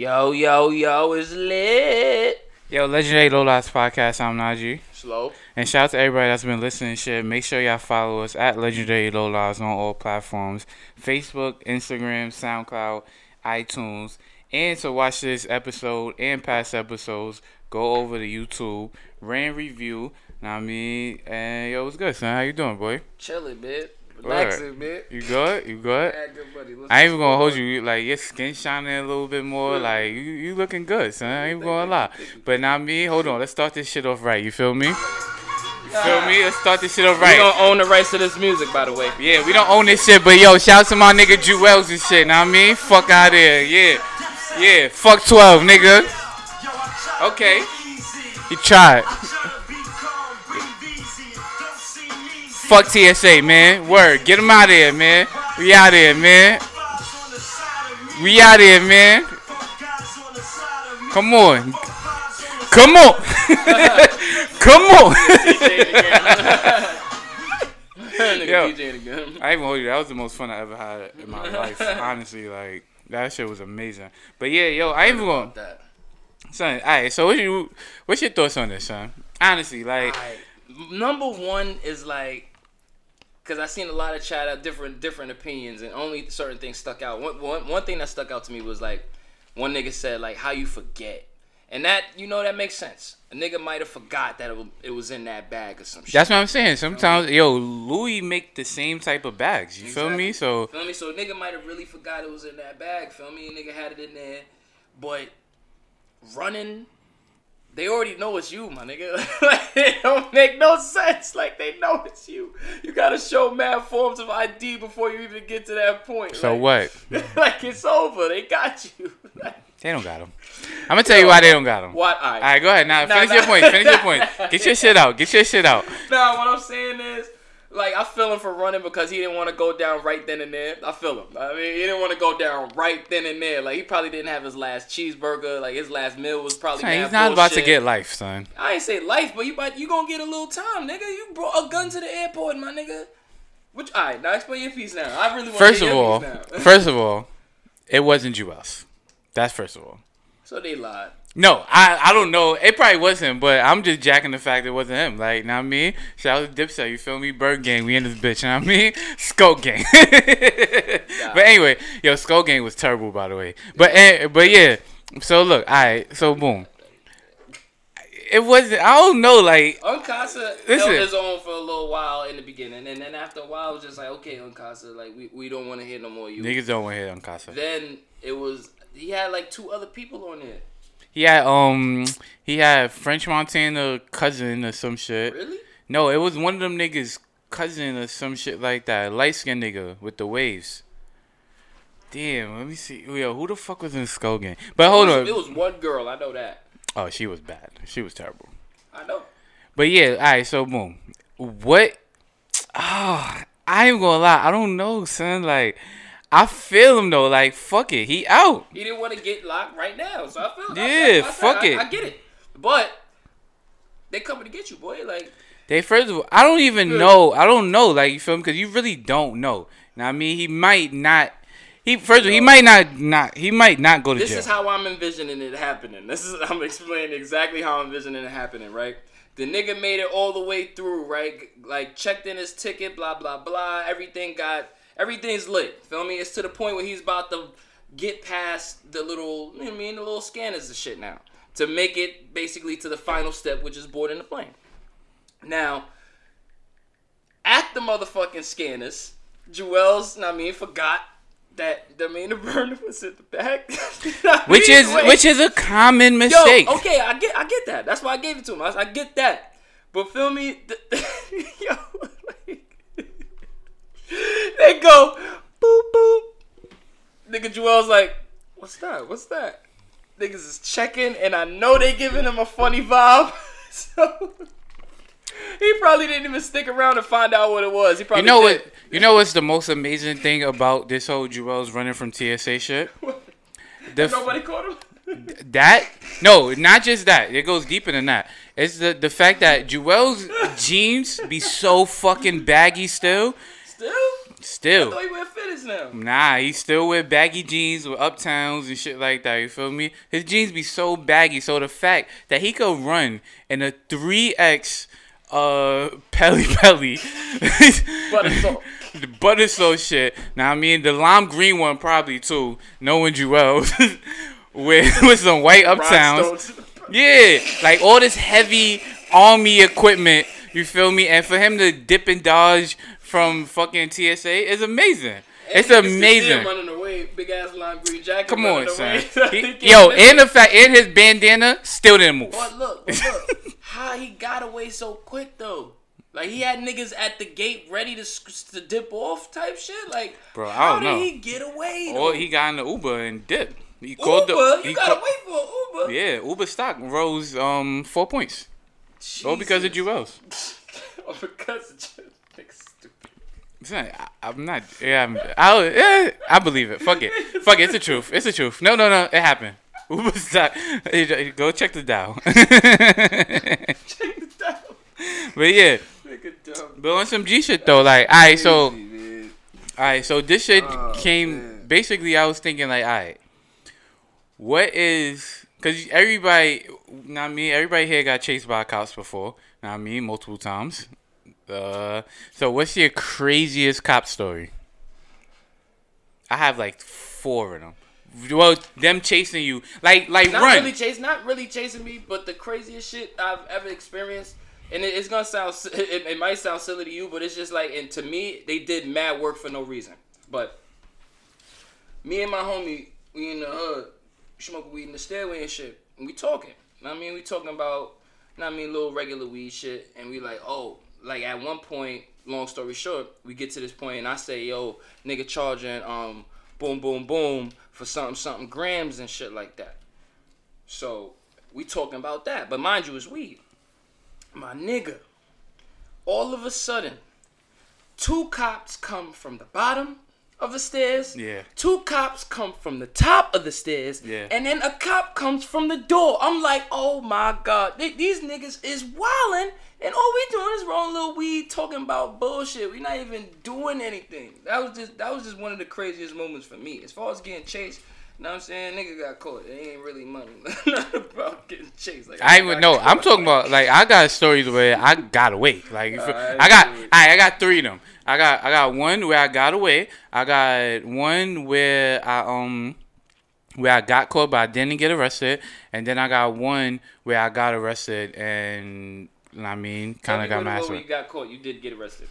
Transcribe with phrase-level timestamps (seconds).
[0.00, 2.50] Yo, yo, yo, it's lit.
[2.70, 4.18] Yo, Legendary Low Loss Podcast.
[4.22, 4.80] I'm Najee.
[4.94, 5.30] Slow.
[5.54, 6.96] And shout out to everybody that's been listening.
[6.96, 10.64] Shit, make sure y'all follow us at Legendary Low Loss on all platforms:
[10.98, 13.02] Facebook, Instagram, SoundCloud,
[13.44, 14.16] iTunes.
[14.50, 20.12] And to watch this episode and past episodes, go over to YouTube, rand review.
[20.40, 22.36] Know what I mean, and yo, what's good, son?
[22.36, 23.02] How you doing, boy?
[23.18, 23.88] Chilling, man.
[24.22, 25.00] Relaxing, man.
[25.10, 25.66] You good?
[25.66, 26.14] You good?
[26.34, 26.76] Good buddy.
[26.90, 27.64] I ain't even gonna hold you.
[27.64, 29.76] you- Like your skin shining a little bit more.
[29.76, 29.82] Yeah.
[29.82, 31.28] Like you, you looking good, son.
[31.28, 32.08] I ain't even gonna you, lie.
[32.44, 33.06] But not me.
[33.06, 33.40] Hold on.
[33.40, 34.42] Let's start this shit off right.
[34.42, 34.88] You feel me?
[34.88, 34.94] You
[36.04, 36.44] feel me?
[36.44, 37.32] Let's start this shit off right.
[37.32, 39.10] We don't own the rights to this music, by the way.
[39.18, 42.00] Yeah, we don't own this shit, but yo, shout out to my nigga Juelz and
[42.00, 42.26] shit.
[42.28, 42.76] Know what I mean?
[42.76, 43.62] Fuck out here.
[43.62, 43.98] Yeah,
[44.58, 44.88] yeah.
[44.88, 46.06] Fuck twelve, nigga.
[47.32, 47.64] Okay.
[48.48, 49.04] He tried.
[52.70, 53.88] Fuck TSA, man.
[53.88, 54.24] Word.
[54.24, 55.26] Get him out of here, man.
[55.58, 56.60] We out here, man.
[58.22, 59.24] We out here, man.
[61.10, 61.72] Come on.
[62.70, 63.14] Come on.
[64.60, 65.16] Come on.
[68.46, 68.66] Yo.
[69.40, 69.86] I even hold you.
[69.86, 71.80] That was the most fun I ever had in my life.
[71.80, 74.10] Honestly, like that shit was amazing.
[74.38, 75.80] But yeah, yo, I even going That.
[76.52, 76.80] son.
[76.82, 77.68] All right, so what's your
[78.06, 79.12] what's your thoughts on this, son?
[79.40, 80.38] Honestly, like Alright.
[80.92, 82.46] Number one is like,
[83.44, 86.78] cause I seen a lot of chat out different different opinions, and only certain things
[86.78, 87.20] stuck out.
[87.20, 89.08] One, one one thing that stuck out to me was like,
[89.54, 91.26] one nigga said like, how you forget,
[91.70, 93.16] and that you know that makes sense.
[93.32, 96.04] A nigga might have forgot that it was, it was in that bag or some
[96.04, 96.12] shit.
[96.12, 96.76] that's what I'm saying.
[96.76, 99.80] Sometimes, yo, Louis make the same type of bags.
[99.80, 100.32] You feel me?
[100.32, 100.92] So Feel me?
[100.92, 103.12] So a nigga might have really forgot it was in that bag.
[103.12, 103.46] Feel me?
[103.46, 104.40] A nigga had it in there,
[105.00, 105.28] but
[106.34, 106.86] running,
[107.74, 109.16] they already know it's you, my nigga.
[109.42, 111.34] like it don't make no sense.
[111.34, 112.54] Like they know it's you.
[112.82, 116.36] You gotta show mad forms of ID before you even get to that point.
[116.36, 117.26] so like, what?
[117.36, 118.28] like it's over.
[118.28, 119.12] They got you.
[119.82, 120.30] They don't got him.
[120.82, 121.94] I'm gonna tell you why they don't got him.
[121.94, 122.18] what?
[122.20, 122.42] All All right.
[122.42, 122.86] right, go ahead.
[122.86, 123.34] Now Nah, finish nah.
[123.36, 123.64] your point.
[123.64, 124.24] Finish your point.
[124.50, 125.16] Get your shit out.
[125.16, 125.86] Get your shit out.
[126.10, 127.30] Nah, what I'm saying is,
[127.72, 130.40] like, I feel him for running because he didn't want to go down right then
[130.40, 130.76] and there.
[130.84, 131.36] I feel him.
[131.38, 133.62] I mean, he didn't want to go down right then and there.
[133.62, 135.60] Like, he probably didn't have his last cheeseburger.
[135.60, 136.82] Like, his last meal was probably.
[136.82, 138.48] Mad he's not about to get life, son.
[138.58, 141.02] I ain't say life, but you about you gonna get a little time, nigga.
[141.02, 143.04] You brought a gun to the airport, my nigga.
[143.72, 145.18] Which, all right, now explain your piece now.
[145.20, 146.20] I really want First of all,
[146.58, 147.28] first of all,
[147.86, 148.84] it wasn't Juelz.
[149.34, 150.00] That's first of all.
[150.42, 151.10] so they lied.
[151.36, 152.54] No, I I don't know.
[152.54, 155.16] It probably wasn't, but I'm just jacking the fact it wasn't him.
[155.16, 155.94] Like, know what I mean?
[156.16, 157.30] Shout out to Dipset, you feel me?
[157.30, 158.92] Bird gang, we in this bitch, you know what I mean?
[159.16, 159.84] Skull gang.
[159.92, 163.54] but anyway, yo, Skull gang was terrible, by the way.
[163.76, 164.76] But eh, but yeah,
[165.20, 166.66] so look, alright, so boom.
[168.32, 172.28] It wasn't, I don't know, like, Un Kasa held his own for a little while
[172.28, 174.88] in the beginning, and then after a while, it was just like, okay, Un Kasa,
[174.88, 176.42] like we, we don't want to hear no more you.
[176.42, 177.52] niggas don't want to hit on Casa.
[177.52, 180.60] Then it was he had like two other people on there.
[181.12, 182.04] He had, um,
[182.42, 185.34] he had French Montana cousin or some shit.
[185.34, 185.58] Really?
[185.88, 187.18] No, it was one of them niggas'
[187.50, 189.12] cousin or some shit like that.
[189.12, 190.82] Light skinned nigga with the waves.
[192.10, 193.04] Damn, let me see.
[193.06, 194.56] Yo, who the fuck was in Skull Gang?
[194.76, 195.26] But hold on.
[195.26, 196.08] It was one girl.
[196.08, 196.64] I know that.
[196.96, 197.70] oh, she was bad.
[197.84, 198.48] She was terrible.
[198.92, 199.22] I know.
[199.76, 200.98] But yeah, alright, so boom.
[201.36, 201.96] What
[202.74, 205.42] Ah, I ain't gonna lie, I don't know, son.
[205.44, 205.76] Like
[206.32, 208.66] I feel him though, like fuck it, he out.
[208.72, 210.76] He didn't want to get locked right now, so I feel.
[210.76, 211.78] Yeah, I, I, fuck I, it.
[211.78, 212.20] I, get it,
[212.56, 212.90] but
[214.10, 215.00] they coming to get you, boy.
[215.04, 215.32] Like
[215.66, 217.32] They first of all, I don't even know.
[217.32, 217.88] I don't know.
[217.88, 218.42] Like you feel me?
[218.42, 219.66] Because you really don't know.
[219.96, 221.32] Now I mean, he might not.
[221.84, 223.36] He first of all, he might not not.
[223.36, 224.38] He might not go to this jail.
[224.38, 226.06] is how I'm envisioning it happening.
[226.06, 228.72] This is I'm explaining exactly how I'm envisioning it happening.
[228.72, 228.96] Right.
[229.34, 231.40] The nigga made it all the way through, right?
[231.64, 233.82] Like checked in his ticket, blah blah blah.
[233.86, 234.68] Everything got
[235.00, 235.82] everything's lit.
[235.84, 236.16] Feel me?
[236.16, 237.48] It's to the point where he's about to
[237.96, 241.18] get past the little, you know what I mean, the little scanners and shit now
[241.54, 244.54] to make it basically to the final step, which is boarding the plane.
[245.44, 245.86] Now,
[247.44, 249.14] at the motherfucking scanners,
[249.50, 251.00] Juelz, I mean, forgot
[251.56, 253.70] that the main burner was in the back.
[254.48, 256.66] which is which is a common mistake.
[256.66, 257.86] Yo, okay, I get, I get that.
[257.86, 258.62] That's why I gave it to him.
[258.62, 259.56] I, I get that.
[259.92, 260.78] But feel me, the,
[261.60, 261.76] yo,
[264.58, 265.16] they go
[265.60, 266.20] boop boop.
[267.30, 268.14] Nigga Juelz like,
[268.56, 269.08] what's that?
[269.08, 269.62] What's that?
[270.18, 273.32] Niggas is checking, and I know they giving him a funny vibe.
[273.70, 274.32] so
[275.58, 277.98] he probably didn't even stick around to find out what it was.
[278.00, 278.62] He You know did.
[278.62, 278.72] what?
[278.90, 282.90] You know what's the most amazing thing about this whole Juelz running from TSA shit?
[283.94, 284.66] The f- Nobody caught
[285.06, 285.26] him.
[285.50, 285.88] that
[286.22, 287.34] no, not just that.
[287.34, 288.28] It goes deeper than that.
[288.56, 293.34] It's the the fact that Juelz jeans be so fucking baggy still.
[293.80, 294.90] Still, I Still.
[294.90, 295.88] thought he wear fitteds now.
[295.94, 299.36] Nah, he still wear baggy jeans with uptowns and shit like that.
[299.36, 299.92] You feel me?
[300.10, 301.40] His jeans be so baggy.
[301.40, 304.86] So the fact that he could run in a three X
[305.32, 306.98] uh Pelly Pelly,
[308.12, 308.62] Butter salt.
[309.00, 310.14] the butter so shit.
[310.36, 312.58] Now I mean the lime green one probably too.
[312.80, 313.60] Knowing Jewel
[314.52, 316.52] with with some white uptowns.
[316.92, 320.26] Yeah, like all this heavy army equipment.
[320.52, 321.06] You feel me?
[321.06, 322.76] And for him to dip and dodge
[323.10, 325.22] from fucking TSA is amazing.
[325.52, 326.44] It's And you can see him amazing.
[326.46, 328.28] running away, big ass lime green jacket.
[328.28, 329.00] Come on, son.
[329.32, 332.30] He- yo, and the fact, and his bandana still didn't move.
[332.30, 335.72] But look, but look, how he got away so quick though.
[336.12, 338.04] Like he had niggas at the gate ready to
[338.52, 339.90] to dip off type shit.
[339.90, 341.00] Like, Bro, I how don't did know.
[341.02, 341.92] he get away?
[341.96, 342.18] Or Though?
[342.18, 343.56] he got in the Uber and dipped.
[343.80, 344.68] He Uber, called the.
[344.68, 345.92] you gotta wait for Uber.
[345.92, 348.46] Yeah, Uber stock rose um four points.
[349.24, 350.18] All because of Juelz.
[351.08, 352.69] All because of Juelz.
[353.62, 353.92] Stupid.
[353.98, 354.62] I, I'm not.
[354.80, 356.80] Yeah, I'm, I, yeah, I believe it.
[356.80, 357.12] Fuck it.
[357.42, 357.64] Fuck it.
[357.64, 358.10] It's the truth.
[358.12, 358.62] It's the truth.
[358.62, 359.04] No, no, no.
[359.04, 359.56] It happened.
[359.90, 360.52] Uber stock.
[360.90, 362.14] Hey, Go check the Dow.
[362.24, 363.74] Check
[364.20, 364.64] this out.
[365.34, 365.78] but yeah,
[366.78, 367.82] but on some G shit though.
[367.82, 368.66] Like, alright, so.
[368.70, 371.66] All right, so this shit Oh, came man.
[371.66, 372.16] basically.
[372.16, 373.18] I was thinking like, all right,
[374.36, 376.66] what is because everybody,
[377.06, 379.34] not me, everybody here got chased by cops before.
[379.62, 380.86] Not me, multiple times.
[381.50, 382.02] Uh,
[382.32, 384.50] so what's your craziest cop story?
[386.30, 387.74] I have like four of them.
[388.30, 390.58] Well, them chasing you, like like Not run.
[390.58, 394.34] really chasing, not really chasing me, but the craziest shit I've ever experienced,
[394.72, 397.52] and it, it's gonna sound, it, it might sound silly to you, but it's just
[397.52, 399.94] like, and to me, they did mad work for no reason.
[400.28, 400.60] But
[402.02, 403.86] me and my homie, we in the hood,
[404.38, 406.54] smoking weed in the stairway and shit, and we talking.
[406.82, 407.92] Know what I mean, we talking about,
[408.38, 411.58] know what I mean, little regular weed shit, and we like, oh, like at one
[411.58, 415.82] point, long story short, we get to this point, and I say, yo, nigga charging,
[415.82, 416.24] um,
[416.58, 419.76] boom, boom, boom, for something, something grams and shit like that.
[420.66, 421.14] So
[421.52, 423.40] we talking about that, but mind you, it's weed.
[424.34, 424.98] My nigga,
[426.06, 426.94] all of a sudden,
[427.96, 429.96] two cops come from the bottom
[430.40, 431.16] of the stairs.
[431.16, 431.42] Yeah.
[431.56, 434.02] Two cops come from the top of the stairs.
[434.04, 434.26] Yeah.
[434.30, 436.18] And then a cop comes from the door.
[436.20, 439.50] I'm like, oh my god, Th- these niggas is wildin',
[439.80, 442.70] and all we doing is rolling little weed, talking about bullshit.
[442.70, 444.34] We not even doing anything.
[444.44, 446.82] That was just that was just one of the craziest moments for me.
[446.84, 447.80] As far as getting chased.
[448.20, 448.74] You know what I'm saying?
[448.76, 449.46] Nigga got caught.
[449.46, 450.26] It ain't really money.
[450.66, 452.06] Not about getting chased.
[452.10, 452.78] Like, I even know.
[452.78, 455.62] I'm talking about like I got stories where I got away.
[455.72, 456.68] Like if- Alright, I got.
[456.92, 457.80] I, I got three of them.
[458.06, 459.88] I got, I got one where I got away.
[460.12, 462.74] I got one where I um,
[463.56, 465.40] where I got caught but I didn't get arrested,
[465.72, 469.08] and then I got one where I got arrested and
[469.40, 471.30] I mean kind of got my ass you got caught.
[471.30, 472.08] You did get arrested.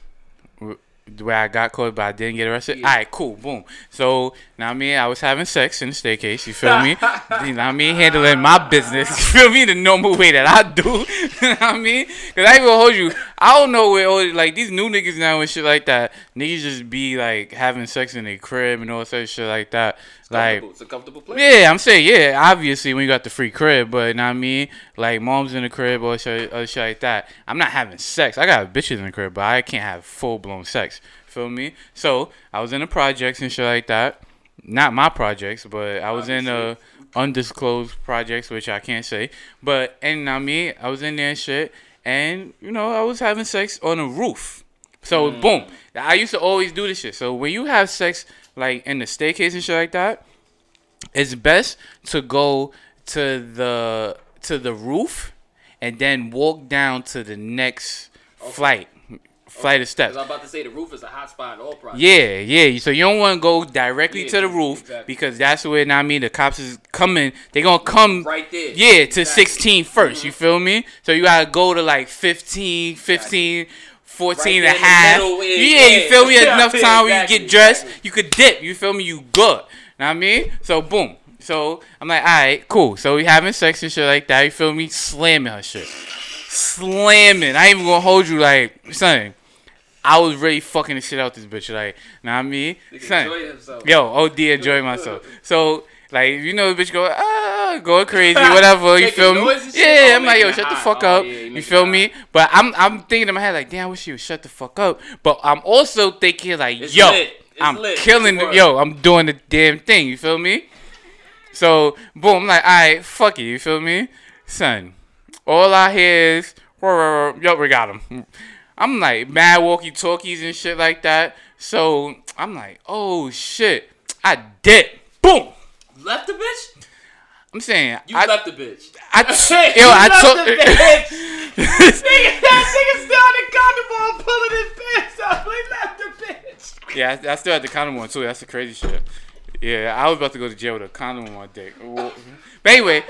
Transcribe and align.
Where 1.21 1.35
I 1.35 1.47
got 1.47 1.71
caught 1.71 1.95
but 1.95 2.03
I 2.03 2.11
didn't 2.11 2.35
get 2.37 2.47
arrested. 2.47 2.79
Yeah. 2.79 2.87
All 2.87 2.95
right, 2.95 3.11
cool, 3.11 3.35
boom. 3.35 3.63
So 3.89 4.33
now 4.57 4.69
I 4.69 4.73
mean 4.73 4.97
I 4.97 5.07
was 5.07 5.19
having 5.19 5.45
sex 5.45 5.81
in 5.81 5.89
the 5.89 5.95
staircase. 5.95 6.47
You 6.47 6.53
feel 6.53 6.79
me? 6.81 6.89
you 6.91 6.95
know 6.95 6.99
what 6.99 7.59
I 7.59 7.71
mean? 7.71 7.95
Handling 7.95 8.39
my 8.41 8.57
business. 8.69 9.09
You 9.19 9.41
feel 9.41 9.51
me? 9.51 9.65
The 9.65 9.75
normal 9.75 10.17
way 10.17 10.31
that 10.31 10.47
I 10.47 10.63
do. 10.69 10.83
you 11.41 11.49
know 11.49 11.49
what 11.49 11.61
I 11.61 11.77
mean? 11.77 12.05
Cause 12.05 12.45
I 12.47 12.55
even 12.55 12.67
hold 12.67 12.95
you. 12.95 13.11
I 13.37 13.59
don't 13.59 13.71
know 13.71 13.91
where 13.91 14.07
all 14.07 14.33
like 14.33 14.55
these 14.55 14.71
new 14.71 14.89
niggas 14.89 15.17
now 15.17 15.39
and 15.39 15.49
shit 15.49 15.63
like 15.63 15.85
that. 15.85 16.11
Niggas 16.39 16.61
just 16.61 16.89
be 16.89 17.17
like 17.17 17.51
having 17.51 17.85
sex 17.85 18.15
in 18.15 18.23
their 18.23 18.37
crib 18.37 18.81
and 18.81 18.89
all 18.89 19.03
such 19.05 19.29
shit 19.29 19.47
like 19.47 19.71
that. 19.71 19.97
Like 20.29 20.63
It's 20.63 20.81
a 20.81 20.85
comfortable 20.85 21.21
place. 21.21 21.39
yeah, 21.39 21.69
I'm 21.69 21.77
saying 21.77 22.05
yeah. 22.07 22.41
Obviously, 22.51 22.93
when 22.93 23.03
you 23.03 23.07
got 23.09 23.23
the 23.23 23.29
free 23.29 23.51
crib, 23.51 23.91
but 23.91 24.15
know 24.15 24.23
what 24.23 24.29
I 24.29 24.33
mean, 24.33 24.69
like 24.95 25.21
mom's 25.21 25.53
in 25.53 25.63
the 25.63 25.69
crib 25.69 26.01
or 26.01 26.17
shit, 26.17 26.53
or 26.53 26.65
shit 26.65 26.81
like 26.81 26.99
that. 27.01 27.29
I'm 27.47 27.57
not 27.57 27.69
having 27.69 27.97
sex. 27.97 28.37
I 28.37 28.45
got 28.45 28.73
bitches 28.73 28.97
in 28.99 29.05
the 29.05 29.11
crib, 29.11 29.33
but 29.33 29.43
I 29.43 29.61
can't 29.61 29.83
have 29.83 30.05
full 30.05 30.39
blown 30.39 30.65
sex. 30.65 31.01
Feel 31.25 31.49
me? 31.49 31.73
So 31.93 32.29
I 32.53 32.61
was 32.61 32.73
in 32.73 32.81
the 32.81 32.87
projects 32.87 33.41
and 33.41 33.51
shit 33.51 33.65
like 33.65 33.87
that. 33.87 34.21
Not 34.63 34.93
my 34.93 35.09
projects, 35.09 35.65
but 35.65 36.01
I 36.01 36.11
was 36.11 36.29
in 36.29 36.47
uh 36.47 36.75
undisclosed 37.15 37.95
projects, 38.03 38.49
which 38.49 38.69
I 38.69 38.79
can't 38.79 39.05
say. 39.05 39.29
But 39.61 39.97
and 40.01 40.29
I 40.29 40.39
mean, 40.39 40.73
I 40.81 40.89
was 40.89 41.01
in 41.01 41.15
there 41.15 41.29
and 41.29 41.37
shit, 41.37 41.73
and 42.05 42.53
you 42.61 42.71
know, 42.71 42.91
I 42.91 43.01
was 43.01 43.19
having 43.19 43.45
sex 43.45 43.79
on 43.81 43.99
a 43.99 44.07
roof. 44.07 44.63
So 45.01 45.31
mm. 45.31 45.41
boom, 45.41 45.65
I 45.95 46.15
used 46.15 46.31
to 46.31 46.39
always 46.39 46.71
do 46.71 46.87
this 46.87 46.99
shit. 46.99 47.15
So 47.15 47.33
when 47.33 47.51
you 47.53 47.65
have 47.65 47.89
sex 47.89 48.25
like 48.55 48.85
in 48.85 48.99
the 48.99 49.07
staircase 49.07 49.53
and 49.53 49.63
shit 49.63 49.75
like 49.75 49.91
that, 49.91 50.25
it's 51.13 51.35
best 51.35 51.77
to 52.07 52.21
go 52.21 52.71
to 53.07 53.39
the 53.39 54.17
to 54.41 54.57
the 54.57 54.73
roof 54.73 55.33
and 55.81 55.99
then 55.99 56.29
walk 56.29 56.67
down 56.67 57.03
to 57.03 57.23
the 57.23 57.37
next 57.37 58.09
flight 58.35 58.87
flight 59.49 59.81
of 59.81 59.87
steps. 59.87 60.15
I'm 60.15 60.25
about 60.25 60.41
to 60.41 60.47
say 60.47 60.63
the 60.63 60.69
roof 60.69 60.93
is 60.93 61.03
a 61.03 61.07
hot 61.07 61.29
spot 61.29 61.55
in 61.55 61.65
all 61.65 61.75
projects. 61.75 62.01
Yeah, 62.01 62.39
yeah. 62.39 62.79
So 62.79 62.91
you 62.91 63.03
don't 63.03 63.19
want 63.19 63.37
to 63.37 63.41
go 63.41 63.65
directly 63.65 64.23
Yeah, 64.23 64.29
to 64.29 64.41
the 64.41 64.47
roof 64.47 64.81
exactly. 64.81 65.13
because 65.13 65.37
that's 65.37 65.65
where 65.65 65.85
now 65.85 65.99
I 65.99 66.03
mean 66.03 66.21
the 66.21 66.29
cops 66.29 66.59
is 66.59 66.77
coming. 66.91 67.33
They 67.51 67.61
gonna 67.61 67.83
come 67.83 68.23
Right 68.23 68.49
there. 68.51 68.71
Yeah, 68.73 69.05
to 69.05 69.21
Exactly. 69.21 69.25
16 69.25 69.83
first, 69.85 70.23
You 70.23 70.31
mm-hmm. 70.31 70.37
feel 70.37 70.59
me? 70.59 70.85
So 71.03 71.11
you 71.11 71.23
gotta 71.23 71.49
go 71.49 71.73
to 71.73 71.81
like 71.81 72.07
15, 72.07 72.95
15, 72.95 73.65
14 74.19 74.43
Right 74.43 74.55
and 74.55 74.57
a 74.57 74.61
there 74.61 74.75
in 74.75 74.81
the 74.81 74.85
half. 74.85 75.21
yeah, 75.21 75.87
yeah, 75.87 75.95
you 76.03 76.09
feel 76.09 76.25
me? 76.25 76.35
Yeah, 76.35 76.53
Enough 76.55 76.81
time 76.81 77.05
where 77.05 77.21
you 77.21 77.27
get 77.27 77.49
dressed, 77.49 77.83
exactly. 77.85 78.01
you 78.03 78.11
could 78.11 78.29
dip. 78.31 78.61
You 78.61 78.75
feel 78.75 78.91
me? 78.93 79.03
You 79.05 79.21
good. 79.31 79.59
Know 79.97 80.05
what 80.05 80.05
I 80.07 80.13
mean? 80.13 80.51
So 80.61 80.81
boom. 80.81 81.15
So 81.39 81.81
I'm 82.01 82.07
like, 82.09 82.21
all 82.21 82.27
right, 82.27 82.67
cool. 82.67 82.97
So 82.97 83.15
we 83.15 83.23
having 83.23 83.53
sex 83.53 83.81
and 83.81 83.91
shit 83.91 84.05
like 84.05 84.27
that. 84.27 84.41
You 84.43 84.51
feel 84.51 84.73
me? 84.73 84.89
Slamming 84.89 85.51
her 85.53 85.63
shit, 85.63 85.87
slamming. 86.49 87.55
I 87.55 87.67
ain't 87.67 87.75
even 87.75 87.85
gonna 87.85 88.01
hold 88.01 88.27
you 88.27 88.39
like, 88.39 88.93
son. 88.93 89.33
I 90.03 90.17
was 90.19 90.35
really 90.35 90.59
fucking 90.61 90.95
the 90.95 91.01
shit 91.01 91.19
out 91.19 91.33
this 91.33 91.45
bitch. 91.45 91.73
Like, 91.73 91.95
know 92.23 92.31
what 92.31 92.39
I 92.39 92.41
mean? 92.43 92.75
Son. 92.99 93.81
Yo, 93.85 94.05
OD 94.07 94.39
enjoy 94.39 94.81
myself. 94.81 95.25
So 95.41 95.83
like 96.11 96.41
you 96.41 96.53
know 96.53 96.73
bitch 96.73 96.91
go 96.91 97.05
ah 97.11 97.79
going 97.83 98.05
crazy, 98.05 98.39
whatever, 98.39 98.97
you 98.99 99.11
feel 99.19 99.33
me? 99.33 99.41
Yeah, 99.73 100.15
I'm 100.17 100.25
like, 100.25 100.41
yo, 100.41 100.51
shut 100.51 100.69
the 100.69 100.75
hot. 100.75 100.83
fuck 100.83 101.03
Oh, 101.03 101.19
up. 101.19 101.25
yeah, 101.25 101.31
you 101.31 101.51
you 101.55 101.61
feel 101.61 101.85
me? 101.85 102.11
But 102.31 102.49
I'm 102.51 102.73
I'm 102.75 102.99
thinking 103.03 103.27
in 103.29 103.35
my 103.35 103.41
head 103.41 103.53
like, 103.53 103.69
damn, 103.69 103.87
I 103.87 103.89
wish 103.91 104.01
she 104.01 104.11
would 104.11 104.19
shut 104.19 104.41
the 104.43 104.49
fuck 104.49 104.79
up. 104.79 104.99
But 105.23 105.39
I'm 105.43 105.61
also 105.63 106.11
thinking 106.11 106.57
like, 106.57 106.79
It's 106.81 106.95
yo. 106.95 107.11
I'm 107.61 107.75
lit. 107.75 107.97
killing 107.97 108.37
the 108.37 108.51
yo, 108.51 108.77
I'm 108.77 108.95
doing 109.01 109.25
the 109.25 109.33
damn 109.49 109.79
thing, 109.79 110.07
you 110.07 110.17
feel 110.17 110.37
me? 110.37 110.65
So 111.51 111.95
boom, 112.15 112.43
I'm 112.43 112.47
like, 112.47 112.63
alright, 112.63 113.03
fuck 113.05 113.37
it, 113.39 113.43
you 113.43 113.59
feel 113.59 113.81
me? 113.81 114.07
Son. 114.45 114.93
All 115.45 115.73
I 115.73 115.91
hear 115.93 116.37
is 116.37 116.55
yo, 116.81 117.55
we 117.59 117.67
got 117.67 117.89
him. 117.89 118.25
I'm 118.77 118.99
like 118.99 119.29
mad 119.29 119.57
walkie 119.61 119.91
talkies 119.91 120.41
and 120.41 120.55
shit 120.55 120.77
like 120.77 121.01
that. 121.01 121.35
So 121.57 122.15
I'm 122.37 122.55
like, 122.55 122.79
oh 122.87 123.29
shit, 123.29 123.89
I 124.23 124.41
did. 124.61 124.85
Boom. 125.21 125.49
Left 126.03 126.27
the 126.27 126.33
bitch. 126.33 126.83
I'm 127.53 127.59
saying, 127.59 127.99
You 128.07 128.15
I, 128.17 128.25
left 128.25 128.45
the 128.45 128.51
bitch. 128.51 128.95
I, 129.11 129.23
Hey, 129.73 129.73
yo, 129.79 129.85
you 129.85 129.91
I 129.91 130.07
left 130.07 130.21
took. 130.21 130.45
the 130.45 130.51
bitch. 130.51 131.05
nigga, 131.59 132.41
that 132.41 132.65
nigga 132.75 132.95
still 133.05 133.23
on 133.27 133.33
the 133.37 133.45
condom 133.57 133.89
on 133.99 134.11
pulling 134.23 134.51
his 134.51 134.71
pants 134.79 135.19
out. 135.25 135.43
He 135.43 135.49
left 135.71 135.97
the 135.97 136.25
bitch. 136.25 136.95
Yeah, 136.95 137.19
I, 137.29 137.31
I 137.31 137.35
still 137.35 137.53
had 137.53 137.61
the 137.63 137.67
condom 137.67 137.97
on 137.97 138.07
too. 138.07 138.21
That's 138.21 138.39
the 138.39 138.45
crazy 138.45 138.73
shit. 138.73 139.01
Yeah, 139.61 139.95
I 139.97 140.07
was 140.09 140.17
about 140.17 140.31
to 140.33 140.39
go 140.39 140.47
to 140.47 140.55
jail 140.55 140.73
with 140.73 140.83
a 140.83 140.89
condom 140.89 141.25
on 141.27 141.33
my 141.33 141.47
dick. 141.47 141.73
But 142.63 142.71
anyway, 142.73 143.03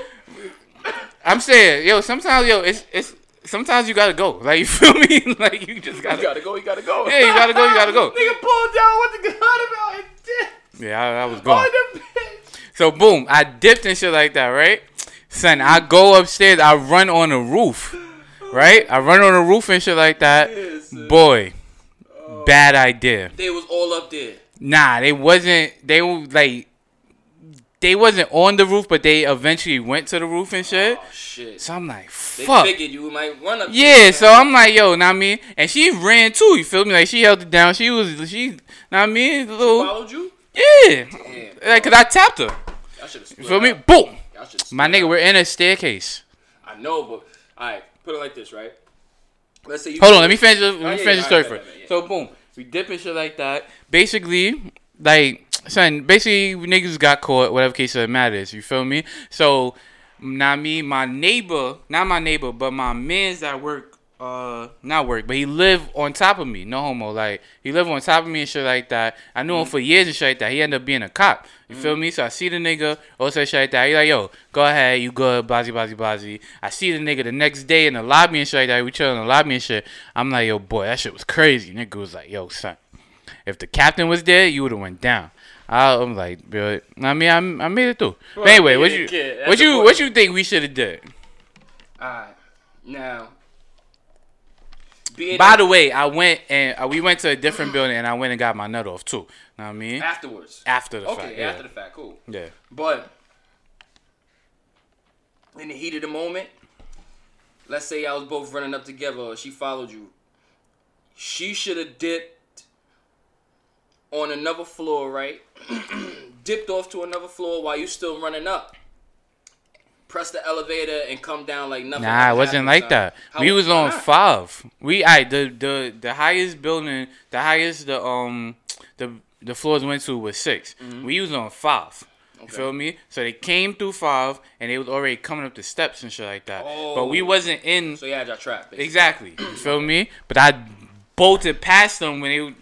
I'm 1.24 1.40
saying, 1.40 1.86
yo, 1.86 2.00
sometimes, 2.00 2.46
yo, 2.48 2.60
it's 2.62 2.84
it's 2.92 3.14
sometimes 3.44 3.88
you 3.88 3.94
gotta 3.94 4.14
go. 4.14 4.38
Like 4.38 4.60
you 4.60 4.66
feel 4.66 4.94
me? 4.94 5.34
Like 5.38 5.66
you 5.66 5.80
just 5.80 6.02
gotta. 6.02 6.16
you 6.16 6.22
gotta 6.22 6.40
go. 6.40 6.54
You 6.56 6.62
gotta 6.62 6.82
go. 6.82 7.06
Yeah, 7.08 7.18
you 7.20 7.26
gotta 7.34 7.52
go. 7.52 7.68
You 7.68 7.74
gotta 7.74 7.92
go. 7.92 8.10
nigga 8.10 8.40
pulled 8.40 8.74
down 8.74 9.00
with 9.00 9.22
the 9.22 9.28
condom 9.38 9.68
out 9.80 9.94
and 9.96 10.04
dipped 10.24 10.80
Yeah, 10.82 11.00
I, 11.02 11.22
I 11.22 11.24
was 11.26 11.38
on 11.40 11.44
gone. 11.44 11.66
the 11.66 11.98
bitch. 11.98 12.04
So 12.80 12.90
boom, 12.90 13.26
I 13.28 13.44
dipped 13.44 13.84
and 13.84 13.94
shit 13.94 14.10
like 14.10 14.32
that, 14.32 14.46
right? 14.46 14.80
Son, 15.28 15.60
I 15.60 15.80
go 15.80 16.18
upstairs. 16.18 16.58
I 16.58 16.76
run 16.76 17.10
on 17.10 17.28
the 17.28 17.36
roof, 17.36 17.94
right? 18.54 18.90
I 18.90 19.00
run 19.00 19.20
on 19.20 19.34
the 19.34 19.42
roof 19.42 19.68
and 19.68 19.82
shit 19.82 19.98
like 19.98 20.20
that. 20.20 20.48
Boy, 21.06 21.52
oh. 22.26 22.42
bad 22.46 22.74
idea. 22.74 23.32
They 23.36 23.50
was 23.50 23.66
all 23.68 23.92
up 23.92 24.10
there. 24.10 24.36
Nah, 24.60 25.00
they 25.00 25.12
wasn't. 25.12 25.74
They 25.86 26.00
were 26.00 26.24
like, 26.30 26.68
they 27.80 27.94
wasn't 27.94 28.30
on 28.32 28.56
the 28.56 28.64
roof, 28.64 28.88
but 28.88 29.02
they 29.02 29.24
eventually 29.24 29.78
went 29.78 30.08
to 30.08 30.18
the 30.18 30.24
roof 30.24 30.54
and 30.54 30.64
shit. 30.64 30.96
Oh 30.98 31.04
shit. 31.12 31.60
So 31.60 31.74
I'm 31.74 31.86
like, 31.86 32.08
fuck. 32.08 32.64
They 32.64 32.72
figured 32.72 32.92
you 32.92 33.10
might 33.10 33.42
run 33.42 33.60
up. 33.60 33.68
Yeah, 33.70 34.04
there, 34.04 34.12
so 34.14 34.32
I'm 34.32 34.50
like, 34.54 34.72
yo, 34.72 34.94
know 34.94 35.04
what 35.04 35.10
I 35.10 35.12
mean? 35.12 35.38
And 35.54 35.68
she 35.68 35.90
ran 35.90 36.32
too, 36.32 36.56
you 36.56 36.64
feel 36.64 36.86
me? 36.86 36.94
Like 36.94 37.08
she 37.08 37.20
held 37.20 37.42
it 37.42 37.50
down. 37.50 37.74
She 37.74 37.90
was, 37.90 38.30
she, 38.30 38.52
know 38.52 38.56
what 38.88 38.98
I 39.00 39.04
mean? 39.04 39.50
A 39.50 39.52
little, 39.52 39.84
followed 39.84 40.10
you. 40.10 40.32
yeah. 40.54 41.04
Damn. 41.12 41.68
Like, 41.68 41.82
cause 41.82 41.92
I 41.92 42.04
tapped 42.04 42.38
her. 42.38 42.56
Y'all 43.00 43.08
should 43.08 43.22
have. 43.22 43.38
You 43.38 43.44
feel 43.44 43.60
me? 43.60 43.72
Boom. 43.72 44.16
Y'all 44.34 44.44
should. 44.44 44.62
My 44.70 44.86
nigga, 44.86 45.08
we're 45.08 45.18
in 45.18 45.34
a 45.34 45.44
staircase. 45.44 46.22
I 46.64 46.78
know, 46.78 47.02
but 47.02 47.26
all 47.58 47.70
right. 47.72 47.82
Put 48.04 48.14
it 48.14 48.18
like 48.18 48.34
this, 48.34 48.52
right? 48.52 48.72
Let's 49.66 49.84
say 49.84 49.92
you. 49.92 50.00
Hold 50.00 50.14
on, 50.14 50.20
let 50.20 50.30
me 50.30 50.36
finish. 50.36 50.62
Oh, 50.62 50.70
let 50.70 50.78
me 50.78 50.82
yeah, 50.82 50.96
finish 50.96 51.18
the 51.18 51.22
story 51.24 51.44
first. 51.44 51.66
So 51.88 52.06
boom, 52.06 52.28
we 52.56 52.64
dip 52.64 52.88
and 52.90 53.00
shit 53.00 53.14
like 53.14 53.36
that. 53.38 53.68
Basically, 53.90 54.72
like 54.98 55.46
son, 55.68 56.02
basically 56.02 56.54
we 56.54 56.66
niggas 56.66 56.98
got 56.98 57.20
caught. 57.20 57.52
Whatever 57.52 57.74
case 57.74 57.96
it 57.96 58.08
matters. 58.08 58.52
You 58.52 58.62
feel 58.62 58.84
me? 58.84 59.04
So, 59.28 59.74
not 60.18 60.58
me, 60.58 60.82
my 60.82 61.04
neighbor, 61.06 61.76
not 61.88 62.06
my 62.06 62.18
neighbor, 62.18 62.52
but 62.52 62.72
my 62.72 62.92
man's 62.92 63.40
that 63.40 63.62
work. 63.62 63.89
Uh, 64.20 64.68
not 64.82 65.06
work, 65.06 65.26
but 65.26 65.34
he 65.34 65.46
lived 65.46 65.90
on 65.94 66.12
top 66.12 66.38
of 66.38 66.46
me. 66.46 66.62
No 66.66 66.82
homo, 66.82 67.10
like 67.10 67.40
he 67.62 67.72
lived 67.72 67.88
on 67.88 67.98
top 68.02 68.24
of 68.24 68.28
me 68.28 68.40
and 68.40 68.48
shit 68.48 68.62
like 68.62 68.90
that. 68.90 69.16
I 69.34 69.42
knew 69.42 69.56
him 69.56 69.64
for 69.64 69.78
years 69.78 70.08
and 70.08 70.14
shit 70.14 70.28
like 70.28 70.38
that. 70.40 70.52
He 70.52 70.60
ended 70.60 70.82
up 70.82 70.84
being 70.84 71.00
a 71.00 71.08
cop. 71.08 71.46
You 71.70 71.76
feel 71.76 71.96
me? 71.96 72.10
So 72.10 72.24
I 72.26 72.28
see 72.28 72.50
the 72.50 72.58
nigga, 72.58 72.98
also 73.18 73.42
shit 73.46 73.60
like 73.62 73.70
that. 73.70 73.88
He 73.88 73.94
like, 73.94 74.08
yo, 74.08 74.30
go 74.52 74.66
ahead, 74.66 75.00
you 75.00 75.10
good, 75.10 75.46
blasey, 75.46 75.72
blasey, 75.72 75.94
blasey. 75.94 76.40
I 76.60 76.68
see 76.68 76.92
the 76.92 76.98
nigga 76.98 77.24
the 77.24 77.32
next 77.32 77.64
day 77.64 77.86
in 77.86 77.94
the 77.94 78.02
lobby 78.02 78.40
and 78.40 78.46
shit 78.46 78.60
like 78.60 78.68
that. 78.68 78.84
We 78.84 78.90
chilling 78.90 79.16
in 79.16 79.22
the 79.22 79.26
lobby 79.26 79.54
and 79.54 79.62
shit. 79.62 79.86
I'm 80.14 80.28
like, 80.28 80.48
yo, 80.48 80.58
boy, 80.58 80.84
that 80.84 80.98
shit 80.98 81.14
was 81.14 81.24
crazy. 81.24 81.72
Nigga 81.72 81.94
was 81.94 82.12
like, 82.12 82.28
yo, 82.28 82.48
son, 82.48 82.76
if 83.46 83.58
the 83.58 83.66
captain 83.66 84.06
was 84.06 84.22
there, 84.24 84.46
you 84.46 84.62
would 84.64 84.72
have 84.72 84.80
went 84.82 85.00
down. 85.00 85.30
I, 85.66 85.94
I'm 85.94 86.14
like, 86.14 86.44
bro, 86.44 86.80
I 87.00 87.14
mean, 87.14 87.30
I'm, 87.30 87.60
I 87.62 87.68
made 87.68 87.88
it 87.88 87.98
through. 87.98 88.16
But 88.34 88.48
anyway, 88.48 88.76
what 88.76 88.90
you, 88.90 89.06
what 89.46 89.58
you, 89.58 89.78
what 89.78 89.98
you 89.98 90.10
think 90.10 90.34
we 90.34 90.42
should 90.42 90.62
have 90.62 90.74
did? 90.74 91.00
All 91.98 92.06
right. 92.06 92.34
Now. 92.84 93.28
By 95.38 95.56
the 95.56 95.66
way, 95.66 95.92
I 95.92 96.06
went 96.06 96.40
and 96.48 96.78
uh, 96.78 96.88
we 96.88 97.00
went 97.00 97.20
to 97.20 97.28
a 97.30 97.36
different 97.36 97.72
building 97.72 97.96
and 97.96 98.06
I 98.06 98.14
went 98.14 98.32
and 98.32 98.38
got 98.38 98.56
my 98.56 98.66
nut 98.66 98.86
off 98.86 99.04
too. 99.04 99.26
Know 99.58 99.64
what 99.64 99.64
I 99.64 99.72
mean? 99.72 100.02
afterwards. 100.02 100.62
After 100.66 101.00
the 101.00 101.06
Okay, 101.08 101.22
fact, 101.22 101.38
yeah. 101.38 101.48
after 101.50 101.62
the 101.64 101.68
fact, 101.68 101.94
cool. 101.94 102.18
yeah. 102.28 102.48
But 102.70 103.10
in 105.58 105.68
the 105.68 105.74
heat 105.74 105.94
of 105.96 106.02
the 106.02 106.08
moment, 106.08 106.48
let's 107.68 107.84
say 107.86 108.06
I 108.06 108.14
was 108.14 108.24
both 108.24 108.52
running 108.52 108.74
up 108.74 108.84
together 108.84 109.18
or 109.20 109.36
she 109.36 109.50
followed 109.50 109.90
you. 109.90 110.10
She 111.14 111.52
should 111.54 111.76
have 111.76 111.98
dipped 111.98 112.62
on 114.10 114.32
another 114.32 114.64
floor, 114.64 115.10
right? 115.10 115.42
dipped 116.44 116.70
off 116.70 116.88
to 116.90 117.02
another 117.02 117.28
floor 117.28 117.62
while 117.62 117.76
you 117.76 117.86
still 117.86 118.20
running 118.20 118.46
up. 118.46 118.74
Press 120.10 120.30
the 120.32 120.44
elevator 120.46 121.00
and 121.08 121.22
come 121.22 121.44
down 121.44 121.70
like 121.70 121.84
nothing. 121.84 122.02
Nah, 122.04 122.32
it 122.32 122.36
wasn't 122.36 122.66
like 122.66 122.82
son. 122.84 122.88
that. 122.90 123.16
How- 123.32 123.40
we 123.40 123.52
was 123.52 123.68
on 123.68 123.90
not? 123.90 124.02
five. 124.02 124.66
We 124.80 125.04
I 125.04 125.24
the 125.24 125.42
the 125.64 125.94
the 126.06 126.12
highest 126.14 126.60
building, 126.60 127.06
the 127.30 127.40
highest 127.40 127.86
the 127.86 127.98
um 128.04 128.56
the 128.98 129.06
the 129.42 129.54
floors 129.54 129.82
went 129.84 130.02
to 130.02 130.18
was 130.18 130.36
6 130.36 130.74
We 131.02 131.20
was 131.20 131.32
on 131.32 131.48
five. 131.50 131.94
You 132.02 132.46
Mm-hmm. 132.46 132.56
Feel 132.56 132.72
me? 132.72 132.96
So 133.08 133.22
they 133.22 133.32
came 133.32 133.74
through 133.74 133.92
five 133.92 134.40
and 134.58 134.70
they 134.70 134.78
was 134.78 134.88
already 134.88 135.16
coming 135.16 135.44
up 135.46 135.54
the 135.54 135.62
steps 135.62 136.02
and 136.02 136.10
shit 136.12 136.26
like 136.26 136.46
that. 136.46 136.64
But 136.96 137.06
we 137.06 137.20
Oh. 137.22 137.26
wasn't 137.26 137.60
in 137.64 137.96
So 137.98 138.06
you 138.06 138.14
had 138.14 138.26
your 138.28 138.36
trap. 138.36 138.62
basically. 138.70 138.84
exactly. 138.84 139.34
You 139.38 139.56
feel 139.56 139.80
me? 139.80 140.08
But 140.28 140.38
I 140.38 140.48
bolted 141.16 141.60
past 141.60 142.00
them 142.00 142.20
when 142.20 142.30
they 142.30 142.54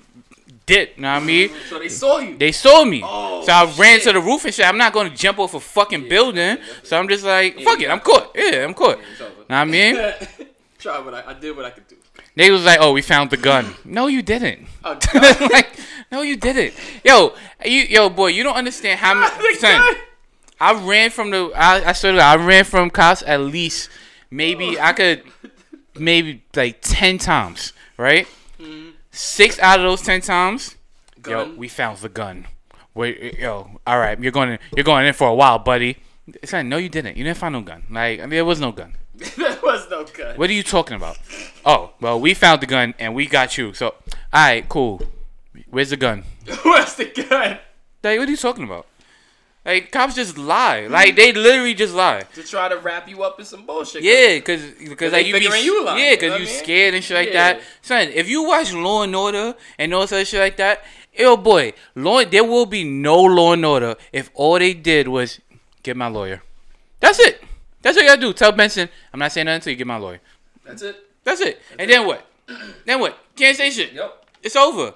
dipped. 0.69 0.99
Know 0.99 1.13
what 1.13 1.23
I 1.23 1.27
mean? 1.27 1.51
So 1.69 1.79
they 1.79 1.89
saw 1.89 2.19
you. 2.19 2.37
They 2.39 2.53
saw 2.53 2.85
me. 2.85 3.03
Oh, 3.05 3.43
so 3.45 3.53
I 3.53 3.65
ran 3.77 4.01
to 4.01 4.13
the 4.13 4.21
roof 4.21 4.45
and 4.45 4.55
shit. 4.55 4.67
I'm 4.67 4.79
not 4.79 4.93
gonna 4.93 5.11
jump 5.11 5.39
off 5.41 5.55
a 5.55 5.61
fucking 5.61 6.09
building. 6.09 6.59
So 6.85 6.97
I'm 6.99 7.09
just 7.09 7.25
like, 7.25 7.59
fuck 7.61 7.81
you 7.81 7.89
it, 7.89 7.91
I'm 7.91 8.01
caught. 8.01 8.31
Yeah, 8.37 8.65
I'm 8.65 8.75
caught. 8.75 8.99
Over. 8.99 9.03
Know 9.19 9.29
what 9.49 9.51
I 9.51 9.65
mean? 9.65 9.97
Try 10.79 11.01
what 11.01 11.15
I, 11.15 11.31
I 11.31 11.35
did 11.35 11.57
what 11.57 11.65
I 11.65 11.71
could 11.71 11.89
do. 11.89 11.97
They 12.37 12.53
was 12.53 12.65
like, 12.65 12.79
"Oh, 12.81 12.93
we 12.93 13.03
found 13.03 13.31
the 13.31 13.37
gun." 13.37 13.75
No, 13.85 14.07
you 14.07 14.23
didn't. 14.23 14.69
Oh, 14.85 14.93
a 15.15 15.49
like, 15.53 15.77
no, 16.13 16.23
you 16.23 16.37
didn't. 16.37 16.73
Yo, 17.05 17.35
you, 17.65 17.83
yo, 17.83 18.09
boy, 18.11 18.29
you 18.29 18.45
don't 18.45 18.55
understand 18.55 19.01
how. 19.01 19.29
Son. 19.59 19.97
I 20.61 20.73
ran 20.85 21.11
from 21.11 21.31
the. 21.31 21.51
I, 21.57 21.89
I 21.89 21.93
swear 21.93 22.13
to 22.13 22.19
God, 22.19 22.39
I 22.39 22.45
ran 22.45 22.65
from 22.65 22.91
cops 22.91 23.25
at 23.27 23.41
least 23.41 23.91
maybe 24.31 24.79
I 24.79 24.93
could 24.93 25.23
maybe 25.97 26.43
like 26.55 26.81
ten 26.81 27.19
times, 27.19 27.73
right? 27.97 28.29
Six 29.19 29.59
out 29.59 29.81
of 29.81 29.85
those 29.85 30.01
ten 30.01 30.21
times, 30.21 30.77
yo, 31.27 31.53
we 31.57 31.67
found 31.67 31.99
the 31.99 32.09
gun. 32.09 32.47
Wait, 32.95 33.37
yo, 33.37 33.69
all 33.85 33.99
right, 33.99 34.17
you're 34.21 34.31
going. 34.31 34.51
in, 34.51 34.59
You're 34.77 34.85
going 34.85 35.07
in 35.07 35.13
for 35.13 35.27
a 35.27 35.35
while, 35.35 35.59
buddy. 35.59 35.97
It's 36.41 36.53
like, 36.53 36.67
no, 36.67 36.77
you 36.77 36.89
didn't. 36.89 37.17
You 37.17 37.25
didn't 37.25 37.37
find 37.37 37.53
no 37.53 37.63
gun. 37.63 37.83
Like, 37.91 38.21
I 38.21 38.23
mean, 38.23 38.31
there 38.31 38.45
was 38.45 38.61
no 38.61 38.71
gun. 38.71 38.95
there 39.37 39.59
was 39.61 39.91
no 39.91 40.05
gun. 40.05 40.37
What 40.37 40.49
are 40.49 40.53
you 40.53 40.63
talking 40.63 40.95
about? 40.95 41.19
Oh, 41.67 41.91
well, 42.01 42.21
we 42.21 42.33
found 42.33 42.61
the 42.63 42.67
gun 42.67 42.95
and 43.01 43.13
we 43.13 43.27
got 43.27 43.59
you. 43.59 43.75
So, 43.75 43.87
all 43.89 43.95
right, 44.33 44.69
cool. 44.69 45.03
Where's 45.69 45.91
the 45.91 45.97
gun? 45.97 46.23
Where's 46.63 46.95
the 46.95 47.07
gun? 47.07 47.59
Like, 48.05 48.19
what 48.21 48.29
are 48.29 48.31
you 48.31 48.37
talking 48.37 48.63
about? 48.63 48.87
Like, 49.69 49.93
cops 49.93 50.15
just 50.15 50.39
lie. 50.39 50.85
Mm-hmm. 50.85 50.93
Like, 50.95 51.15
they 51.15 51.31
literally 51.35 51.75
just 51.75 51.93
lie. 51.95 52.23
To 52.33 52.43
try 52.43 52.71
to 52.71 52.79
wrap 52.79 53.07
you 53.07 53.23
up 53.23 53.39
in 53.39 53.45
some 53.45 53.67
bullshit. 53.67 54.03
Yeah, 54.03 54.39
cause, 54.41 54.63
cause 54.97 55.13
like 55.13 55.27
you 55.27 55.35
be, 55.35 55.41
you 55.41 55.85
lying, 55.85 56.01
yeah, 56.03 56.13
you 56.13 56.17
cause 56.17 56.23
know 56.23 56.27
you 56.27 56.33
what 56.33 56.49
I 56.49 56.53
mean? 56.53 56.65
scared 56.65 56.95
and 56.95 57.05
shit 57.05 57.15
like 57.19 57.27
Yeah. 57.29 57.53
that. 57.53 57.61
Son, 57.83 58.09
if 58.09 58.31
you 58.31 58.45
watch 58.45 58.73
Law 58.73 59.03
and 59.03 59.15
Order 59.15 59.55
and 59.79 59.93
all 59.93 60.07
such 60.07 60.29
shit 60.29 60.41
like 60.41 60.57
that, 60.57 60.83
yo 61.13 61.37
boy, 61.37 61.75
law 61.95 62.25
there 62.25 62.45
will 62.45 62.65
be 62.65 62.83
no 62.83 63.21
Law 63.23 63.53
and 63.53 63.67
Order 63.67 63.97
if 64.11 64.31
all 64.33 64.59
they 64.59 64.73
did 64.73 65.07
was 65.07 65.39
get 65.83 65.99
my 65.99 66.09
lawyer. 66.09 66.43
That's 67.01 67.19
it. 67.19 67.45
That's 67.83 67.95
what 67.95 68.05
you 68.05 68.09
gotta 68.09 68.21
do. 68.23 68.33
Tell 68.33 68.53
Benson, 68.53 68.89
I'm 69.13 69.21
not 69.21 69.33
saying 69.33 69.45
nothing 69.45 69.57
until 69.57 69.73
you 69.73 69.77
get 69.77 69.87
my 69.87 69.99
lawyer. 69.99 70.21
That's 70.65 70.81
it. 70.81 70.97
That's 71.25 71.43
it. 71.43 71.61
and 71.79 71.91
then 71.91 72.07
what? 72.07 72.27
then 72.87 73.01
what? 73.01 73.19
Can't 73.37 73.55
say 73.55 73.69
shit. 73.71 73.93
Yep. 73.93 74.25
It's 74.43 74.57
over. 74.57 74.95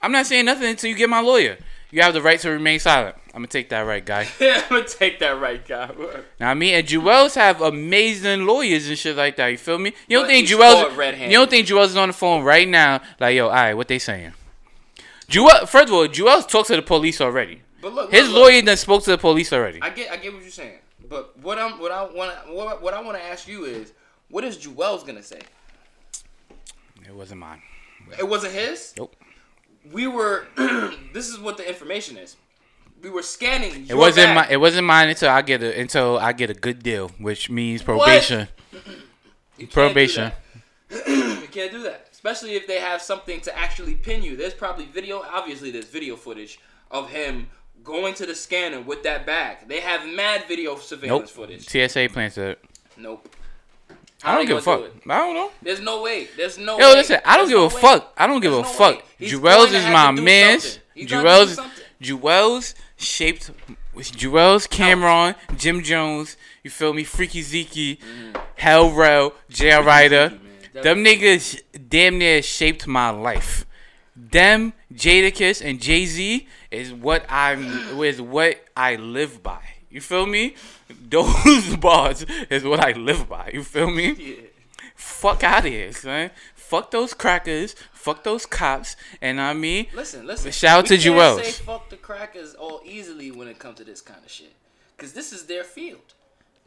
I'm 0.00 0.12
not 0.12 0.26
saying 0.26 0.44
nothing 0.44 0.70
until 0.70 0.88
you 0.88 0.94
get 0.94 1.10
my 1.10 1.20
lawyer. 1.20 1.58
You 1.90 2.02
have 2.02 2.14
the 2.14 2.22
right 2.22 2.38
to 2.38 2.50
remain 2.50 2.78
silent. 2.78 3.16
I'm 3.34 3.40
gonna 3.40 3.48
take 3.48 3.68
that 3.70 3.80
right, 3.80 4.06
guy. 4.06 4.28
I'm 4.40 4.62
gonna 4.68 4.84
take 4.86 5.18
that 5.18 5.40
right 5.40 5.66
guy. 5.66 5.90
Now 6.38 6.50
I 6.52 6.54
mean, 6.54 6.72
and 6.74 6.86
Juelz 6.86 7.34
have 7.34 7.60
amazing 7.60 8.46
lawyers 8.46 8.88
and 8.88 8.96
shit 8.96 9.16
like 9.16 9.34
that. 9.36 9.48
You 9.48 9.58
feel 9.58 9.76
me? 9.76 9.92
You 10.06 10.18
don't 10.18 10.26
But 10.26 10.30
think 10.30 10.48
Juelz? 10.48 11.26
You 11.26 11.32
don't 11.32 11.50
think 11.50 11.66
Juelz 11.66 11.86
is 11.86 11.96
on 11.96 12.10
the 12.10 12.12
phone 12.14 12.44
right 12.44 12.68
now? 12.68 13.00
Like, 13.18 13.34
yo, 13.34 13.46
all 13.48 13.52
right, 13.52 13.74
what 13.74 13.88
they 13.88 13.98
saying? 13.98 14.34
Jewel, 15.26 15.66
first 15.66 15.88
of 15.88 15.94
all, 15.94 16.06
Juelz 16.06 16.46
talked 16.48 16.68
to 16.68 16.76
the 16.76 16.82
police 16.82 17.20
already. 17.20 17.62
But 17.82 17.92
look, 17.92 18.12
His 18.12 18.28
look, 18.28 18.34
look. 18.36 18.42
lawyer 18.50 18.62
done 18.62 18.76
spoke 18.76 19.02
to 19.04 19.10
the 19.10 19.18
police 19.18 19.52
already. 19.52 19.82
I 19.82 19.90
get, 19.90 20.12
I 20.12 20.16
get 20.16 20.32
what 20.32 20.42
you're 20.42 20.50
saying. 20.52 20.78
But 21.08 21.36
what 21.40 21.58
I'm, 21.58 21.80
what 21.80 21.90
I 21.90 22.04
want, 22.04 22.32
what, 22.54 22.80
what 22.82 22.94
I 22.94 23.00
want 23.02 23.18
to 23.18 23.24
ask 23.24 23.48
you 23.48 23.64
is, 23.64 23.92
what 24.28 24.44
is 24.44 24.56
Juelz 24.58 25.04
gonna 25.04 25.22
say? 25.24 25.40
It 27.04 27.14
wasn't 27.14 27.40
mine. 27.40 27.62
It 28.18 28.28
wasn't 28.28 28.54
his. 28.54 28.94
Nope. 28.96 29.16
We 29.92 30.06
were. 30.06 30.46
this 31.12 31.28
is 31.28 31.38
what 31.38 31.56
the 31.56 31.68
information 31.68 32.16
is. 32.16 32.36
We 33.04 33.10
were 33.10 33.22
scanning. 33.22 33.86
It 33.86 33.94
wasn't 33.94 34.34
my. 34.34 34.48
It 34.48 34.56
wasn't 34.56 34.86
mine 34.86 35.10
until 35.10 35.28
I 35.28 35.42
get 35.42 35.62
a 35.62 35.78
until 35.78 36.16
I 36.18 36.32
get 36.32 36.48
a 36.48 36.54
good 36.54 36.82
deal, 36.82 37.08
which 37.18 37.50
means 37.50 37.82
probation. 37.82 38.48
Probation. 39.70 40.32
you 41.06 41.48
can't 41.52 41.70
do 41.70 41.82
that, 41.82 42.08
especially 42.12 42.54
if 42.54 42.66
they 42.66 42.80
have 42.80 43.02
something 43.02 43.40
to 43.42 43.56
actually 43.56 43.94
pin 43.94 44.22
you. 44.22 44.36
There's 44.36 44.54
probably 44.54 44.86
video. 44.86 45.22
Obviously, 45.22 45.70
there's 45.70 45.84
video 45.84 46.16
footage 46.16 46.58
of 46.90 47.10
him 47.10 47.48
going 47.84 48.14
to 48.14 48.24
the 48.26 48.34
scanner 48.34 48.80
with 48.80 49.02
that 49.02 49.26
bag. 49.26 49.68
They 49.68 49.80
have 49.80 50.08
mad 50.08 50.44
video 50.48 50.72
Nope. 50.72 50.82
surveillance 50.82 51.30
footage. 51.30 51.68
TSA 51.68 52.08
plans 52.10 52.38
it. 52.38 52.58
Nope. 52.96 53.28
How 54.22 54.32
I 54.32 54.36
don't 54.36 54.46
give 54.46 54.56
a 54.56 54.62
fuck. 54.62 54.80
do 54.80 55.10
I 55.10 55.18
don't 55.18 55.34
know. 55.34 55.50
There's 55.60 55.80
no 55.82 56.00
way. 56.02 56.28
There's 56.38 56.56
no 56.56 56.78
Yo, 56.78 56.88
way. 56.88 56.94
listen, 56.94 57.20
I 57.24 57.36
don't 57.36 57.48
There's 57.48 57.50
give 57.50 57.58
no 57.58 57.64
a 57.64 57.74
way. 57.74 57.98
fuck. 57.98 58.14
I 58.16 58.26
don't 58.26 58.40
give 58.40 58.52
There's 58.52 58.66
a 58.66 58.70
no 58.70 58.74
fuck. 58.78 59.02
Juelz 59.20 59.72
is 59.74 59.84
my 59.92 60.10
to 60.10 60.16
do 60.16 60.22
man's. 60.22 60.78
Something. 62.96 63.76
with 63.94 64.10
gonna 64.10 64.18
do 64.18 64.18
Juelz, 64.18 64.62
something. 64.64 64.66
Juelz 64.66 64.66
shaped. 64.66 64.66
Juelz, 64.66 64.66
Cam'ron, 64.66 65.34
Jim 65.56 65.82
Jones. 65.82 66.36
You 66.62 66.70
feel 66.70 66.92
me? 66.92 67.04
Freaky 67.04 67.42
Zeke, 67.42 68.00
Hell 68.56 68.90
Rell, 68.90 69.32
J.R. 69.48 69.74
Writer. 69.82 70.30
man. 70.30 70.82
Them 70.82 71.04
niggas 71.04 71.60
damn 71.88 72.18
near 72.18 72.42
shaped 72.42 72.86
my 72.86 73.10
life. 73.10 73.66
Them 74.16 74.72
Jadakiss 74.92 75.64
and 75.64 75.80
Jay 75.80 76.06
Z 76.06 76.46
is 76.70 76.92
what 76.92 77.24
I'm 77.28 78.00
is 78.02 78.20
what 78.20 78.64
I 78.76 78.96
live 78.96 79.42
by. 79.42 79.60
You 79.90 80.00
feel 80.00 80.26
me? 80.26 80.54
Those 81.08 81.76
bars 81.76 82.24
is 82.50 82.64
what 82.64 82.80
I 82.80 82.92
live 82.92 83.28
by. 83.28 83.50
You 83.52 83.62
feel 83.62 83.90
me? 83.90 84.12
Yeah. 84.12 84.34
Fuck 84.94 85.44
out 85.44 85.66
of 85.66 85.72
here, 85.72 85.92
son. 85.92 86.30
Fuck 86.54 86.90
those 86.90 87.14
crackers. 87.14 87.74
Fuck 88.04 88.22
those 88.22 88.44
cops. 88.44 88.96
And 89.22 89.40
I 89.40 89.54
mean, 89.54 89.86
Listen, 89.94 90.26
listen. 90.26 90.52
Shout 90.52 90.80
out 90.80 90.86
to 90.88 90.98
can't 90.98 91.16
Juelz. 91.16 91.42
say 91.42 91.52
fuck 91.52 91.88
the 91.88 91.96
crackers 91.96 92.52
all 92.52 92.82
easily 92.84 93.30
when 93.30 93.48
it 93.48 93.58
comes 93.58 93.78
to 93.78 93.84
this 93.84 94.02
kind 94.02 94.20
of 94.22 94.30
shit. 94.30 94.52
Cause 94.98 95.14
this 95.14 95.32
is 95.32 95.46
their 95.46 95.64
field, 95.64 96.12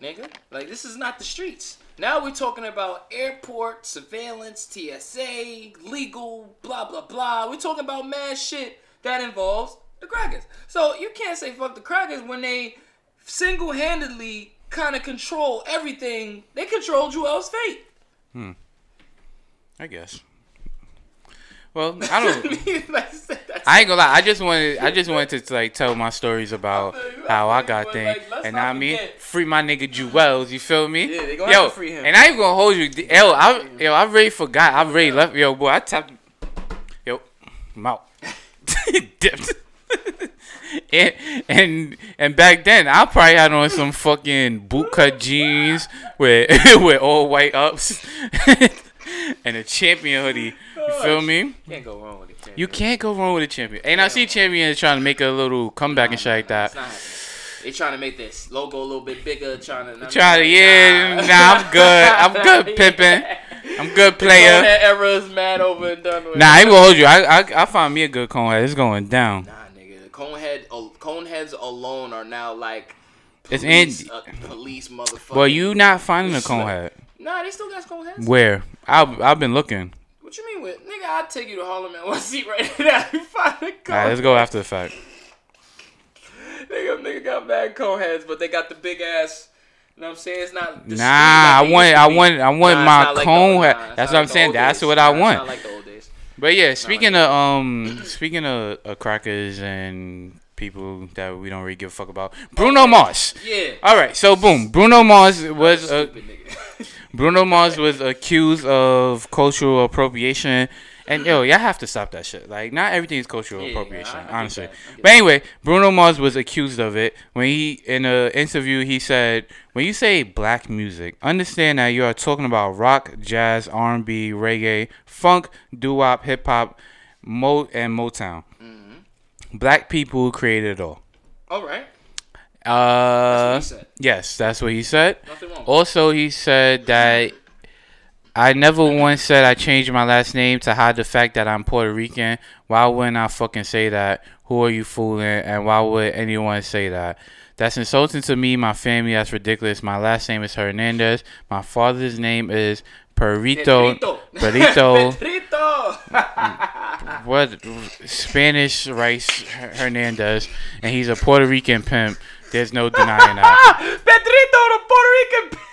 nigga. 0.01 0.32
Like 0.50 0.67
this 0.67 0.84
is 0.84 0.98
not 0.98 1.20
the 1.20 1.24
streets. 1.24 1.77
Now 2.00 2.24
we're 2.24 2.34
talking 2.34 2.65
about 2.65 3.06
airport 3.12 3.86
surveillance, 3.86 4.62
TSA, 4.67 5.74
legal, 5.84 6.56
blah 6.63 6.89
blah 6.89 7.06
blah. 7.06 7.48
We're 7.48 7.58
talking 7.60 7.84
about 7.84 8.10
mad 8.10 8.36
shit 8.39 8.79
that 9.03 9.22
involves 9.22 9.77
the 10.00 10.08
crackers. 10.08 10.41
So 10.67 10.96
you 10.96 11.12
can't 11.13 11.38
say 11.38 11.51
fuck 11.51 11.75
the 11.75 11.82
crackers 11.82 12.24
when 12.24 12.41
they 12.41 12.77
single-handedly 13.25 14.53
kind 14.72 14.96
of 14.96 15.03
control 15.03 15.63
everything. 15.67 16.46
They 16.56 16.65
control 16.65 17.12
Juelz 17.12 17.51
fate. 17.51 17.86
Hmm. 18.34 18.51
I 19.79 19.86
guess. 19.86 20.20
Well, 21.78 21.96
I 22.12 22.20
don't. 22.24 22.44
Like 22.90 23.06
I 23.06 23.12
said, 23.12 23.40
that's- 23.48 23.64
I 23.68 23.80
ain't 23.82 23.88
gonna 23.88 24.00
lie. 24.02 24.14
I 24.16 24.22
just 24.22 24.42
wanted. 24.42 24.80
I 24.80 24.90
just 24.90 25.10
wanted 25.16 25.46
to 25.46 25.54
like 25.54 25.76
tell 25.76 25.94
my 25.94 26.10
stories 26.10 26.52
about 26.52 26.96
I 26.96 27.00
feel 27.02 27.12
you, 27.20 27.26
I 27.26 27.32
how 27.34 27.50
I 27.50 27.62
got 27.62 27.94
things, 27.94 28.18
like, 28.32 28.46
and 28.46 28.58
I 28.58 28.74
mean, 28.74 28.98
forget- 28.98 29.22
free 29.22 29.46
my 29.46 29.62
nigga 29.62 29.88
Juelz. 29.88 30.50
You 30.50 30.60
feel 30.60 30.88
me? 30.88 31.06
Yeah, 31.06 31.26
they 31.28 31.36
gonna 31.38 31.52
yo, 31.52 31.62
have 31.62 31.70
to 31.70 31.76
free 31.76 31.92
him. 31.92 32.04
and 32.04 32.16
I 32.18 32.26
ain't 32.30 32.38
gonna 32.38 32.56
hold 32.56 32.76
you. 32.78 32.86
Yo, 32.86 33.30
I 33.32 33.68
yo, 33.80 33.94
I 33.94 34.04
really 34.06 34.32
forgot. 34.32 34.74
I 34.74 34.90
really 34.92 35.12
left. 35.12 35.36
Yo, 35.36 35.54
boy, 35.54 35.70
I 35.70 35.80
tapped. 35.80 36.14
Yo, 37.06 37.22
I'm 37.76 37.86
out. 37.86 38.08
Dipped. 39.20 39.54
and 40.92 41.14
and 41.48 41.98
and 42.18 42.36
back 42.36 42.64
then, 42.64 42.88
I 42.88 43.06
probably 43.06 43.36
had 43.36 43.54
on 43.54 43.70
some 43.70 43.92
fucking 43.92 44.68
bootcut 44.68 45.20
jeans 45.20 45.88
with 46.18 46.50
with 46.82 47.00
all 47.02 47.30
white 47.30 47.54
ups 47.54 48.04
and 49.46 49.58
a 49.58 49.64
champion 49.64 50.24
hoodie. 50.26 50.56
You 50.88 51.01
feel 51.03 51.22
me? 51.22 51.53
Can't 51.67 51.84
go 51.86 52.00
wrong 52.00 52.20
with 52.22 52.29
it. 52.32 52.38
Champion. 52.38 52.58
You 52.60 52.67
can't 52.67 53.00
go 53.00 53.13
wrong 53.13 53.34
with 53.34 53.44
a 53.44 53.48
champion. 53.48 53.82
And 53.86 54.00
I 54.01 54.08
see 54.08 54.25
champions 54.25 54.77
trying 54.79 54.98
to 54.98 55.03
make 55.03 55.22
a 55.22 55.27
little 55.27 55.72
comeback 55.72 56.12
and 56.12 56.20
shit 56.20 56.29
like 56.32 56.39
It's 56.46 56.50
that. 56.50 56.75
not 56.75 56.84
happening. 56.86 57.01
They 57.63 57.72
trying 57.72 57.91
to 57.94 57.98
make 57.98 58.17
this 58.17 58.50
logo 58.51 58.77
a 58.77 58.84
little 58.84 59.01
bit 59.01 59.25
bigger. 59.25 59.58
Trying 59.58 60.00
to 60.00 60.08
Try 60.08 60.38
to, 60.38 60.46
yeah, 60.46 61.15
nah, 61.15 61.60
I'm 61.65 61.72
good. 61.72 62.08
I'm 62.08 62.44
good 62.65 62.75
pimping. 62.77 63.24
I'm 63.79 63.94
good 63.94 64.17
player. 64.17 64.62
That 64.62 64.84
era 64.84 65.08
is 65.15 65.29
mad 65.34 65.60
over 65.60 65.91
and 65.91 66.03
done 66.03 66.24
with. 66.25 66.38
Nah, 66.38 66.46
I 66.50 66.60
ain't 66.62 66.70
gonna 66.70 66.82
hold 66.82 66.96
you. 66.98 67.06
I 67.06 67.39
I, 67.39 67.63
I 67.63 67.65
find 67.65 67.94
me 67.94 68.03
a 68.03 68.08
good 68.08 68.29
cone 68.29 68.51
head. 68.51 68.63
It's 68.63 68.74
going 68.74 69.08
down. 69.08 69.46
Nah, 69.46 69.51
nigga. 69.77 70.03
The 70.03 70.10
conehead, 70.10 70.65
uh, 70.72 70.89
coneheads 71.00 71.53
alone 71.60 72.13
are 72.13 72.24
now 72.24 72.53
like. 72.53 72.96
It's 73.50 73.63
Police, 73.63 74.01
in- 74.03 74.12
uh, 74.12 74.22
police 74.48 74.88
motherfucker. 74.89 75.36
Well, 75.36 75.48
you 75.48 75.74
not 75.75 76.00
finding 76.01 76.36
a 76.36 76.41
cone 76.41 76.67
head. 76.67 76.91
Nah, 77.20 77.44
they 77.44 77.51
still 77.51 77.70
got 77.70 77.84
coneheads. 77.88 78.27
Where? 78.27 78.63
I've 78.88 79.20
I've 79.22 79.39
been 79.39 79.53
looking. 79.53 79.94
What 80.38 80.46
you 80.48 80.56
mean 80.56 80.63
with 80.63 80.77
nigga? 80.86 81.06
I'll 81.10 81.27
take 81.27 81.50
you 81.50 81.56
to 81.56 81.65
Harlem 81.65 81.96
and 81.96 82.06
one 82.06 82.20
seat 82.20 82.46
right 82.48 82.72
now. 82.79 83.06
You 83.12 83.24
find 83.24 83.56
a 83.56 83.72
cone. 83.72 83.74
All 83.89 83.96
right, 83.96 84.08
let's 84.10 84.22
go 84.22 84.36
after 84.36 84.60
the 84.60 84.63
fact. 84.63 84.94
Nigga, 86.70 87.01
nigga 87.01 87.24
got 87.24 87.48
bad 87.48 87.75
coneheads, 87.75 88.27
but 88.27 88.38
they 88.39 88.48
got 88.48 88.70
the 88.70 88.75
big 88.75 89.01
ass. 89.01 89.50
You 89.96 90.01
know 90.01 90.08
what 90.10 90.12
I'm 90.12 90.17
saying? 90.20 90.44
It's 90.44 90.53
not. 90.53 90.88
the 90.88 90.96
Nah, 90.96 91.03
I 91.06 91.62
like 91.62 91.72
want 91.72 91.96
I 91.96 92.08
want 92.08 92.39
I 92.39 92.50
want 92.50 92.77
Nah, 92.79 92.86
my 92.86 93.12
like 93.12 93.24
cone 93.24 93.63
head. 93.63 93.78
nah, 93.78 93.95
That's 93.95 94.12
what 94.13 94.19
I'm 94.19 94.28
saying. 94.28 94.52
That's 94.52 94.80
days. 94.80 94.88
what 94.88 94.95
Nah, 94.95 95.08
I 95.08 95.12
it's 95.12 95.19
want. 95.21 95.47
like 95.47 95.63
the 95.63 95.73
old 95.73 95.86
days. 95.86 96.10
But 96.38 96.56
yeah, 96.56 96.73
speaking 96.76 97.15
of 97.15 97.32
um, 97.32 98.02
speaking 98.04 98.45
of, 98.45 98.78
of 98.86 99.00
crackers 99.00 99.60
and 99.60 100.39
people 100.56 101.08
that 101.15 101.36
we 101.38 101.50
don't 101.50 101.63
really 101.63 101.76
give 101.76 101.89
a 101.89 101.91
fuck 101.91 102.10
about, 102.10 102.34
Bruno 102.54 102.86
Mars. 102.86 103.34
Yeah. 103.43 103.71
All 103.82 103.95
right, 103.95 104.15
so 104.15 104.36
boom, 104.36 104.67
Bruno 104.67 105.04
Mars 105.04 105.41
was 105.43 105.91
uh, 105.91 106.08
nigga. 106.08 106.27
Bruno 107.13 107.46
Mars 107.46 107.78
was 107.78 108.02
accused 108.02 108.65
of 108.65 109.30
cultural 109.32 109.84
appropriation, 109.86 110.67
and 111.08 111.26
yo, 111.26 111.41
y'all 111.41 111.58
have 111.58 111.78
to 111.80 111.88
stop 111.88 112.12
that 112.12 112.26
shit. 112.26 112.50
Like, 112.50 112.74
not 112.74 112.93
everything 112.93 113.17
is 113.17 113.28
cultural 113.28 113.62
Yeah, 113.62 113.70
appropriation, 113.70 114.17
I 114.17 114.39
honestly. 114.39 114.65
that, 114.65 114.72
I 114.72 114.96
get 114.96 115.02
But 115.04 115.12
anyway, 115.12 115.41
Bruno 115.63 115.89
Mars 115.89 116.20
was 116.20 116.36
accused 116.36 116.80
of 116.80 116.98
it 116.98 117.15
when 117.34 117.48
he 117.48 117.82
in 117.86 118.06
an 118.06 118.32
interview 118.32 118.84
he 118.84 119.00
said, 119.00 119.46
"When 119.74 119.86
you 119.86 119.93
say 119.93 120.24
black 120.24 120.70
music, 120.70 121.15
understand 121.22 121.80
that 121.80 121.88
you 121.89 122.04
are 122.04 122.13
talking 122.13 122.46
about 122.46 122.72
rock, 122.72 123.13
jazz, 123.20 123.67
R&B, 123.70 124.32
reggae, 124.32 124.89
funk, 125.06 125.50
doo-wop, 125.78 126.26
hip 126.26 126.46
hop, 126.46 126.78
mo 127.22 127.70
and 127.74 127.98
Motown. 127.98 128.43
Mm-hmm. 128.62 129.58
Black 129.58 129.89
people 129.89 130.32
created 130.32 130.80
it 130.80 130.82
all." 130.82 131.02
All 131.50 131.65
right. 131.65 131.86
Uh, 132.67 133.56
he 133.56 133.62
said. 133.62 133.88
yes, 133.99 134.38
that's 134.38 134.62
what 134.62 134.71
he 134.71 134.84
said. 134.84 135.17
Nothing 135.27 135.49
wrong. 135.49 135.63
Also, 135.65 136.12
he 136.12 136.30
said 136.30 136.86
that 136.88 137.32
I 138.36 138.53
never 138.53 138.86
once 138.86 139.23
said 139.23 139.43
I 139.43 139.56
changed 139.56 139.91
my 139.91 140.03
last 140.03 140.36
name 140.36 140.60
to 140.60 140.75
hide 140.75 140.95
the 140.95 141.03
fact 141.03 141.34
that 141.36 141.47
I'm 141.47 141.63
Puerto 141.63 141.91
Rican. 141.91 142.38
Why 142.67 142.86
wouldn't 142.86 143.17
I 143.17 143.27
fucking 143.30 143.63
say 143.63 143.89
that? 143.89 144.23
Who 144.45 144.63
are 144.63 144.69
you 144.69 144.84
fooling? 144.84 145.25
And 145.25 145.65
why 145.65 145.82
would 145.82 146.13
anyone 146.13 146.62
say 146.62 146.89
that? 146.89 147.17
That's 147.56 147.77
insulting 147.77 148.21
to 148.21 148.36
me, 148.36 148.56
my 148.56 148.73
family. 148.73 149.13
That's 149.13 149.34
ridiculous. 149.34 149.82
My 149.82 149.97
last 149.97 150.30
name 150.30 150.43
is 150.43 150.53
Hernandez. 150.53 151.23
My 151.49 151.63
father's 151.63 152.19
name 152.19 152.51
is 152.51 152.84
Perito. 153.15 153.97
Perito. 154.36 155.17
Pedrito. 155.17 155.97
what 157.25 157.60
Spanish 158.06 158.88
rice 158.88 159.41
Hernandez, 159.41 160.47
and 160.84 160.93
he's 160.93 161.10
a 161.10 161.15
Puerto 161.15 161.47
Rican 161.47 161.82
pimp. 161.82 162.19
There's 162.52 162.72
no 162.74 162.90
denying 162.90 163.36
that. 163.36 163.78
Pedrito, 164.06 164.62
the 164.74 164.80
Puerto 164.88 165.10
Rican. 165.18 165.60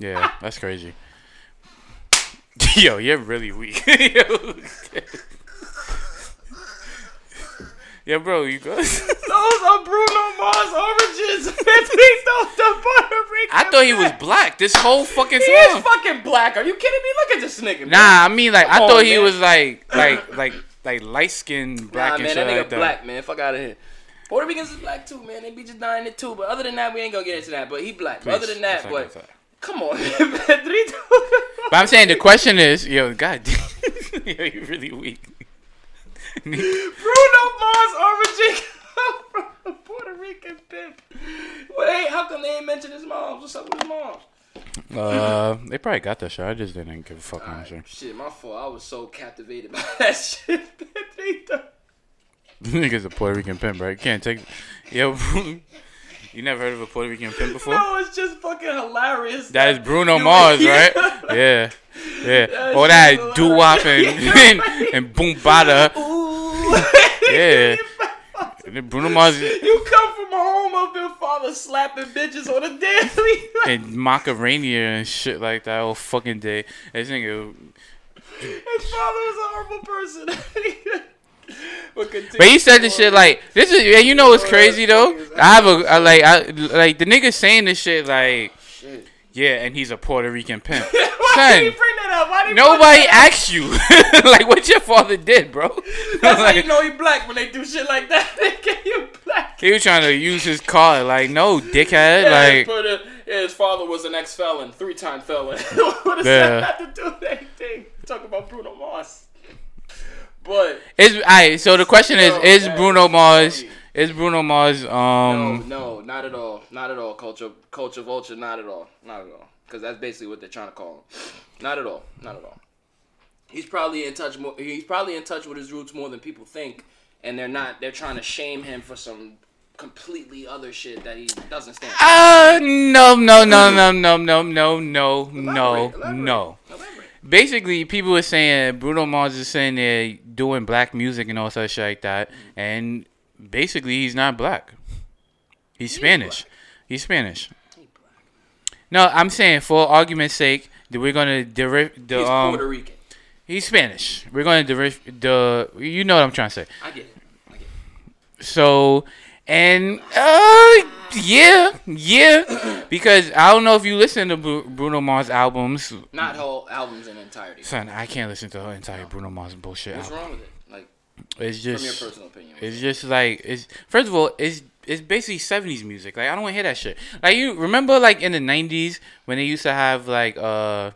Yeah, 0.00 0.30
that's 0.40 0.58
crazy. 0.60 0.92
Yo, 2.76 2.98
you're 2.98 3.18
really 3.18 3.50
weak. 3.50 3.82
Yeah, 8.06 8.16
bro, 8.18 8.44
you 8.44 8.58
go. 8.58 8.74
Those 8.74 9.02
are 9.02 9.84
Bruno 9.84 10.22
Mars 10.38 10.72
origins. 10.72 11.46
Pedrito, 11.52 12.36
the 12.56 12.80
Puerto 12.80 13.20
Rican. 13.30 13.52
I 13.52 13.68
thought 13.70 13.84
he 13.84 13.92
was 13.92 14.12
black 14.18 14.56
this 14.56 14.74
whole 14.74 15.04
fucking 15.04 15.40
He 15.40 15.44
is 15.44 15.82
fucking 15.82 16.22
black. 16.22 16.56
Are 16.56 16.62
you 16.64 16.74
kidding 16.74 17.00
me? 17.02 17.10
Look 17.18 17.36
at 17.36 17.40
this 17.42 17.60
nigga. 17.60 17.80
man. 17.80 17.90
Nah, 17.90 18.24
I 18.24 18.28
mean 18.28 18.52
like 18.52 18.66
I 18.68 18.78
Come 18.78 18.88
thought 18.88 18.98
on, 19.00 19.04
he 19.04 19.18
was 19.18 19.38
like 19.38 19.84
like 19.94 20.36
like 20.36 20.54
like 20.84 21.02
light 21.02 21.30
skinned 21.32 21.92
black 21.92 22.10
Nah, 22.10 22.14
and 22.14 22.22
man, 22.24 22.34
shit 22.34 22.36
that 22.36 22.46
uh, 22.46 22.50
nigga 22.50 22.58
like 22.58 22.68
that. 22.70 22.76
black, 22.78 23.04
man. 23.06 23.22
Fuck 23.22 23.40
out 23.40 23.54
of 23.54 23.60
here. 23.60 23.76
Puerto 24.28 24.46
Ricans 24.46 24.70
is 24.70 24.76
black 24.76 25.06
too, 25.06 25.22
man. 25.22 25.42
They 25.42 25.50
be 25.50 25.64
just 25.64 25.80
dying 25.80 26.06
it 26.06 26.18
too. 26.18 26.34
But 26.34 26.48
other 26.48 26.62
than 26.62 26.76
that, 26.76 26.92
we 26.92 27.00
ain't 27.00 27.12
gonna 27.12 27.24
get 27.24 27.38
into 27.38 27.50
that. 27.52 27.70
But 27.70 27.82
he 27.82 27.92
black. 27.92 28.24
But 28.24 28.34
other 28.34 28.46
than 28.46 28.60
that, 28.62 28.82
fuck 28.82 28.92
what? 28.92 29.14
that. 29.14 29.30
Come 29.60 29.82
on, 29.82 29.96
man. 29.98 30.38
Pedrito. 30.38 30.96
But 31.70 31.76
I'm 31.76 31.86
saying 31.86 32.08
the 32.08 32.16
question 32.16 32.58
is, 32.58 32.86
yo, 32.86 33.14
God, 33.14 33.46
yo, 34.26 34.44
you 34.44 34.64
really 34.68 34.92
weak. 34.92 35.22
Bruno 36.44 37.42
Mars 37.60 37.94
origin 38.00 38.62
come 38.94 39.22
from 39.32 39.44
a 39.66 39.72
Puerto 39.72 40.14
Rican 40.14 40.56
pimp. 40.68 41.00
What 41.74 41.88
ain't? 41.88 42.10
How 42.10 42.28
come 42.28 42.42
they 42.42 42.56
ain't 42.56 42.66
mention 42.66 42.92
his 42.92 43.04
moms? 43.04 43.40
What's 43.40 43.56
up 43.56 43.64
with 43.64 43.80
his 43.80 43.88
moms? 43.88 44.22
Uh, 44.94 45.56
they 45.68 45.78
probably 45.78 46.00
got 46.00 46.18
that 46.20 46.30
shit. 46.30 46.44
I 46.44 46.54
just 46.54 46.74
didn't 46.74 47.06
give 47.06 47.18
a 47.18 47.20
fuck 47.20 47.46
honestly. 47.48 47.82
Shit, 47.86 48.14
my 48.14 48.30
fault. 48.30 48.56
I 48.56 48.66
was 48.68 48.82
so 48.82 49.06
captivated 49.06 49.72
by 49.72 49.84
that 49.98 50.12
shit, 50.12 50.60
Pedrito. 50.78 51.62
Nigga's 52.62 53.04
a 53.04 53.10
Puerto 53.10 53.36
Rican 53.36 53.56
pimp, 53.58 53.80
right? 53.80 53.98
Can't 53.98 54.22
take. 54.22 54.40
Yo, 54.90 55.16
you 56.32 56.42
never 56.42 56.60
heard 56.62 56.72
of 56.72 56.80
a 56.80 56.86
Puerto 56.86 57.08
Rican 57.08 57.30
pimp 57.32 57.52
before? 57.52 57.74
No, 57.74 57.96
it's 57.98 58.16
just 58.16 58.38
fucking 58.38 58.68
hilarious. 58.68 59.50
That 59.50 59.68
is 59.70 59.78
Bruno 59.78 60.18
Mars, 60.18 60.58
right? 60.64 60.92
Yeah, 61.30 61.70
yeah. 62.24 62.46
That 62.46 62.74
All 62.74 62.88
that 62.88 63.34
doo 63.36 63.54
wop 63.54 63.84
and, 63.86 64.06
and, 64.36 64.60
and 64.94 65.12
boom 65.12 65.36
bada. 65.36 65.96
Ooh. 65.96 66.74
Yeah. 67.32 67.76
Bruno 68.82 69.08
Mars 69.08 69.40
You 69.40 69.84
come 69.88 70.14
from 70.14 70.32
a 70.32 70.36
home 70.36 70.74
of 70.74 70.94
your 70.94 71.10
father 71.16 71.54
slapping 71.54 72.04
bitches 72.06 72.48
on 72.54 72.62
a 72.64 72.78
daily. 72.78 73.48
and 73.66 73.94
Macarena 73.94 74.66
and 74.98 75.06
shit 75.08 75.40
like 75.40 75.64
that 75.64 75.80
all 75.80 75.94
fucking 75.94 76.40
day. 76.40 76.64
This 76.92 77.08
nigga. 77.08 77.54
His 78.40 78.62
father 78.62 79.20
was 79.20 79.36
a 79.36 79.48
horrible 79.48 79.78
person. 79.86 80.28
But, 81.94 82.12
he 82.42 82.58
said 82.58 82.78
this 82.78 82.96
shit 82.96 83.12
like 83.12 83.42
this 83.54 83.70
is. 83.72 84.04
You 84.04 84.14
know 84.14 84.28
what's 84.30 84.44
crazy 84.44 84.86
though? 84.86 85.18
I 85.36 85.54
have 85.54 85.66
a 85.66 85.84
I, 85.90 85.98
like 85.98 86.22
I 86.22 86.38
like 86.76 86.98
the 86.98 87.06
nigga 87.06 87.32
saying 87.32 87.64
this 87.64 87.78
shit 87.78 88.06
like. 88.06 88.52
Oh, 88.84 89.00
yeah, 89.38 89.62
and 89.64 89.76
he's 89.76 89.90
a 89.92 89.96
Puerto 89.96 90.30
Rican 90.30 90.60
pimp. 90.60 90.84
Why 90.92 91.32
Son, 91.34 91.52
did 91.52 91.72
he 91.72 91.78
bring 91.78 91.96
that 91.96 92.22
up? 92.22 92.30
Why 92.30 92.46
did 92.46 92.56
Nobody 92.56 93.02
asked 93.06 93.52
you 93.52 93.68
like 94.24 94.48
what 94.48 94.68
your 94.68 94.80
father 94.80 95.16
did, 95.16 95.52
bro. 95.52 95.68
That's 96.22 96.40
how 96.40 96.50
you 96.50 96.64
know 96.64 96.82
he 96.82 96.90
black 96.90 97.28
when 97.28 97.36
they 97.36 97.48
do 97.50 97.64
shit 97.64 97.88
like 97.88 98.08
that. 98.08 98.36
They 98.40 98.56
get 98.62 98.84
you 98.84 99.08
black. 99.24 99.60
he 99.60 99.70
was 99.70 99.82
trying 99.82 100.02
to 100.02 100.12
use 100.12 100.42
his 100.42 100.60
card. 100.60 101.06
Like, 101.06 101.30
no, 101.30 101.60
dickhead. 101.60 102.24
Yeah, 102.24 102.30
like, 102.30 102.68
a, 102.68 103.00
yeah, 103.26 103.42
his 103.42 103.54
father 103.54 103.86
was 103.86 104.04
an 104.04 104.14
ex 104.14 104.34
felon, 104.34 104.72
three 104.72 104.94
time 104.94 105.20
felon. 105.20 105.58
what 105.58 106.16
does 106.16 106.26
Yeah. 106.26 106.60
that 106.60 106.80
have 106.80 106.94
to 106.94 107.00
do 107.00 107.04
with 107.04 107.22
anything? 107.22 107.86
Talk 108.06 108.24
about 108.24 108.48
Bruno 108.48 108.74
Mars. 108.74 109.27
But 110.48 110.80
is 110.96 111.16
alright. 111.16 111.60
So 111.60 111.76
the 111.76 111.84
question 111.84 112.18
is: 112.18 112.34
Is 112.42 112.68
Bruno 112.74 113.06
Mars? 113.06 113.64
Is 113.92 114.12
Bruno 114.12 114.42
Mars? 114.42 114.82
Um, 114.86 115.68
no, 115.68 116.00
not 116.00 116.24
at 116.24 116.34
all, 116.34 116.62
not 116.70 116.90
at 116.90 116.98
all. 116.98 117.12
Culture, 117.14 117.50
culture 117.70 118.00
vulture, 118.02 118.34
not 118.34 118.58
at 118.58 118.64
all, 118.64 118.88
not 119.04 119.20
at 119.20 119.26
all. 119.26 119.48
Because 119.66 119.82
that's 119.82 119.98
basically 119.98 120.28
what 120.28 120.40
they're 120.40 120.48
trying 120.48 120.68
to 120.68 120.72
call 120.72 120.94
him. 120.94 121.18
Not 121.60 121.78
at 121.78 121.86
all, 121.86 122.02
not 122.22 122.36
at 122.36 122.44
all. 122.44 122.58
He's 123.48 123.66
probably 123.66 124.06
in 124.06 124.14
touch 124.14 124.38
more. 124.38 124.54
He's 124.56 124.84
probably 124.84 125.16
in 125.16 125.24
touch 125.24 125.46
with 125.46 125.58
his 125.58 125.70
roots 125.70 125.92
more 125.92 126.08
than 126.08 126.20
people 126.20 126.46
think, 126.46 126.86
and 127.22 127.38
they're 127.38 127.46
not. 127.48 127.80
They're 127.82 127.92
trying 127.92 128.16
to 128.16 128.22
shame 128.22 128.62
him 128.62 128.80
for 128.80 128.96
some 128.96 129.34
completely 129.76 130.46
other 130.46 130.72
shit 130.72 131.04
that 131.04 131.18
he 131.18 131.26
doesn't 131.50 131.74
stand. 131.74 131.92
for. 131.92 132.04
uh, 132.04 132.58
no, 132.62 133.14
no, 133.14 133.44
no, 133.44 133.70
no, 133.70 133.92
no, 133.92 134.16
no, 134.16 134.42
no, 134.42 134.80
no, 134.80 135.30
no, 135.30 135.88
no. 136.12 136.58
Basically, 137.26 137.84
people 137.84 138.12
were 138.12 138.22
saying 138.22 138.78
Bruno 138.78 139.06
Mars 139.06 139.34
is 139.36 139.48
saying 139.48 139.74
they're 139.74 140.12
doing 140.34 140.64
black 140.64 140.94
music 140.94 141.28
and 141.28 141.38
all 141.38 141.50
such 141.50 141.72
shit 141.72 141.84
like 141.84 142.02
that, 142.02 142.30
and 142.56 143.06
basically 143.50 144.02
he's 144.02 144.14
not 144.14 144.38
black. 144.38 144.72
He's 145.72 145.94
Spanish. 145.94 146.42
black. 146.42 146.52
He's 146.86 147.02
Spanish. 147.02 147.50
He. 147.76 147.88
No, 148.90 149.06
I'm 149.12 149.30
saying 149.30 149.60
for 149.60 149.88
argument's 149.88 150.34
sake 150.34 150.70
that 150.90 151.00
we're 151.00 151.12
gonna 151.12 151.44
derive 151.44 151.92
the 152.06 152.18
He's 152.18 152.28
um. 152.28 152.50
Puerto 152.50 152.68
Rican. 152.68 152.94
He's 153.44 153.66
Spanish. 153.66 154.26
We're 154.32 154.44
gonna 154.44 154.64
derive 154.64 155.00
the. 155.06 155.70
You 155.78 156.04
know 156.04 156.16
what 156.16 156.22
I'm 156.22 156.32
trying 156.32 156.50
to 156.50 156.54
say. 156.54 156.66
I 156.82 156.90
get 156.90 157.06
it. 157.06 157.16
I 157.48 157.52
get 157.52 157.62
it. 157.62 158.44
So, 158.44 159.04
and 159.48 160.00
uh, 160.14 160.74
yeah, 161.16 161.72
yeah, 161.86 162.84
because 162.90 163.32
I 163.32 163.52
don't 163.52 163.64
know 163.64 163.74
if 163.76 163.84
you 163.84 163.96
listen 163.96 164.28
to 164.28 164.36
Bruno 164.36 165.00
Mars 165.00 165.30
albums. 165.30 165.92
Not 166.12 166.36
whole 166.36 166.68
albums 166.70 167.06
in 167.06 167.16
entirety. 167.16 167.62
Son, 167.62 167.88
I 167.88 168.06
can't 168.06 168.28
listen 168.30 168.50
to 168.50 168.60
her 168.60 168.72
entire 168.72 169.06
Bruno 169.06 169.30
Mars 169.30 169.54
bullshit. 169.54 169.96
What's 169.96 170.10
album. 170.10 170.22
wrong 170.24 170.32
with 170.32 170.42
it? 170.42 170.50
Like 170.70 170.88
It's 171.38 171.62
from 171.62 171.70
your 171.70 171.78
just, 171.78 172.02
personal 172.02 172.28
opinion. 172.28 172.56
it's 172.60 172.78
just 172.78 173.04
like 173.04 173.40
it's. 173.44 173.66
First 173.88 174.08
of 174.08 174.14
all, 174.14 174.30
it's 174.38 174.62
it's 174.86 175.00
basically 175.00 175.38
'70s 175.38 175.82
music. 175.82 176.16
Like 176.16 176.28
I 176.28 176.34
don't 176.34 176.42
want 176.42 176.50
to 176.52 176.54
hear 176.54 176.62
that 176.64 176.76
shit. 176.76 176.98
Like 177.22 177.36
you 177.36 177.54
remember, 177.54 177.98
like 177.98 178.20
in 178.22 178.32
the 178.32 178.38
'90s 178.38 179.00
when 179.24 179.38
they 179.38 179.44
used 179.44 179.62
to 179.62 179.72
have 179.72 180.06
like 180.08 180.36
uh. 180.36 180.90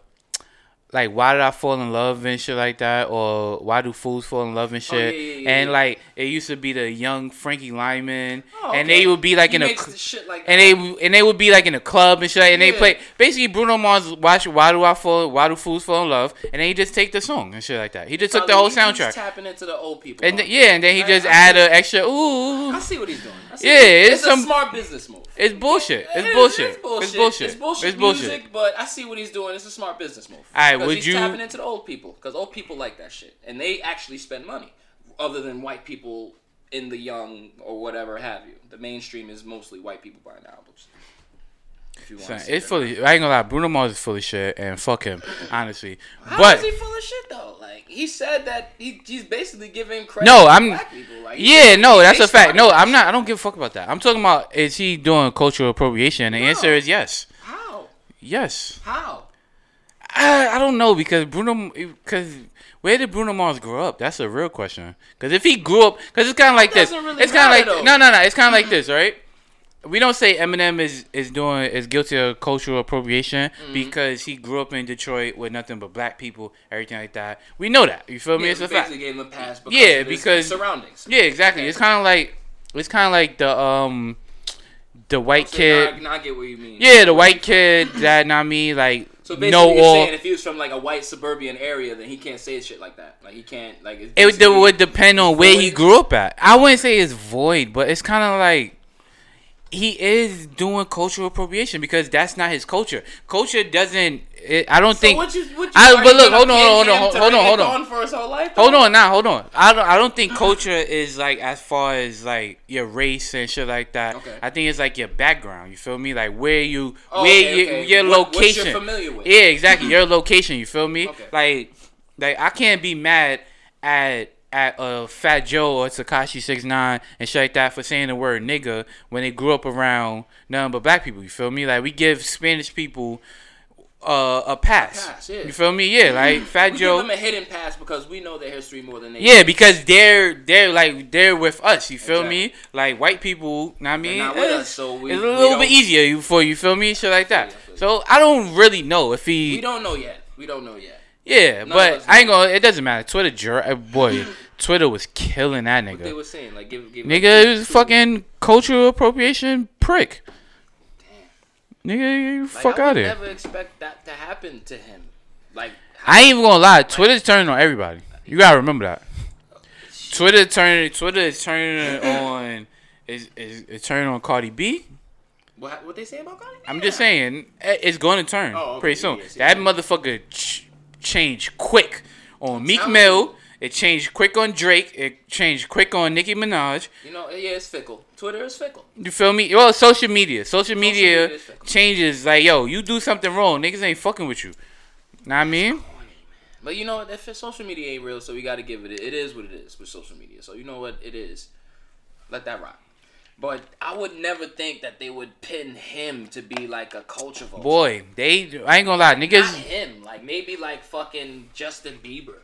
Like 0.92 1.10
why 1.10 1.32
did 1.32 1.40
I 1.40 1.50
fall 1.52 1.80
in 1.80 1.90
love 1.90 2.26
and 2.26 2.38
shit 2.38 2.54
like 2.54 2.76
that, 2.78 3.08
or 3.08 3.56
why 3.60 3.80
do 3.80 3.94
fools 3.94 4.26
fall 4.26 4.42
in 4.42 4.54
love 4.54 4.74
and 4.74 4.82
oh, 4.82 4.84
shit? 4.94 5.14
Oh, 5.14 5.16
yeah, 5.16 5.22
yeah, 5.32 5.38
yeah, 5.38 5.50
and 5.50 5.72
like 5.72 6.00
it 6.14 6.24
used 6.24 6.48
to 6.48 6.56
be 6.56 6.74
the 6.74 6.90
young 6.90 7.30
Frankie 7.30 7.72
Lymon, 7.72 8.42
Oh, 8.62 8.72
and 8.72 8.90
they 8.90 9.06
would 9.06 9.22
be 9.22 9.34
like 9.34 9.50
He 9.50 9.56
in 9.56 9.62
a 9.62 9.66
makes 9.68 9.80
cl- 9.86 9.92
the 9.92 9.98
shit 9.98 10.28
like 10.28 10.44
and 10.46 10.60
that. 10.60 10.96
they 10.98 11.04
and 11.06 11.14
they 11.14 11.22
would 11.22 11.38
be 11.38 11.50
like 11.50 11.64
in 11.64 11.74
a 11.74 11.80
club 11.80 12.20
and 12.20 12.30
shit, 12.30 12.42
and 12.42 12.60
they 12.60 12.72
play 12.72 12.98
basically 13.16 13.46
Bruno 13.46 13.78
Mars. 13.78 14.12
Watch 14.12 14.46
why 14.46 14.70
do 14.70 14.84
I 14.84 14.92
fall? 14.92 15.30
Why 15.30 15.48
do 15.48 15.56
fools 15.56 15.82
fall 15.82 16.02
in 16.04 16.10
love? 16.10 16.34
And 16.52 16.60
then 16.60 16.68
he 16.68 16.74
just 16.74 16.92
take 16.94 17.10
the 17.10 17.22
song 17.22 17.54
and 17.54 17.64
shit 17.64 17.78
like 17.78 17.92
that. 17.92 18.08
He 18.08 18.18
just 18.18 18.34
oh, 18.34 18.40
took 18.40 18.48
the 18.48 18.54
whole 18.54 18.68
soundtrack, 18.68 19.14
tapping 19.14 19.46
into 19.46 19.64
the 19.64 19.74
old 19.74 20.02
people. 20.02 20.26
and 20.26 20.36
th- 20.36 20.50
yeah, 20.50 20.74
and 20.74 20.84
then 20.84 20.94
he 20.94 21.02
I- 21.02 21.06
just 21.06 21.24
I 21.26 21.30
add 21.30 21.54
see- 21.54 21.60
a 21.62 21.70
extra 21.70 22.00
ooh. 22.06 22.70
I 22.70 22.80
see 22.80 22.98
what 22.98 23.08
he's 23.08 23.22
doing. 23.22 23.34
Yeah, 23.62 23.72
what- 23.76 23.82
it's 23.82 24.12
it's, 24.16 24.24
some- 24.24 24.40
a 24.40 24.42
smart 24.42 24.72
business 24.72 25.08
move. 25.08 25.20
It's 25.34 25.54
bullshit. 25.54 26.00
It 26.00 26.08
It's 26.16 26.28
is- 26.28 26.34
bullshit. 26.34 26.70
It's 26.70 26.82
bullshit. 26.82 27.02
It's 27.08 27.16
bullshit. 27.16 27.48
It's 27.48 27.56
bullshit. 27.58 27.88
It's 27.88 27.98
bullshit. 27.98 28.28
Music, 28.28 28.52
but 28.52 28.78
I 28.78 28.84
see 28.84 29.06
what 29.06 29.16
he's 29.16 29.30
doing. 29.30 29.54
It's 29.54 29.64
a 29.64 29.70
smart 29.70 29.98
business 29.98 30.28
move. 30.28 30.40
Alright, 30.54 30.78
'Cause 30.78 30.81
would 30.86 30.96
he's 30.96 31.06
you- 31.06 31.14
tapping 31.14 31.40
into 31.40 31.56
the 31.56 31.62
old 31.62 31.86
people 31.86 32.12
because 32.12 32.34
old 32.34 32.52
people 32.52 32.76
like 32.76 32.98
that 32.98 33.12
shit, 33.12 33.36
and 33.46 33.60
they 33.60 33.80
actually 33.82 34.18
spend 34.18 34.46
money, 34.46 34.72
other 35.18 35.40
than 35.40 35.62
white 35.62 35.84
people 35.84 36.32
in 36.70 36.88
the 36.88 36.96
young 36.96 37.50
or 37.60 37.80
whatever 37.80 38.18
have 38.18 38.46
you. 38.46 38.54
The 38.70 38.78
mainstream 38.78 39.28
is 39.30 39.44
mostly 39.44 39.78
white 39.80 40.02
people 40.02 40.20
buying 40.24 40.44
albums. 40.46 40.86
If 41.98 42.08
you 42.10 42.16
want 42.16 42.26
Son, 42.26 42.40
to 42.40 42.54
it's 42.56 42.64
that. 42.64 42.68
full. 42.68 42.82
Of, 42.82 42.88
I 42.88 43.12
ain't 43.12 43.20
gonna 43.20 43.28
lie. 43.28 43.42
Bruno 43.42 43.68
Mars 43.68 43.92
is 43.92 43.98
full 43.98 44.16
of 44.16 44.24
shit, 44.24 44.58
and 44.58 44.80
fuck 44.80 45.04
him, 45.04 45.22
honestly. 45.50 45.98
How 46.24 46.38
but 46.38 46.56
is 46.58 46.64
he 46.64 46.70
full 46.72 46.96
of 46.96 47.02
shit 47.02 47.28
though? 47.28 47.56
Like 47.60 47.84
he 47.86 48.06
said 48.06 48.46
that 48.46 48.72
he, 48.78 49.02
he's 49.04 49.24
basically 49.24 49.68
giving 49.68 50.06
credit. 50.06 50.26
No, 50.26 50.46
I'm- 50.46 50.68
black 50.68 50.90
people. 50.90 51.20
Like, 51.22 51.38
Yeah, 51.38 51.76
no, 51.76 51.98
that's 51.98 52.18
a 52.20 52.26
fact. 52.26 52.56
No, 52.56 52.70
I'm 52.70 52.90
not. 52.90 53.06
I 53.06 53.12
don't 53.12 53.26
give 53.26 53.34
a 53.36 53.38
fuck 53.38 53.56
about 53.56 53.74
that. 53.74 53.90
I'm 53.90 54.00
talking 54.00 54.20
about 54.20 54.54
is 54.56 54.76
he 54.78 54.96
doing 54.96 55.30
cultural 55.32 55.68
appropriation? 55.70 56.24
And 56.24 56.34
the 56.34 56.38
answer 56.48 56.72
is 56.72 56.88
yes. 56.88 57.26
How? 57.42 57.88
Yes. 58.18 58.80
How? 58.84 59.24
I, 60.14 60.48
I 60.48 60.58
don't 60.58 60.76
know 60.78 60.94
because 60.94 61.24
Bruno 61.26 61.70
because 61.70 62.34
where 62.82 62.98
did 62.98 63.10
Bruno 63.10 63.32
Mars 63.32 63.58
grow 63.58 63.84
up? 63.84 63.98
That's 63.98 64.20
a 64.20 64.28
real 64.28 64.48
question. 64.48 64.94
Because 65.18 65.32
if 65.32 65.42
he 65.42 65.56
grew 65.56 65.86
up, 65.86 65.98
because 65.98 66.28
it's 66.28 66.38
kind 66.38 66.50
of 66.50 66.56
like 66.56 66.72
this. 66.72 66.90
really 66.90 67.22
it's 67.22 67.32
kind 67.32 67.46
of 67.46 67.50
like 67.58 67.64
though. 67.66 67.82
no, 67.82 67.96
no, 67.96 68.10
no. 68.10 68.20
It's 68.20 68.34
kind 68.34 68.48
of 68.48 68.52
like 68.52 68.68
this, 68.68 68.88
right? 68.88 69.16
We 69.84 69.98
don't 69.98 70.14
say 70.14 70.36
Eminem 70.36 70.78
is 70.80 71.06
is 71.12 71.30
doing 71.30 71.64
is 71.64 71.86
guilty 71.88 72.16
of 72.16 72.38
cultural 72.40 72.78
appropriation 72.80 73.50
Mm-hmm. 73.50 73.72
because 73.72 74.22
he 74.22 74.36
grew 74.36 74.60
up 74.60 74.72
in 74.72 74.86
Detroit 74.86 75.36
with 75.36 75.50
nothing 75.52 75.78
but 75.80 75.92
black 75.92 76.18
people, 76.18 76.52
everything 76.70 76.98
like 76.98 77.14
that. 77.14 77.40
We 77.58 77.68
know 77.68 77.86
that. 77.86 78.08
You 78.08 78.20
feel 78.20 78.38
me? 78.38 78.44
Yeah, 78.46 78.50
it's 78.52 78.60
a 78.60 78.68
fact. 78.68 78.90
gave 78.90 79.14
him 79.14 79.20
a 79.20 79.24
pass 79.24 79.58
because 79.60 79.78
Yeah, 79.80 80.02
because- 80.04 80.46
surroundings. 80.48 81.06
Yeah, 81.08 81.22
exactly. 81.22 81.66
It's 81.66 81.78
kind 81.78 81.98
of 81.98 82.04
like 82.04 82.36
it's 82.74 82.88
kind 82.88 83.06
of 83.06 83.12
like 83.12 83.38
the 83.38 83.58
um 83.58 84.16
the 85.08 85.18
white 85.20 85.50
kid. 85.50 85.94
now, 85.96 86.00
now 86.00 86.12
I 86.12 86.18
get 86.18 86.36
what 86.36 86.42
you 86.42 86.56
mean. 86.58 86.76
Yeah, 86.80 87.04
the 87.04 87.14
white 87.14 87.42
kid 87.42 87.88
that 87.94 88.26
not 88.26 88.46
me 88.46 88.74
like 88.74 89.08
So 89.24 89.36
basically, 89.36 89.76
you're 89.76 89.84
saying 89.84 90.14
if 90.14 90.22
he 90.22 90.32
was 90.32 90.42
from 90.42 90.58
like 90.58 90.72
a 90.72 90.78
white 90.78 91.04
suburban 91.04 91.56
area, 91.56 91.94
then 91.94 92.08
he 92.08 92.16
can't 92.16 92.40
say 92.40 92.60
shit 92.60 92.80
like 92.80 92.96
that. 92.96 93.18
Like 93.22 93.34
he 93.34 93.42
can't 93.42 93.82
like. 93.84 94.00
It's 94.00 94.38
It 94.38 94.48
would, 94.48 94.60
would 94.60 94.76
depend 94.78 95.20
on 95.20 95.36
where 95.36 95.58
he 95.58 95.70
grew 95.70 96.00
up 96.00 96.12
at. 96.12 96.36
I 96.40 96.56
wouldn't 96.56 96.80
say 96.80 96.98
it's 96.98 97.12
void, 97.12 97.72
but 97.72 97.88
it's 97.88 98.02
kind 98.02 98.24
of 98.24 98.40
like 98.40 98.80
he 99.70 100.00
is 100.00 100.46
doing 100.46 100.84
cultural 100.86 101.28
appropriation 101.28 101.80
because 101.80 102.08
that's 102.10 102.36
not 102.36 102.50
his 102.50 102.64
culture. 102.64 103.02
Culture 103.26 103.64
doesn't. 103.64 104.22
It, 104.44 104.70
I 104.70 104.80
don't 104.80 104.94
So 104.94 105.00
think. 105.00 105.16
what 105.18 105.34
you, 105.34 105.44
what 105.56 105.66
you, 105.66 105.72
I- 105.74 106.02
but 106.02 106.16
look, 106.16 106.32
hold 106.32 106.50
on, 106.50 106.58
hold 106.58 106.88
on, 106.88 106.98
hold 106.98 107.34
on, 107.34 107.44
hold 107.46 107.60
on. 107.60 107.84
for 107.86 108.00
his 108.02 108.12
whole 108.12 108.28
life. 108.28 108.52
Hold 108.56 108.74
on 108.74 108.90
now, 108.92 109.10
hold 109.10 109.26
on. 109.26 109.48
I 109.54 109.72
don't. 109.72 109.86
I 109.86 109.96
don't 109.96 110.14
think 110.16 110.34
culture 110.34 110.70
is 110.70 111.16
like 111.16 111.38
as 111.38 111.60
far 111.62 111.94
as 111.94 112.24
like 112.24 112.60
your 112.66 112.86
race 112.86 113.34
and 113.34 113.48
shit 113.48 113.68
like 113.68 113.92
that. 113.92 114.16
Okay. 114.16 114.36
I 114.42 114.50
think 114.50 114.68
it's 114.68 114.78
like 114.78 114.98
your 114.98 115.08
background. 115.08 115.70
You 115.70 115.76
feel 115.76 115.96
me? 115.98 116.12
Like 116.14 116.36
where 116.36 116.60
you, 116.62 116.96
Oh, 117.12 117.22
where 117.22 117.30
okay, 117.40 117.56
you, 117.56 117.62
okay. 117.64 117.86
your 117.86 118.08
What- 118.08 118.34
what 118.34 118.34
you're 118.34 118.42
location. 118.64 118.72
familiar 118.72 119.12
with. 119.12 119.26
Yeah, 119.26 119.42
exactly. 119.42 119.88
Your 119.88 120.06
location. 120.18 120.56
You 120.58 120.66
feel 120.66 120.88
me? 120.88 121.08
Okay. 121.08 121.24
Like, 121.32 121.74
like 122.18 122.38
I 122.40 122.50
can't 122.50 122.82
be 122.82 122.94
mad 122.94 123.40
at 123.82 124.32
at 124.52 124.78
uh, 124.78 125.06
Fat 125.06 125.40
Joe 125.46 125.78
or 125.78 125.86
Tekashi 125.86 126.42
Six 126.42 126.62
Nine 126.62 127.00
and 127.18 127.26
shit 127.26 127.40
like 127.40 127.54
that 127.54 127.72
for 127.72 127.82
saying 127.82 128.08
the 128.08 128.14
word 128.14 128.42
nigga 128.42 128.84
when 129.08 129.22
they 129.22 129.30
grew 129.30 129.54
up 129.54 129.64
around 129.64 130.24
nothing 130.48 130.72
but 130.72 130.82
black 130.82 131.04
people. 131.04 131.22
You 131.22 131.30
feel 131.30 131.50
me? 131.50 131.64
Like 131.64 131.82
we 131.82 131.90
give 131.90 132.22
Spanish 132.22 132.74
people 132.74 133.22
uh, 134.04 134.42
a 134.46 134.56
pass. 134.56 135.06
pass, 135.06 135.28
yeah. 135.28 135.42
You 135.44 135.52
feel 135.52 135.72
me? 135.72 135.86
Yeah, 135.96 136.10
like 136.12 136.42
Fat 136.42 136.72
We 136.72 136.78
Joe. 136.78 136.98
give 136.98 137.06
them 137.08 137.16
a 137.16 137.20
hidden 137.20 137.46
pass 137.46 137.76
because 137.76 138.08
we 138.08 138.20
know 138.20 138.36
their 138.38 138.50
history 138.50 138.82
more 138.82 138.98
than 139.00 139.12
they. 139.12 139.20
Yeah, 139.20 139.42
because 139.42 139.84
they're 139.84 140.34
they're 140.34 140.72
like 140.72 141.10
they're 141.10 141.36
with 141.36 141.62
us. 141.64 141.90
You 141.90 141.98
feel 141.98 142.24
me? 142.24 142.52
Like 142.72 142.98
white 142.98 143.20
people. 143.20 143.66
know 143.80 143.90
what 143.90 143.90
I 143.90 143.96
mean, 143.98 144.18
not 144.18 144.34
with 144.34 144.44
it's, 144.44 144.54
us, 144.54 144.68
so 144.68 144.94
we- 144.94 145.12
it's 145.12 145.22
a 145.22 145.26
little 145.26 145.58
bit 145.58 145.70
easier 145.70 146.20
for 146.20 146.42
you. 146.42 146.56
Feel 146.56 146.76
me? 146.76 146.94
Shit 146.94 147.10
like 147.10 147.28
that. 147.28 147.54
You. 147.70 147.76
So 147.76 148.02
I 148.08 148.18
don't 148.18 148.54
really 148.54 148.82
know 148.82 149.12
if 149.12 149.24
he. 149.26 149.56
we 149.56 149.60
don't 149.60 149.82
know 149.82 149.94
yet. 149.94 150.20
We 150.36 150.46
don't 150.46 150.64
know 150.64 150.76
yet. 150.76 151.00
yeah, 151.24 151.64
but 151.64 152.04
I 152.08 152.18
ain't 152.20 152.28
gonna. 152.28 152.50
It 152.50 152.60
doesn't 152.60 152.82
matter. 152.82 153.06
Twitter, 153.06 153.30
jur- 153.30 153.62
uh, 153.64 153.74
boy, 153.76 154.24
Twitter 154.58 154.88
was 154.88 155.06
killing 155.06 155.64
that 155.64 155.84
nigga. 155.84 155.92
What 155.92 156.02
they 156.02 156.12
were 156.12 156.24
saying, 156.24 156.54
like 156.54 156.68
give, 156.70 156.92
give 156.92 157.06
Nigga, 157.06 157.44
it 157.44 157.48
was 157.58 157.68
fucking 157.68 158.24
cultural 158.40 158.88
appropriation 158.88 159.68
prick. 159.80 160.22
Nigga, 161.86 162.34
you 162.34 162.42
Like, 162.42 162.50
fuck 162.50 162.78
I 162.78 162.82
out 162.82 162.88
would 162.94 162.96
here. 162.98 163.06
Never 163.08 163.26
expect 163.26 163.80
that 163.80 164.04
to 164.04 164.12
happen 164.12 164.60
to 164.66 164.76
him. 164.76 165.02
Like 165.54 165.72
I 166.06 166.20
ain't 166.20 166.30
even 166.30 166.42
gonna 166.42 166.58
lie. 166.58 166.82
Twitter's 166.82 167.22
turning 167.22 167.48
on 167.48 167.58
everybody. 167.60 168.00
You 168.24 168.38
gotta 168.38 168.56
remember 168.56 168.84
that. 168.84 169.02
Twitter 170.12 170.44
turning. 170.44 170.90
Twitter 170.90 171.20
is 171.20 171.42
turning 171.42 172.02
on. 172.04 172.66
Is 173.06 173.30
is, 173.36 173.62
is 173.62 173.82
turning 173.82 174.08
on 174.08 174.20
Cardi 174.20 174.50
B. 174.50 174.84
what 175.56 175.84
what 175.84 175.96
they 175.96 176.04
say 176.04 176.20
about 176.20 176.38
Cardi? 176.40 176.56
B? 176.56 176.62
I'm 176.68 176.80
just 176.80 176.98
saying 176.98 177.46
it's 177.60 177.98
going 177.98 178.24
to 178.24 178.30
turn 178.30 178.54
Oh, 178.54 178.72
okay, 178.74 178.80
pretty 178.80 179.00
soon. 179.00 179.18
yes, 179.18 179.34
that 179.34 179.56
yes. 179.56 179.66
motherfucker 179.66 180.20
ch- 180.30 180.68
changed 181.00 181.56
quick 181.58 182.02
on 182.40 182.62
Meek 182.64 182.86
Mill. 182.88 183.34
It 183.60 183.72
changed 183.72 184.12
quick 184.14 184.36
on 184.36 184.52
Drake. 184.52 184.92
It 184.96 185.28
changed 185.28 185.68
quick 185.68 185.94
on 185.94 186.14
Nicki 186.14 186.34
Minaj. 186.34 186.88
You 187.04 187.12
know, 187.12 187.30
yeah, 187.30 187.50
it's 187.50 187.68
fickle. 187.68 188.04
Twitter 188.22 188.44
is 188.44 188.54
fickle. 188.54 188.84
You 188.96 189.10
feel 189.10 189.32
me? 189.32 189.52
Well, 189.52 189.72
social 189.72 190.08
media. 190.08 190.44
Social 190.44 190.78
media 190.78 191.26
media 191.26 191.40
changes. 191.64 192.24
Like, 192.24 192.44
yo, 192.44 192.66
you 192.66 192.80
do 192.80 193.00
something 193.00 193.34
wrong, 193.34 193.60
niggas 193.60 193.82
ain't 193.82 193.98
fucking 193.98 194.28
with 194.28 194.44
you. 194.44 194.50
Know 195.26 195.34
what 195.34 195.40
I 195.40 195.44
mean? 195.44 195.82
But 196.62 196.76
you 196.76 196.84
know 196.84 196.98
what? 196.98 197.10
If 197.10 197.24
social 197.34 197.66
media 197.66 197.88
ain't 197.88 198.04
real, 198.04 198.20
so 198.20 198.32
we 198.32 198.42
got 198.42 198.56
to 198.56 198.62
give 198.62 198.84
it. 198.84 198.92
It 198.92 199.12
is 199.12 199.34
what 199.34 199.46
it 199.46 199.50
is 199.50 199.76
with 199.76 199.88
social 199.88 200.16
media. 200.16 200.40
So 200.40 200.52
you 200.52 200.62
know 200.62 200.78
what 200.78 200.98
it 201.02 201.16
is. 201.16 201.48
Let 202.30 202.44
that 202.44 202.62
rock. 202.62 202.80
But 203.40 203.62
I 203.80 203.96
would 203.96 204.16
never 204.16 204.46
think 204.46 204.82
that 204.82 205.00
they 205.00 205.10
would 205.10 205.40
pin 205.40 205.74
him 205.74 206.28
to 206.28 206.42
be 206.42 206.68
like 206.68 206.94
a 206.94 207.00
culture 207.00 207.46
vulture. 207.46 207.64
Boy, 207.64 208.04
they 208.14 208.42
I 208.64 208.76
ain't 208.76 208.86
gonna 208.86 208.98
lie, 208.98 209.16
niggas. 209.16 209.50
Not 209.50 209.54
him. 209.56 210.04
Like 210.04 210.22
maybe 210.22 210.54
like 210.54 210.84
fucking 210.84 211.48
Justin 211.54 211.98
Bieber 212.00 212.38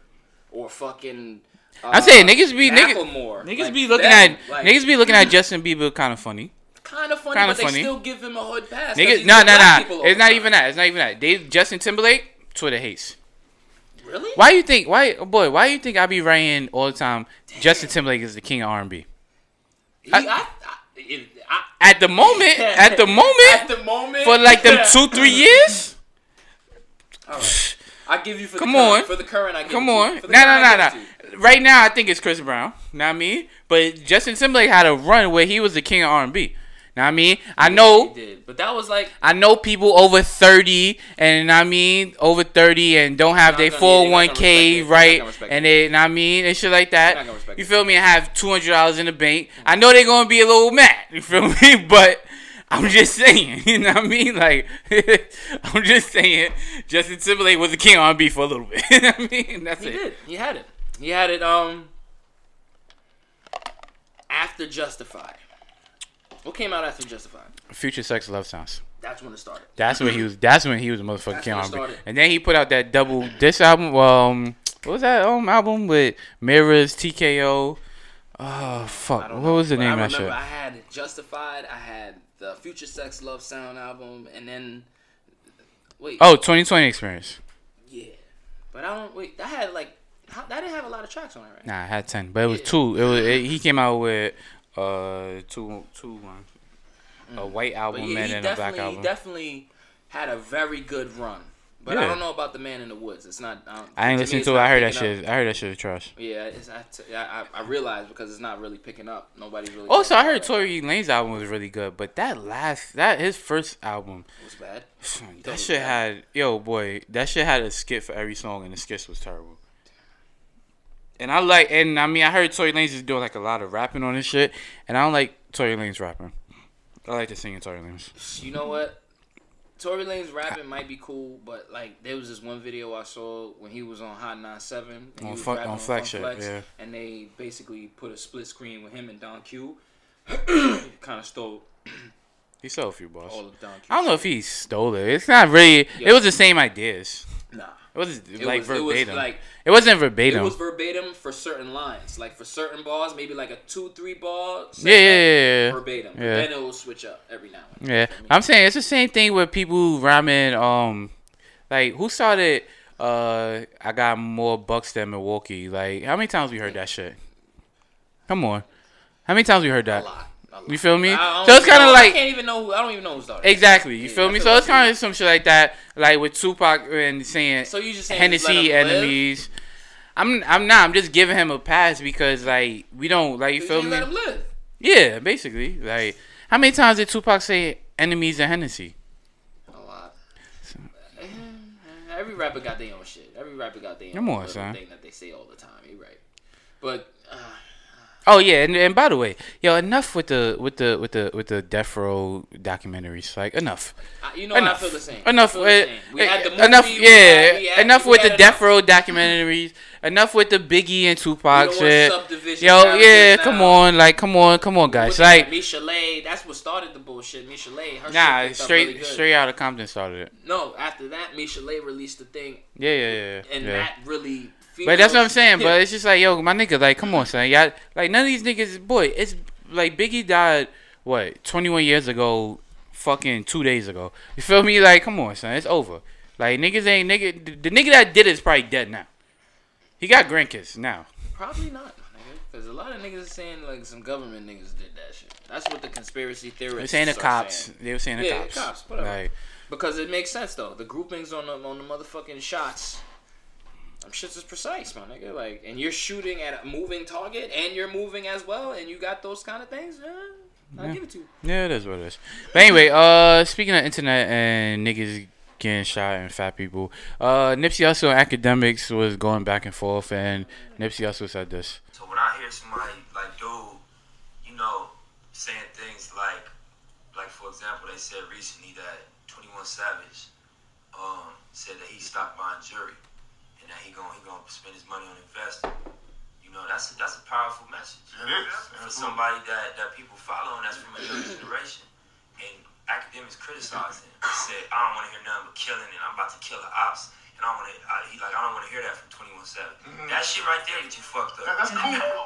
or 0.50 0.68
fucking. 0.68 1.42
Uh, 1.82 1.90
I'm 1.94 2.02
saying 2.02 2.26
niggas 2.26 2.56
be 2.56 2.70
niggas, 2.70 2.94
Macklemore. 2.94 3.44
niggas 3.44 3.58
Like 3.60 3.74
be 3.74 3.86
looking 3.86 4.08
them, 4.10 4.32
at 4.32 4.50
like, 4.50 4.66
niggas 4.66 4.86
be 4.86 4.96
looking 4.96 5.14
at 5.14 5.28
Justin 5.28 5.62
Bieber 5.62 5.94
kind 5.94 6.12
of 6.12 6.18
funny. 6.20 6.50
kind 6.82 7.12
of 7.12 7.20
funny, 7.20 7.36
kinda 7.38 7.54
but 7.54 7.62
funny. 7.62 7.72
they 7.74 7.82
still 7.82 7.98
give 8.00 8.22
him 8.22 8.36
a 8.36 8.44
hood 8.44 8.68
pass. 8.68 8.96
Niggas, 8.96 9.24
no, 9.24 9.42
no, 9.42 9.56
no. 9.58 10.04
It's 10.04 10.18
not 10.18 10.28
time. 10.28 10.36
even 10.36 10.52
that. 10.52 10.68
It's 10.68 10.76
not 10.76 10.86
even 10.86 10.98
that. 10.98 11.20
They 11.20 11.38
Justin 11.38 11.78
Timberlake, 11.78 12.52
Twitter 12.54 12.78
hates. 12.78 13.16
Really? 14.04 14.30
Why 14.36 14.50
you 14.50 14.62
think? 14.62 14.88
Why, 14.88 15.14
oh 15.14 15.24
boy? 15.26 15.50
Why 15.50 15.66
you 15.66 15.78
think 15.78 15.96
I 15.98 16.06
be 16.06 16.20
writing 16.22 16.68
all 16.72 16.86
the 16.86 16.92
time? 16.92 17.26
Justin 17.60 17.88
Timberlake 17.90 18.22
is 18.22 18.34
the 18.34 18.40
king 18.40 18.62
of 18.62 18.70
R&B. 18.70 19.04
He, 20.02 20.12
I, 20.12 20.18
I, 20.18 20.46
I, 21.50 21.62
At 21.80 22.00
the 22.00 22.08
moment, 22.08 22.58
at 22.58 22.96
the 22.96 23.06
moment, 23.06 23.52
at 23.52 23.68
the 23.68 23.82
moment, 23.84 24.24
for 24.24 24.38
like 24.38 24.62
them 24.62 24.78
two, 24.90 25.08
three 25.08 25.30
years. 25.30 25.96
All 27.28 27.34
right. 27.34 27.76
I 28.10 28.22
give 28.22 28.40
you 28.40 28.46
for 28.46 28.56
Come 28.58 28.72
the 28.72 28.78
current. 28.78 28.96
on. 29.00 29.04
For 29.04 29.16
the 29.16 29.24
current, 29.24 29.56
I 29.56 29.62
give 29.64 29.72
Come 29.72 29.88
on, 29.90 30.20
For 30.20 30.26
the 30.28 30.32
nah, 30.32 30.76
nah, 30.76 30.90
current, 31.30 31.34
nah, 31.34 31.34
I 31.34 31.34
nah. 31.34 31.34
give 31.34 31.34
it 31.34 31.34
to 31.34 31.36
you. 31.36 31.42
Right 31.42 31.62
now, 31.62 31.84
I 31.84 31.88
think 31.88 32.08
it's 32.08 32.20
Chris 32.20 32.40
Brown. 32.40 32.72
Not 32.92 33.16
me, 33.16 33.48
but 33.68 34.04
Justin 34.04 34.34
Timberlake 34.34 34.70
had 34.70 34.86
a 34.86 34.94
run 34.94 35.30
where 35.32 35.46
he 35.46 35.60
was 35.60 35.74
the 35.74 35.82
king 35.82 36.02
of 36.02 36.08
R&B. 36.10 36.54
Know 36.96 37.04
what 37.04 37.08
I 37.08 37.10
mean? 37.12 37.36
I 37.56 37.68
know, 37.68 38.08
He 38.08 38.14
did, 38.20 38.46
but 38.46 38.56
that 38.56 38.74
was 38.74 38.88
like 38.88 39.12
I 39.22 39.32
know 39.32 39.54
people 39.54 39.96
over 40.00 40.20
thirty, 40.20 40.98
and 41.16 41.52
I 41.52 41.62
mean 41.62 42.16
over 42.18 42.42
thirty, 42.42 42.98
and 42.98 43.16
don't 43.16 43.36
have 43.36 43.56
their 43.56 43.70
gonna- 43.70 43.78
four 43.78 44.04
yeah, 44.06 44.10
hundred 44.10 44.10
they're 44.10 44.12
one 44.12 44.26
not 44.26 44.36
k 44.36 44.80
respect 44.82 44.82
it. 44.82 44.88
They're 44.88 44.90
right, 45.22 45.40
not 45.40 45.50
and 45.52 45.64
they, 45.64 45.88
know 45.88 45.98
what 45.98 46.04
I 46.04 46.08
mean, 46.08 46.44
and 46.44 46.56
shit 46.56 46.72
like 46.72 46.90
that. 46.90 47.24
You 47.56 47.64
feel 47.64 47.84
me? 47.84 47.96
I 47.96 48.00
have 48.00 48.34
two 48.34 48.48
hundred 48.48 48.70
dollars 48.70 48.98
in 48.98 49.06
the 49.06 49.12
bank. 49.12 49.48
I 49.64 49.76
know 49.76 49.92
they're 49.92 50.04
gonna 50.04 50.28
be 50.28 50.40
a 50.40 50.46
little 50.46 50.72
mad. 50.72 50.96
You 51.12 51.22
feel 51.22 51.42
me? 51.48 51.84
But 51.88 52.24
I'm 52.68 52.88
just 52.88 53.14
saying, 53.14 53.62
you 53.66 53.78
know 53.78 53.92
what 53.94 54.04
I 54.04 54.08
mean? 54.08 54.34
Like, 54.34 54.66
I'm 55.64 55.84
just 55.84 56.10
saying, 56.10 56.50
Justin 56.88 57.18
Timberlake 57.18 57.58
was 57.60 57.70
the 57.70 57.76
king 57.76 57.94
of 57.94 58.00
R&B 58.00 58.28
for 58.28 58.40
a 58.42 58.46
little 58.46 58.66
bit. 58.66 58.82
you 58.90 59.00
know 59.02 59.08
what 59.16 59.20
I 59.20 59.28
mean? 59.30 59.62
That's 59.64 59.84
He 59.84 59.90
it. 59.90 59.92
did. 59.92 60.14
He 60.26 60.34
had 60.34 60.56
it. 60.56 60.66
He 61.00 61.10
had 61.10 61.30
it. 61.30 61.42
Um, 61.42 61.88
after 64.30 64.66
Justified. 64.66 65.36
What 66.42 66.54
came 66.54 66.72
out 66.72 66.84
after 66.84 67.06
Justified? 67.06 67.46
Future 67.72 68.02
Sex 68.02 68.28
Love 68.28 68.46
Sounds. 68.46 68.82
That's 69.00 69.22
when 69.22 69.32
it 69.32 69.38
started. 69.38 69.64
That's 69.76 70.00
when 70.00 70.12
he 70.12 70.22
was. 70.22 70.36
That's 70.36 70.64
when 70.64 70.78
he 70.78 70.90
was 70.90 71.00
a 71.00 71.04
motherfucking 71.04 71.44
That's 71.44 71.46
when 71.46 71.54
it 71.54 71.58
R&B. 71.60 71.68
started. 71.70 71.98
And 72.06 72.16
then 72.16 72.30
he 72.30 72.38
put 72.38 72.56
out 72.56 72.68
that 72.70 72.92
double 72.92 73.28
disc 73.38 73.60
album. 73.60 73.94
Um, 73.94 74.56
what 74.84 74.92
was 74.94 75.02
that 75.02 75.24
um 75.26 75.48
album 75.48 75.86
with 75.86 76.14
Mirrors, 76.40 76.96
TKO? 76.96 77.76
Oh 78.40 78.86
fuck! 78.86 79.30
What 79.32 79.42
know, 79.42 79.54
was 79.54 79.68
the 79.68 79.76
name 79.76 79.98
I 79.98 80.04
of 80.04 80.10
that 80.12 80.18
remember 80.18 80.34
shit? 80.34 80.42
I 80.42 80.44
had 80.46 80.90
Justified. 80.90 81.64
I 81.70 81.76
had 81.76 82.14
the 82.38 82.54
Future 82.54 82.86
Sex 82.86 83.22
Love 83.22 83.42
Sound 83.42 83.78
album, 83.78 84.28
and 84.34 84.48
then 84.48 84.84
wait. 85.98 86.18
Oh, 86.20 86.36
2020 86.36 86.86
Experience. 86.86 87.38
yeah, 87.88 88.04
but 88.72 88.84
I 88.84 88.94
don't 88.96 89.14
wait. 89.14 89.40
I 89.42 89.48
had 89.48 89.72
like 89.74 89.96
how, 90.30 90.44
that 90.48 90.60
didn't 90.60 90.74
have 90.74 90.84
a 90.84 90.88
lot 90.88 91.04
of 91.04 91.10
tracks 91.10 91.36
on 91.36 91.44
it, 91.44 91.48
right? 91.56 91.66
Nah, 91.66 91.82
I 91.82 91.86
had 91.86 92.08
ten, 92.08 92.32
but 92.32 92.44
it 92.44 92.46
was 92.46 92.60
Yeah. 92.60 92.66
two. 92.66 92.96
It 92.96 93.04
was 93.04 93.26
it, 93.26 93.44
he 93.44 93.58
came 93.58 93.78
out 93.78 93.96
with 93.98 94.34
uh 94.76 95.40
two 95.48 95.84
two 95.94 96.14
one. 96.14 96.44
A 97.36 97.46
white 97.46 97.74
album 97.74 98.04
yeah, 98.10 98.20
and 98.20 98.32
a 98.32 98.40
black 98.54 98.56
definitely, 98.56 98.78
he 98.78 98.86
album. 98.86 99.02
definitely 99.02 99.68
had 100.08 100.28
a 100.30 100.36
very 100.36 100.80
good 100.80 101.14
run. 101.16 101.40
But 101.84 101.96
I 101.96 102.06
don't 102.06 102.18
know 102.18 102.30
about 102.30 102.52
the 102.52 102.58
Man 102.58 102.80
in 102.82 102.88
the 102.88 102.94
Woods. 102.94 103.24
It's 103.24 103.40
not. 103.40 103.62
I, 103.66 103.76
don't, 103.76 103.88
I 103.96 104.10
ain't 104.10 104.18
to 104.18 104.22
listened 104.24 104.44
to 104.44 104.56
it. 104.56 104.58
I 104.58 104.68
heard 104.68 104.82
that 104.82 104.92
picking 104.92 105.10
up. 105.10 105.16
shit. 105.20 105.28
I 105.28 105.34
heard 105.34 105.48
that 105.48 105.56
shit 105.56 105.68
was 105.70 105.78
trash. 105.78 106.12
Yeah, 106.18 106.44
it's, 106.44 106.68
I, 106.68 107.62
realized 107.66 108.08
because 108.08 108.30
it's 108.30 108.40
not 108.40 108.60
really 108.60 108.76
picking 108.78 109.08
up. 109.08 109.30
Nobody's 109.38 109.74
really. 109.74 109.88
Also, 109.88 110.14
I 110.14 110.24
heard 110.24 110.42
Tory 110.42 110.82
Lanez 110.82 111.08
album 111.08 111.32
was 111.32 111.48
really 111.48 111.70
good, 111.70 111.96
but 111.96 112.16
that 112.16 112.42
last 112.44 112.94
that 112.94 113.20
his 113.20 113.36
first 113.36 113.78
album, 113.82 114.24
it. 114.28 114.42
It 114.42 114.44
was 114.44 114.54
bad. 114.54 115.42
that 115.44 115.60
shit 115.60 115.80
bad? 115.80 115.86
had 116.16 116.22
yo 116.34 116.58
boy, 116.58 117.02
that 117.08 117.28
shit 117.28 117.46
had 117.46 117.62
a 117.62 117.70
skit 117.70 118.02
for 118.02 118.12
every 118.12 118.34
song, 118.34 118.64
and 118.64 118.72
the 118.72 118.76
skits 118.76 119.08
was 119.08 119.20
terrible. 119.20 119.57
And 121.20 121.32
I 121.32 121.40
like, 121.40 121.68
and 121.70 121.98
I 121.98 122.06
mean, 122.06 122.22
I 122.22 122.30
heard 122.30 122.52
Tory 122.52 122.72
Lanez 122.72 122.94
is 122.94 123.02
doing 123.02 123.20
like 123.20 123.34
a 123.34 123.40
lot 123.40 123.60
of 123.62 123.72
rapping 123.72 124.02
on 124.04 124.14
this 124.14 124.26
shit, 124.26 124.52
and 124.86 124.96
I 124.96 125.02
don't 125.02 125.12
like 125.12 125.34
Tory 125.52 125.76
Lanez 125.76 126.00
rapping. 126.00 126.32
I 127.06 127.12
like 127.12 127.28
the 127.28 127.36
singing 127.36 127.60
Tory 127.60 127.80
Lanez. 127.80 128.42
You 128.42 128.52
know 128.52 128.68
what? 128.68 129.02
Tory 129.78 130.04
Lanez 130.04 130.32
rapping 130.32 130.66
might 130.66 130.88
be 130.88 130.98
cool, 131.00 131.38
but 131.44 131.68
like 131.72 132.02
there 132.02 132.16
was 132.16 132.28
this 132.28 132.42
one 132.42 132.60
video 132.60 132.94
I 132.94 133.04
saw 133.04 133.50
when 133.58 133.70
he 133.70 133.82
was 133.82 134.00
on 134.00 134.16
Hot 134.16 134.38
97 134.38 135.12
and 135.18 135.28
On 135.28 135.36
Fun- 135.36 135.56
rapping 135.56 135.70
on 135.72 135.78
Flex 135.78 136.14
yeah. 136.14 136.60
and 136.78 136.92
they 136.92 137.28
basically 137.36 137.86
put 137.86 138.10
a 138.10 138.16
split 138.16 138.46
screen 138.46 138.82
with 138.82 138.92
him 138.92 139.08
and 139.08 139.20
Don 139.20 139.40
Q. 139.42 139.76
kind 140.26 141.20
of 141.20 141.24
stole 141.24 141.62
He 142.60 142.68
stole 142.68 142.88
a 142.88 142.92
few 142.92 143.08
bars. 143.08 143.32
all 143.32 143.46
of 143.46 143.60
Don 143.60 143.72
Q. 143.80 143.82
I 143.88 143.96
don't 143.96 144.06
know 144.06 144.14
if 144.14 144.24
he 144.24 144.42
stole 144.42 144.94
it. 144.96 145.08
It's 145.08 145.28
not 145.28 145.48
really. 145.48 145.88
Yeah. 145.98 146.10
It 146.10 146.12
was 146.12 146.24
the 146.24 146.32
same 146.32 146.58
ideas. 146.58 147.24
Nah, 147.52 147.68
It 147.98 148.06
was 148.06 148.18
it 148.18 148.44
like 148.44 148.60
was, 148.60 148.68
verbatim. 148.68 148.90
It 148.90 149.06
was 149.08 149.16
like 149.16 149.36
it 149.64 149.70
wasn't 149.72 150.02
it 150.18 150.40
was 150.40 150.54
verbatim 150.54 151.14
for 151.14 151.32
certain 151.32 151.74
lines, 151.74 152.16
like 152.16 152.36
for 152.36 152.44
certain 152.44 152.84
bars, 152.84 153.12
maybe 153.16 153.34
like 153.34 153.50
a 153.50 153.56
two 153.66 153.88
three 153.88 154.14
bar. 154.14 154.66
yeah, 154.76 154.94
yeah, 154.94 155.00
yeah, 155.00 155.64
yeah. 155.66 155.72
Verbatim. 155.72 156.12
Yeah. 156.14 156.36
Then 156.36 156.52
it 156.52 156.60
will 156.60 156.72
switch 156.72 157.04
up 157.04 157.24
every 157.28 157.50
now 157.50 157.64
and 157.80 157.88
then. 157.88 158.08
Yeah, 158.08 158.16
I'm 158.30 158.42
saying 158.42 158.66
it's 158.68 158.76
the 158.76 158.82
same 158.82 159.08
thing 159.08 159.32
with 159.32 159.50
people 159.50 159.98
rhyming. 159.98 160.54
Um, 160.54 161.10
like 161.68 161.96
who 161.96 162.08
started? 162.08 162.62
Uh, 163.00 163.62
I 163.80 163.90
got 163.90 164.16
more 164.16 164.56
bucks 164.56 164.92
than 164.92 165.10
Milwaukee. 165.10 165.68
Like 165.68 166.04
how 166.04 166.14
many 166.14 166.28
times 166.28 166.52
we 166.52 166.58
heard 166.58 166.74
that 166.74 166.88
shit? 166.88 167.16
Come 168.28 168.44
on, 168.44 168.62
how 169.24 169.34
many 169.34 169.42
times 169.42 169.64
we 169.64 169.70
heard 169.70 169.86
that? 169.86 170.02
a 170.02 170.04
lot. 170.04 170.27
You 170.66 170.78
feel 170.78 170.98
me? 170.98 171.10
So 171.14 171.44
it's 171.48 171.64
kinda 171.66 171.90
like- 171.92 172.10
I 172.10 172.12
can't 172.12 172.30
even 172.30 172.46
know. 172.46 172.64
Who, 172.64 172.72
I 172.72 172.82
don't 172.82 172.92
even 172.92 173.04
know 173.04 173.14
who's 173.16 173.24
started. 173.24 173.48
Exactly. 173.48 173.96
You 173.96 174.08
Yeah, 174.08 174.14
feel 174.14 174.28
me? 174.28 174.34
feel 174.38 174.44
So 174.44 174.50
like 174.50 174.58
it's 174.58 174.66
kind 174.66 174.90
of 174.90 174.96
some 174.98 175.12
shit 175.12 175.26
like 175.26 175.44
that, 175.44 175.76
like 175.94 176.18
with 176.18 176.34
Tupac 176.34 176.82
and 176.90 177.24
saying 177.26 177.66
So 177.66 177.78
you 177.78 177.92
just 177.92 178.08
saying 178.08 178.30
just 178.32 178.46
Hennessy 178.46 178.68
live? 178.72 178.86
enemies. 178.86 179.50
I'm 180.16 180.42
I'm 180.46 180.66
not. 180.66 180.84
I'm 180.84 180.92
just 180.94 181.12
giving 181.12 181.36
him 181.36 181.50
a 181.50 181.58
pass 181.58 182.00
because 182.00 182.44
like 182.44 182.86
we 182.96 183.06
don't 183.08 183.38
like 183.38 183.54
you 183.54 183.60
feel 183.60 183.78
You 183.78 183.84
me? 183.84 183.90
let 183.90 184.02
him 184.04 184.12
live. 184.14 184.44
Yeah, 184.80 185.18
basically. 185.20 185.78
Like 185.78 186.16
how 186.48 186.58
many 186.58 186.72
times 186.72 186.96
did 186.96 187.08
Tupac 187.08 187.40
say 187.42 187.78
enemies 187.98 188.40
and 188.40 188.50
Hennessy? 188.50 188.96
A 189.72 189.78
lot. 189.86 190.14
Eh, 191.20 191.24
Every 192.18 192.34
rapper 192.34 192.58
got 192.60 192.78
their 192.78 192.94
own 192.94 193.04
shit. 193.04 193.32
Every 193.38 193.54
rapper 193.54 193.78
got 193.80 193.98
their 194.00 194.08
own 194.08 194.14
Come 194.14 194.30
on, 194.30 194.48
son. 194.48 194.74
thing 194.74 194.88
that 194.90 195.02
they 195.02 195.10
say 195.10 195.30
all 195.30 195.44
the 195.48 195.56
time. 195.56 195.70
You're 195.88 196.00
right. 196.00 196.18
But 196.80 197.12
uh, 197.30 197.36
Oh 198.30 198.38
yeah, 198.38 198.62
and, 198.62 198.76
and 198.76 198.94
by 198.94 199.08
the 199.08 199.16
way, 199.16 199.36
yo, 199.62 199.74
enough 199.76 200.14
with 200.14 200.26
the 200.26 200.54
with 200.60 200.76
the 200.76 200.98
with 201.00 201.12
the 201.12 201.30
with 201.32 201.46
the 201.46 201.62
Death 201.62 201.96
Row 201.96 202.46
documentaries. 202.52 203.34
Like 203.38 203.54
enough, 203.54 203.94
I, 204.22 204.34
you 204.34 204.46
know 204.46 204.54
enough, 204.54 204.76
I 204.76 204.80
feel 204.80 204.90
the 204.90 205.00
same. 205.00 205.22
enough. 205.26 205.54
The 205.54 205.60
uh, 205.60 205.64
same. 205.64 205.98
We 206.12 206.20
had 206.20 206.44
the 206.44 206.62
uh, 206.62 206.66
enough, 206.66 206.84
movie, 206.84 207.00
we 207.00 207.06
yeah, 207.06 207.56
we 207.58 207.66
had- 207.68 207.78
enough 207.86 208.04
we 208.04 208.10
with 208.10 208.22
the 208.22 208.36
Death. 208.36 208.60
Row 208.60 208.82
documentaries. 208.82 209.72
enough 210.02 210.34
with 210.34 210.50
the 210.50 210.58
Biggie 210.58 211.04
and 211.04 211.16
Tupac 211.16 211.72
shit. 211.72 212.12
Yo, 212.12 212.76
yeah, 212.96 213.36
characters 213.36 213.44
come 213.44 213.62
on, 213.62 213.96
like, 213.96 214.18
come 214.18 214.36
on, 214.36 214.58
come 214.58 214.76
on, 214.76 214.90
guys. 214.90 215.18
Like, 215.18 215.48
Michel'le, 215.50 216.22
that's 216.22 216.44
what 216.44 216.54
started 216.56 216.92
the 216.92 216.98
bullshit. 216.98 217.48
Michel'le, 217.48 217.98
her 217.98 218.12
nah, 218.12 218.48
shit 218.48 218.56
straight 218.56 218.88
really 218.88 219.04
straight 219.04 219.34
out 219.34 219.48
of 219.48 219.56
Compton 219.56 219.86
started 219.86 220.18
it. 220.26 220.32
No, 220.46 220.74
after 220.78 221.08
that, 221.08 221.30
Michel'le 221.34 221.82
released 221.82 222.18
the 222.18 222.26
thing, 222.26 222.58
Yeah, 222.76 222.92
yeah, 222.92 223.12
yeah. 223.12 223.42
and 223.52 223.64
yeah. 223.64 223.72
that 223.72 223.98
really. 224.04 224.50
But 224.86 224.98
that's 224.98 225.14
what 225.14 225.22
I'm 225.22 225.28
saying. 225.28 225.58
But 225.58 225.80
it's 225.80 225.90
just 225.90 226.04
like, 226.04 226.20
yo, 226.20 226.40
my 226.42 226.54
nigga, 226.54 226.80
like, 226.80 226.98
come 226.98 227.14
on, 227.14 227.26
son. 227.26 227.48
Y'all, 227.48 227.72
like, 227.94 228.10
none 228.10 228.22
of 228.22 228.26
these 228.26 228.42
niggas, 228.42 228.84
boy, 228.86 229.06
it's 229.16 229.34
like 229.70 229.96
Biggie 229.98 230.26
died, 230.26 230.68
what, 231.04 231.42
21 231.44 231.84
years 231.84 232.08
ago, 232.08 232.60
fucking 232.92 233.44
two 233.44 233.62
days 233.62 233.88
ago. 233.88 234.12
You 234.36 234.42
feel 234.42 234.62
me? 234.62 234.80
Like, 234.80 235.02
come 235.02 235.18
on, 235.20 235.36
son. 235.36 235.54
It's 235.54 235.66
over. 235.66 236.00
Like, 236.38 236.60
niggas 236.60 236.86
ain't, 236.86 237.10
nigga, 237.10 237.44
the, 237.44 237.54
the 237.56 237.70
nigga 237.70 237.90
that 237.90 238.14
did 238.14 238.26
it 238.26 238.30
is 238.30 238.40
probably 238.40 238.62
dead 238.62 238.90
now. 238.90 239.06
He 239.98 240.06
got 240.06 240.26
grandkids 240.26 240.76
now. 240.78 241.06
Probably 241.34 241.70
not, 241.70 241.94
because 242.50 242.66
a 242.66 242.72
lot 242.72 242.92
of 242.94 243.02
niggas 243.02 243.22
are 243.22 243.26
saying 243.26 243.62
like 243.64 243.84
some 243.84 244.00
government 244.00 244.46
niggas 244.46 244.76
did 244.76 244.94
that 244.96 245.14
shit. 245.14 245.32
That's 245.48 245.68
what 245.68 245.82
the 245.82 245.88
conspiracy 245.88 246.50
theorists. 246.50 246.92
They 246.92 246.98
were 247.00 247.04
saying 247.04 247.06
the 247.14 247.20
cops. 247.20 247.56
saying. 247.56 247.78
They 247.80 247.92
were 247.92 247.98
saying 247.98 248.16
the 248.18 248.26
Yeah, 248.26 248.38
cops. 248.42 248.54
cops, 248.54 248.88
whatever. 248.88 249.08
Like, 249.08 249.32
Because 249.70 249.98
it 249.98 250.10
makes 250.10 250.30
sense 250.30 250.54
though. 250.54 250.74
The 250.74 250.84
groupings 250.84 251.32
on 251.32 251.46
the 251.46 251.52
on 251.52 251.78
the 251.78 251.84
motherfucking 251.84 252.40
shots. 252.40 253.00
Them 254.08 254.14
shits 254.14 254.38
is 254.38 254.42
precise, 254.42 254.96
my 254.96 255.02
nigga. 255.02 255.34
Like, 255.34 255.62
and 255.66 255.78
you're 255.78 255.92
shooting 255.92 256.40
at 256.40 256.64
a 256.64 256.66
moving 256.66 257.04
target, 257.04 257.50
and 257.54 257.74
you're 257.74 257.92
moving 257.92 258.26
as 258.26 258.46
well, 258.46 258.72
and 258.72 258.88
you 258.88 258.98
got 258.98 259.22
those 259.22 259.42
kind 259.42 259.62
of 259.62 259.68
things. 259.68 260.00
Eh, 260.00 260.08
I'll 260.78 260.86
Yeah. 260.86 260.94
give 260.94 261.02
it 261.02 261.10
to 261.10 261.18
you. 261.18 261.28
Yeah, 261.42 261.66
it 261.66 261.72
is 261.72 261.86
what 261.86 261.98
it 261.98 262.06
is. 262.06 262.18
But 262.54 262.62
anyway, 262.62 262.88
uh, 262.88 263.44
speaking 263.44 263.74
of 263.74 263.84
internet 263.84 264.26
and 264.28 264.86
niggas 264.86 265.26
getting 265.58 265.84
shot 265.84 266.14
and 266.14 266.32
fat 266.32 266.56
people, 266.56 266.90
uh, 267.20 267.50
Nipsey 267.54 267.84
Hussle 267.84 268.10
and 268.10 268.18
Akademiks 268.18 268.90
was 268.90 269.16
going 269.18 269.44
back 269.44 269.66
and 269.66 269.74
forth, 269.74 270.10
and 270.10 270.46
Nipsey 270.78 271.04
Hussle 271.06 271.28
said 271.28 271.50
this. 271.50 271.80
So 271.92 272.06
when 272.06 272.16
I 272.18 272.38
hear 272.40 272.50
somebody 272.50 272.92
like 273.14 273.38
dude, 273.38 273.76
you 274.46 274.56
know, 274.56 274.88
saying 275.34 275.58
things 275.74 276.12
like, 276.16 276.48
like 277.14 277.28
for 277.28 277.50
example, 277.50 277.88
they 277.92 277.98
said 277.98 278.20
recently 278.34 278.72
that 278.76 279.00
Twenty 279.26 279.48
One 279.48 279.66
Savage, 279.66 280.28
um, 280.98 281.28
said 281.52 281.74
that 281.78 281.88
he 281.88 282.00
stopped 282.00 282.38
buying 282.38 282.62
jewelry, 282.62 282.92
and 283.68 283.76
that 283.76 283.84
he 283.84 283.92
gon' 283.92 284.08
he 284.16 284.24
gonna 284.24 284.40
spend 284.48 284.72
his 284.72 284.88
money 284.88 285.04
on 285.04 285.12
investing. 285.20 285.68
You 286.40 286.48
know, 286.56 286.64
that's 286.64 286.88
a, 286.88 286.96
that's 286.96 287.20
a 287.20 287.24
powerful 287.28 287.68
message 287.68 288.08
It 288.16 288.24
is. 288.32 288.48
for 288.80 288.88
somebody 288.88 289.36
that, 289.44 289.76
that 289.76 289.92
people 289.92 290.16
follow 290.16 290.56
and 290.56 290.64
that's 290.64 290.80
from 290.80 290.96
a 290.96 291.04
young 291.04 291.20
generation. 291.20 291.84
And 292.40 292.56
Akademiks 292.88 293.36
criticized 293.36 294.08
him. 294.08 294.16
He 294.24 294.32
said, 294.48 294.64
I 294.72 294.80
don't 294.88 294.94
want 294.96 295.04
to 295.04 295.12
hear 295.12 295.24
nothing 295.28 295.52
but 295.52 295.56
killing 295.60 295.84
and 295.92 296.00
I'm 296.00 296.16
about 296.16 296.32
to 296.32 296.40
kill 296.40 296.56
the 296.64 296.72
ops. 296.72 297.12
And 297.36 297.44
I 297.44 297.52
want 297.52 297.68
to, 297.68 297.76
he 298.08 298.16
like, 298.16 298.32
I 298.32 298.40
don't 298.48 298.56
want 298.56 298.64
to 298.64 298.72
hear 298.72 298.80
that 298.80 298.96
from 298.96 299.12
21 299.12 299.44
7. 299.44 299.60
Mm-hmm. 299.84 300.08
That 300.08 300.24
shit 300.24 300.40
right 300.48 300.64
there 300.64 300.80
get 300.80 300.96
you 300.96 301.04
fucked 301.04 301.36
That- 301.36 301.52
up. 301.52 301.68
that's 301.68 301.76
cool. 301.76 302.17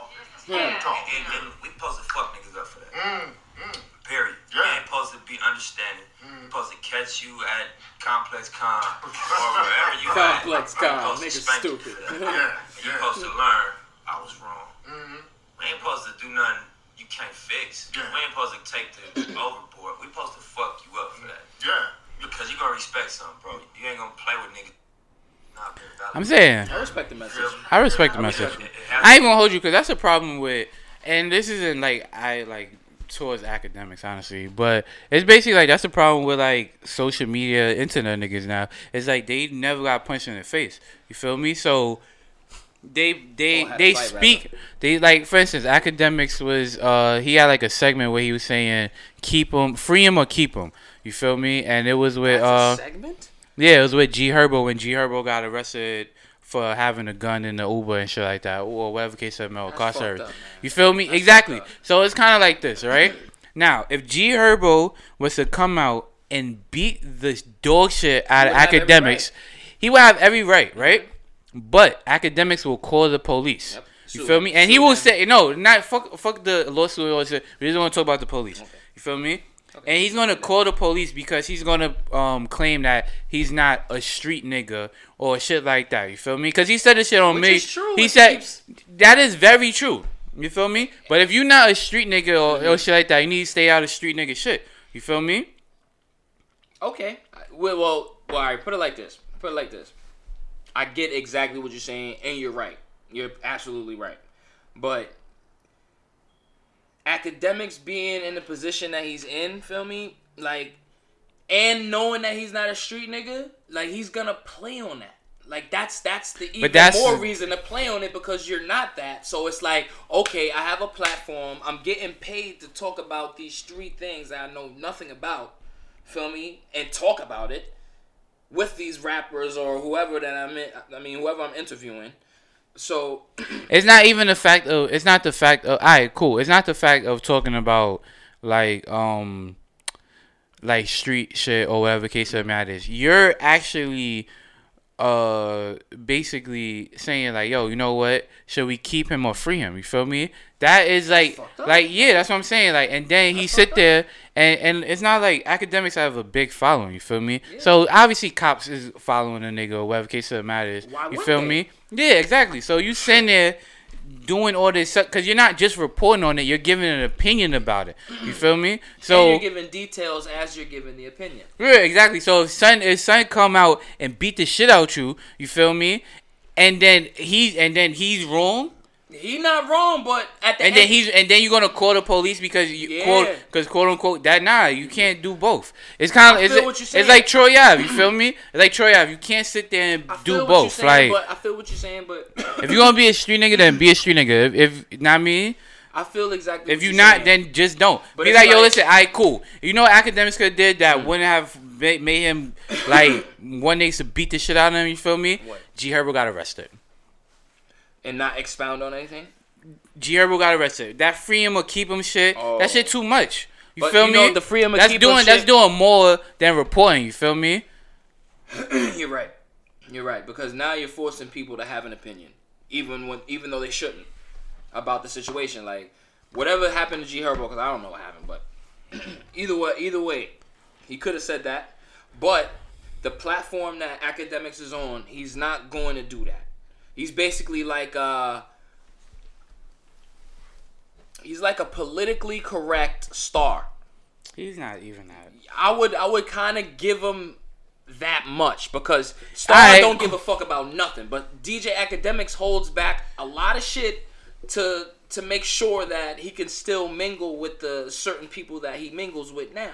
Yeah. 0.49 0.79
Talk. 0.81 0.99
And, 1.09 1.25
and 1.39 1.45
we 1.63 1.69
supposed 1.71 1.99
to 2.03 2.05
fuck 2.11 2.35
niggas 2.35 2.57
up 2.59 2.67
for 2.67 2.81
that. 2.81 2.93
Mm, 2.93 3.31
mm. 3.63 3.77
Period. 4.05 4.35
Yeah. 4.51 4.61
We 4.61 4.67
ain't 4.77 4.87
supposed 4.91 5.13
to 5.15 5.21
be 5.29 5.39
understanding. 5.47 6.05
We 6.23 6.47
supposed 6.51 6.73
to 6.75 6.79
catch 6.83 7.23
you 7.23 7.39
at 7.61 7.71
Complex 8.03 8.49
Con 8.51 8.83
or 9.07 9.11
wherever 9.11 9.95
you 10.03 10.09
at. 10.11 10.43
Complex 10.43 10.75
We 10.75 10.87
Con, 10.87 11.17
niggas 11.23 11.47
spank 11.47 11.63
you 11.65 11.79
stupid. 11.79 11.95
Yeah, 12.21 12.59
And 12.59 12.83
you 12.83 12.91
yeah. 12.91 12.99
supposed 12.99 13.23
to 13.23 13.31
learn 13.39 13.71
I 14.11 14.19
was 14.21 14.35
wrong. 14.43 14.67
Mhm. 14.85 15.23
We 15.59 15.71
ain't 15.71 15.79
supposed 15.79 16.11
to 16.11 16.15
do 16.19 16.29
nothing 16.35 16.67
you 16.99 17.07
can't 17.07 17.33
fix. 17.35 17.91
Yeah. 17.95 18.03
We 18.13 18.19
ain't 18.27 18.35
supposed 18.35 18.59
to 18.59 18.63
take 18.67 18.91
the 18.99 19.23
overboard. 19.47 20.03
We 20.03 20.11
supposed 20.11 20.35
to 20.35 20.43
fuck 20.43 20.83
you 20.87 20.91
up 20.99 21.15
for 21.15 21.27
that. 21.31 21.47
Yeah. 21.63 21.95
Because 22.21 22.51
you're 22.51 22.59
gonna 22.59 22.75
respect 22.75 23.11
something, 23.11 23.39
bro. 23.43 23.59
You 23.79 23.87
ain't 23.87 23.99
gonna 23.99 24.15
play 24.19 24.35
with 24.43 24.51
niggas. 24.55 24.75
Not 25.57 25.77
being 25.77 25.87
valid. 25.99 26.11
I'm 26.15 26.25
saying. 26.25 26.69
I 26.71 26.81
respect 26.81 27.09
the 27.09 27.15
message. 27.15 27.43
I 27.71 27.79
respect 27.79 28.15
the 28.17 28.23
message. 28.23 28.47
respect 28.47 28.63
it. 28.63 28.67
It 28.67 28.73
has 28.91 29.05
I 29.05 29.15
ain't 29.15 29.23
gonna 29.23 29.37
hold 29.37 29.53
you 29.53 29.59
because 29.59 29.73
that's 29.73 29.91
a 29.91 29.97
problem 29.97 30.39
with, 30.39 30.69
and 31.05 31.31
this 31.31 31.49
isn't 31.49 31.81
like 31.81 32.09
I 32.15 32.43
like 32.45 32.77
towards 33.09 33.43
Akademiks 33.43 34.05
honestly, 34.05 34.47
but 34.49 34.87
it's 35.11 35.25
basically 35.25 35.55
like 35.55 35.69
that's 35.69 35.83
the 35.83 35.89
problem 35.89 36.25
with 36.25 36.39
like 36.39 36.75
social 36.87 37.27
media, 37.29 37.75
internet 37.75 38.19
niggas 38.19 38.47
now. 38.47 38.69
It's 38.93 39.07
like 39.07 39.27
they 39.27 39.49
never 39.49 39.83
got 39.83 40.05
punched 40.05 40.29
in 40.29 40.37
the 40.37 40.45
face. 40.45 40.81
You 41.09 41.15
feel 41.15 41.37
me? 41.37 41.55
So 41.55 42.01
they 42.83 43.13
they 43.37 43.65
Or 43.65 43.69
had 43.69 43.75
a 43.75 43.79
they 43.79 43.95
fight, 43.95 44.05
speak. 44.05 44.55
They 44.81 44.99
like 44.99 45.27
for 45.27 45.37
instance, 45.37 45.65
Akademiks 45.65 46.41
was 46.41 46.79
uh 46.79 47.21
he 47.23 47.35
had 47.35 47.47
like 47.47 47.63
a 47.63 47.71
segment 47.71 48.13
where 48.13 48.23
he 48.23 48.33
was 48.33 48.43
saying 48.43 48.91
keep 49.21 49.53
him, 49.53 49.75
free 49.75 50.05
him 50.05 50.19
or 50.19 50.27
keep 50.27 50.55
him. 50.55 50.73
You 51.05 51.13
feel 51.13 51.37
me? 51.37 51.65
And 51.65 51.87
it 51.87 51.95
was 51.95 52.19
with 52.19 52.41
That's 52.41 52.81
uh 52.81 52.83
a 52.83 52.85
segment? 52.85 53.29
Yeah, 53.57 53.81
it 53.81 53.83
was 53.83 53.95
with 53.95 54.13
G 54.13 54.29
Herbo 54.29 54.65
when 54.65 54.79
G 54.79 54.93
Herbo 54.93 55.25
got 55.25 55.45
arrested 55.45 56.09
for 56.41 56.75
having 56.75 57.09
a 57.09 57.15
gun 57.15 57.45
in 57.45 57.57
the 57.57 57.69
Uber 57.69 57.99
and 58.01 58.11
shit 58.11 58.25
like 58.25 58.43
that, 58.43 58.61
or 58.61 58.93
whatever 58.93 59.17
case 59.17 59.41
of 59.41 59.57
or 59.57 59.73
car 59.73 59.93
service. 59.93 60.29
up. 60.29 60.35
You 60.61 60.71
feel 60.71 60.93
me? 60.93 61.07
That's 61.07 61.17
exactly. 61.17 61.61
So 61.83 62.03
it's 62.03 62.15
kind 62.15 62.35
of 62.35 62.41
like 62.41 62.61
this, 62.61 62.85
right? 62.85 63.15
now, 63.55 63.87
if 63.91 64.07
G 64.07 64.31
Herbo 64.31 64.95
was 65.19 65.37
to 65.37 65.47
come 65.47 65.79
out 65.79 66.09
and 66.31 66.71
beat 66.71 67.01
the 67.21 67.43
dog 67.63 67.91
shit 67.91 68.27
out 68.31 68.49
of 68.49 68.53
would 68.53 68.61
have 68.61 68.69
every 68.69 69.15
Akademiks, 69.17 69.31
he 69.79 69.91
would 69.91 70.01
have 70.01 70.17
every 70.19 70.43
right, 70.43 70.75
right? 70.77 71.09
But 71.55 72.05
Akademiks 72.07 72.65
will 72.65 72.79
call 72.79 73.09
the 73.09 73.19
police. 73.19 73.75
Yep. 73.75 73.87
You 74.13 74.27
feel 74.27 74.41
me? 74.41 74.53
And 74.53 74.71
he 74.71 74.79
will 74.79 74.89
them. 74.89 74.97
say 74.97 75.25
no, 75.25 75.53
not 75.53 75.85
fuck, 75.85 76.19
fuck 76.19 76.45
the 76.45 76.71
lawsuit. 76.71 77.45
We 77.61 77.67
just 77.67 77.79
want 77.79 77.93
to 77.93 77.99
talk 77.99 78.05
about 78.05 78.21
the 78.21 78.27
police. 78.27 78.61
You 78.61 79.01
feel 79.01 79.17
me? 79.17 79.43
And 79.87 79.97
he's 79.99 80.15
gonna 80.15 80.37
call 80.37 80.65
the 80.65 80.73
police 80.73 81.13
because 81.13 81.47
he's 81.47 81.63
gonna 81.63 81.95
um 82.13 82.47
claim 82.47 82.83
that 82.83 83.09
he's 83.27 83.51
not 83.51 83.85
a 83.91 84.01
street 84.01 84.45
nigga 84.45 84.91
or 85.19 85.39
shit 85.41 85.65
like 85.65 85.91
that. 85.91 86.11
You 86.11 86.17
feel 86.17 86.37
me? 86.39 86.49
Because 86.49 86.69
he 86.69 86.79
said 86.79 86.97
this 86.99 87.09
shit 87.09 87.21
on 87.21 87.37
Which 87.37 87.43
me. 87.43 87.55
is 87.57 87.67
true. 87.71 87.95
He 87.97 88.09
said 88.09 88.33
keeps- 88.35 88.63
that 88.99 89.19
is 89.19 89.35
very 89.35 89.73
true. 89.73 90.05
You 90.37 90.49
feel 90.51 90.69
me? 90.69 90.91
But 91.09 91.21
if 91.21 91.31
you're 91.33 91.45
not 91.45 91.71
a 91.71 91.75
street 91.75 92.09
nigga 92.09 92.35
or, 92.41 92.67
or 92.67 92.79
shit 92.79 92.93
like 92.95 93.09
that, 93.09 93.19
you 93.21 93.27
need 93.27 93.41
to 93.45 93.51
stay 93.51 93.69
out 93.71 93.83
of 93.83 93.91
street 93.91 94.17
nigga 94.17 94.35
shit. 94.37 94.67
You 94.93 95.01
feel 95.01 95.21
me? 95.21 95.49
Okay. 96.81 97.19
Well, 97.53 97.79
well, 97.79 98.17
well, 98.29 98.39
all 98.39 98.43
right. 98.45 98.63
Put 98.63 98.75
it 98.75 98.79
like 98.79 98.97
this. 98.97 99.19
Put 99.41 99.53
it 99.53 99.55
like 99.55 99.71
this. 99.71 99.93
I 100.75 100.85
get 100.87 101.13
exactly 101.13 101.59
what 101.61 101.71
you're 101.71 101.81
saying, 101.81 102.17
and 102.25 102.39
you're 102.39 102.51
right. 102.53 102.79
You're 103.11 103.33
absolutely 103.45 103.95
right. 103.95 104.19
But 104.75 105.13
Akademiks 107.07 107.83
being 107.83 108.23
in 108.23 108.35
the 108.35 108.41
position 108.41 108.93
that 108.93 109.05
he's 109.05 109.25
in, 109.25 109.61
feel 109.61 109.85
me, 109.85 110.17
like, 110.37 110.75
and 111.51 111.91
knowing 111.91 112.23
that 112.23 112.37
he's 112.37 112.53
not 112.53 112.71
a 112.71 112.75
street 112.75 113.11
nigga, 113.11 113.51
like 113.69 113.89
he's 113.91 114.09
gonna 114.09 114.37
play 114.45 114.81
on 114.81 115.01
that. 115.01 115.17
Like 115.47 115.71
that's 115.71 116.01
that's 116.01 116.33
the 116.35 116.55
even 116.57 116.73
that's- 116.73 117.03
more 117.03 117.17
reason 117.17 117.51
to 117.51 117.57
play 117.57 117.89
on 117.89 118.03
it 118.03 118.13
because 118.13 118.49
you're 118.49 118.67
not 118.67 118.97
that. 118.97 119.27
So 119.27 119.47
it's 119.49 119.61
like, 119.61 119.89
okay, 120.11 120.53
I 120.53 120.63
have 120.63 120.81
a 120.81 120.87
platform. 120.87 121.59
I'm 121.65 121.81
getting 121.83 122.13
paid 122.15 122.61
to 122.61 122.69
talk 122.69 122.99
about 122.99 123.37
these 123.37 123.55
street 123.55 123.99
things 123.99 124.29
that 124.29 124.49
I 124.49 124.53
know 124.53 124.71
nothing 124.79 125.11
about. 125.11 125.55
Feel 126.05 126.31
me? 126.31 126.61
And 126.75 126.93
talk 126.93 127.21
about 127.21 127.51
it 127.51 127.75
with 128.51 128.77
these 128.77 129.01
rappers 129.01 129.57
or 129.57 129.81
whoever 129.81 130.21
that 130.21 130.35
I'm 130.35 130.57
in, 130.57 130.69
I 130.95 131.01
mean 131.01 131.19
whoever 131.19 131.43
I'm 131.43 131.55
interviewing. 131.55 132.13
So 132.75 133.23
It's 133.69 133.87
not 133.87 134.07
even 134.07 134.27
the 134.29 134.35
fact 134.35 134.67
of. 134.67 134.91
It's 134.91 135.05
not 135.05 135.23
the 135.23 135.33
fact 135.33 135.65
of. 135.65 135.79
Alright, 135.81 136.15
cool. 136.15 136.39
It's 136.39 136.49
not 136.49 136.67
the 136.67 136.75
fact 136.75 137.07
of 137.07 137.23
talking 137.23 137.55
about 137.55 138.03
like 138.41 138.89
um, 138.89 139.57
like 140.63 140.89
street 140.89 141.37
shit 141.37 141.69
or 141.69 141.83
whatever 141.83 142.09
case 142.09 142.35
of 142.35 142.47
matters. 142.47 142.89
You're 142.89 143.35
actually 143.41 144.29
uh 145.03 145.75
basically 146.05 146.91
saying 146.97 147.35
like 147.35 147.51
yo 147.51 147.67
you 147.67 147.75
know 147.75 147.95
what? 147.95 148.29
Should 148.47 148.67
we 148.67 148.77
keep 148.77 149.11
him 149.11 149.27
or 149.27 149.35
free 149.35 149.59
him? 149.59 149.77
You 149.77 149.83
feel 149.83 150.07
me? 150.07 150.31
That 150.61 150.87
is 150.87 151.09
like 151.11 151.41
like 151.59 151.89
yeah 151.91 152.13
that's 152.13 152.29
what 152.29 152.37
i'm 152.37 152.45
saying. 152.45 152.73
Like 152.73 152.91
and 152.93 153.09
then 153.09 153.35
he 153.35 153.49
sit 153.49 153.75
there 153.75 154.07
and 154.37 154.61
and 154.61 154.85
it's 154.85 155.03
not 155.03 155.21
like 155.21 155.45
Akademiks 155.45 155.97
have 155.97 156.17
a 156.17 156.23
big 156.23 156.53
following 156.53 156.95
you 156.95 157.01
feel 157.01 157.21
me? 157.21 157.41
So 157.59 157.89
obviously 157.91 158.31
cops 158.31 158.69
is 158.69 158.93
following 158.97 159.43
a 159.43 159.49
nigga 159.49 159.73
or 159.73 159.87
whatever 159.87 160.07
case 160.07 160.31
of 160.31 160.37
the 160.37 160.43
matter 160.45 160.71
is 160.71 160.87
Why 160.87 161.11
you 161.11 161.21
feel 161.21 161.41
they? 161.41 161.49
me? 161.49 161.71
Yeah 161.91 162.15
exactly. 162.15 162.61
So 162.61 162.77
you 162.77 162.95
sitting 162.95 163.27
there 163.27 163.57
doing 164.25 164.55
all 164.55 164.71
this 164.71 164.95
because 164.95 165.27
you're 165.27 165.35
not 165.37 165.59
just 165.59 165.77
reporting 165.77 166.23
on 166.23 166.39
it 166.39 166.43
you're 166.43 166.57
giving 166.57 166.85
an 166.85 167.03
opinion 167.03 167.55
about 167.55 167.89
it 167.89 167.97
you 168.25 168.33
feel 168.33 168.57
me 168.57 168.73
and 168.73 168.81
so 169.01 169.31
you're 169.31 169.39
giving 169.41 169.69
details 169.69 170.29
as 170.29 170.57
you're 170.57 170.67
giving 170.67 170.97
the 170.97 171.07
opinion. 171.07 171.47
yeah, 171.59 171.79
exactly. 171.79 172.21
So 172.21 172.43
if 172.43 172.51
son 172.51 172.83
if 172.83 173.01
son 173.01 173.25
come 173.25 173.57
out 173.57 173.83
and 173.99 174.19
beat 174.19 174.37
the 174.37 174.47
shit 174.47 174.71
out 174.71 174.97
you, 174.97 175.17
you 175.39 175.47
feel 175.47 175.75
me? 175.75 176.05
And 176.57 176.81
then 176.81 177.09
he 177.15 177.59
and 177.59 177.77
then 177.77 177.95
he's 177.95 178.25
wrong. 178.25 178.71
He 179.13 179.39
not 179.39 179.69
wrong, 179.69 180.05
but 180.05 180.27
at 180.43 180.59
the 180.59 180.65
And 180.65 180.73
end, 180.73 180.77
then 180.77 180.89
he's 180.89 181.09
and 181.09 181.29
then 181.29 181.43
you're 181.43 181.51
gonna 181.51 181.69
call 181.69 181.95
the 181.95 182.03
police 182.03 182.41
because 182.41 182.71
you 182.71 182.89
Yeah. 182.89 183.05
quote 183.05 183.29
because 183.47 183.67
quote 183.67 183.89
unquote 183.89 184.23
that 184.25 184.43
nah 184.43 184.67
you 184.67 184.89
can't 184.89 185.23
do 185.23 185.35
both. 185.35 185.73
It's 185.99 186.13
kind 186.13 186.37
of 186.37 186.43
it's, 186.43 186.55
you're 186.55 187.01
it's 187.01 187.09
like 187.09 187.27
Troy 187.27 187.57
Ave. 187.59 187.83
You 187.83 187.89
feel 187.89 188.11
me? 188.11 188.29
It's 188.29 188.39
like 188.55 188.73
Troy 188.73 188.95
Ave. 188.95 189.11
You 189.11 189.19
can't 189.19 189.47
sit 189.47 189.71
there 189.71 189.95
and 189.95 190.05
do 190.25 190.47
both. 190.47 190.73
saying, 190.73 191.13
Like 191.13 191.23
but 191.23 191.31
I 191.31 191.35
feel 191.35 191.57
what 191.57 191.69
you're 191.71 191.79
saying, 191.79 192.05
but 192.09 192.33
if 192.63 192.71
you're 192.71 192.85
gonna 192.85 192.97
be 192.97 193.09
a 193.09 193.15
street 193.15 193.41
nigga, 193.41 193.59
then 193.59 193.79
be 193.79 193.91
a 193.91 193.95
street 193.95 194.17
nigga. 194.17 194.55
If, 194.55 194.87
if 194.91 195.01
not 195.01 195.21
me, 195.21 195.57
I 195.95 196.05
feel 196.05 196.33
exactly. 196.33 196.73
if 196.73 196.83
you're 196.83 196.95
not, 196.95 197.25
saying. 197.25 197.45
then 197.45 197.53
just 197.53 197.79
don't. 197.79 198.01
But 198.17 198.25
be 198.25 198.31
it's 198.31 198.39
like, 198.39 198.49
yo, 198.49 198.61
listen, 198.61 198.85
I 198.87 199.07
cool. 199.07 199.43
You 199.61 199.75
know 199.75 199.83
what 199.83 199.93
Akademiks 199.93 200.39
could 200.39 200.53
have 200.53 200.57
did 200.57 200.79
that 200.79 200.99
mm. 200.99 201.05
wouldn't 201.05 201.27
have 201.27 201.55
ma- 201.63 202.03
made 202.03 202.23
him 202.23 202.55
like 202.89 203.27
one 203.43 203.79
day 203.79 203.91
to 203.91 204.05
beat 204.05 204.31
the 204.31 204.39
shit 204.39 204.57
out 204.57 204.73
of 204.73 204.79
him. 204.79 204.89
You 204.89 204.97
feel 204.97 205.19
me? 205.19 205.41
What? 205.45 205.61
G 205.77 205.91
Herbo 205.91 206.13
got 206.13 206.29
arrested. 206.29 206.71
And 208.05 208.19
not 208.19 208.39
expound 208.39 208.83
on 208.83 208.93
anything. 208.95 209.29
G 209.99 210.15
Herbo 210.15 210.39
got 210.39 210.55
arrested. 210.55 210.99
That 210.99 211.17
free 211.17 211.45
him 211.45 211.57
or 211.57 211.63
keep 211.63 211.89
him 211.89 212.03
shit. 212.03 212.37
Oh. 212.39 212.59
That 212.59 212.71
shit 212.71 212.89
too 212.89 213.05
much. 213.05 213.49
You 213.77 213.83
But 213.83 213.93
feel 213.93 214.07
you 214.07 214.13
me? 214.13 214.27
know, 214.29 214.35
the 214.35 214.41
free 214.41 214.63
him 214.63 214.75
or 214.75 214.79
that's 214.79 214.93
keep 214.93 215.01
him 215.03 215.09
doing 215.09 215.25
that's 215.25 215.39
shit- 215.41 215.47
doing 215.47 215.73
more 215.73 216.19
than 216.39 216.57
reporting. 216.57 217.05
You 217.05 217.13
feel 217.13 217.35
me? 217.35 217.65
You're 218.97 219.09
right. 219.09 219.31
You're 219.91 220.05
right 220.05 220.27
because 220.27 220.53
now 220.53 220.73
you're 220.75 220.89
forcing 220.89 221.29
people 221.29 221.57
to 221.59 221.65
have 221.65 221.85
an 221.85 221.93
opinion, 221.93 222.33
even 222.71 223.07
when 223.09 223.21
even 223.29 223.51
though 223.51 223.61
they 223.61 223.71
shouldn't, 223.71 224.07
about 224.73 225.03
the 225.03 225.09
situation. 225.09 225.65
Like 225.65 225.95
whatever 226.33 226.71
happened 226.71 227.05
to 227.05 227.09
G 227.09 227.21
Herbo, 227.21 227.43
because 227.43 227.59
I 227.59 227.71
don't 227.71 227.83
know 227.83 227.91
what 227.91 228.01
happened, 228.01 228.27
but 228.27 228.43
either 229.35 229.57
way, 229.57 229.73
either 229.79 230.01
way, 230.01 230.31
he 230.89 230.97
could 230.97 231.15
have 231.15 231.23
said 231.23 231.45
that. 231.45 231.77
But 232.19 232.51
the 233.03 233.11
platform 233.11 233.79
that 233.81 234.01
Akademiks 234.01 234.61
is 234.61 234.73
on, 234.73 235.05
he's 235.07 235.37
not 235.37 235.71
going 235.71 235.97
to 235.97 236.03
do 236.03 236.25
that. 236.25 236.45
He's 236.95 237.11
basically 237.11 237.65
like 237.65 237.97
uh 237.97 238.43
he's 241.23 241.41
like 241.41 241.61
a 241.61 241.65
politically 241.65 242.41
correct 242.41 243.15
star. 243.15 243.67
He's 244.37 244.59
not 244.59 244.81
even 244.81 245.09
that. 245.09 245.33
I 245.57 245.73
would 245.73 245.95
I 245.95 246.07
would 246.07 246.27
kind 246.27 246.59
of 246.59 246.77
give 246.77 247.01
him 247.01 247.37
that 247.99 248.25
much 248.27 248.73
because 248.73 249.15
Star 249.35 249.57
Alright. 249.57 249.81
don't 249.81 250.01
give 250.01 250.13
a 250.13 250.19
fuck 250.19 250.43
about 250.43 250.75
nothing. 250.75 251.09
But 251.09 251.43
DJ 251.43 251.75
Akademiks 251.75 252.35
holds 252.35 252.71
back 252.71 253.05
a 253.19 253.27
lot 253.27 253.57
of 253.57 253.63
shit 253.63 254.07
to 254.49 254.87
to 255.11 255.23
make 255.23 255.45
sure 255.45 255.85
that 255.85 256.19
he 256.19 256.31
can 256.31 256.49
still 256.49 256.89
mingle 256.89 257.37
with 257.37 257.61
the 257.61 257.91
certain 257.91 258.29
people 258.29 258.61
that 258.61 258.77
he 258.77 258.91
mingles 258.91 259.33
with 259.33 259.53
now. 259.55 259.73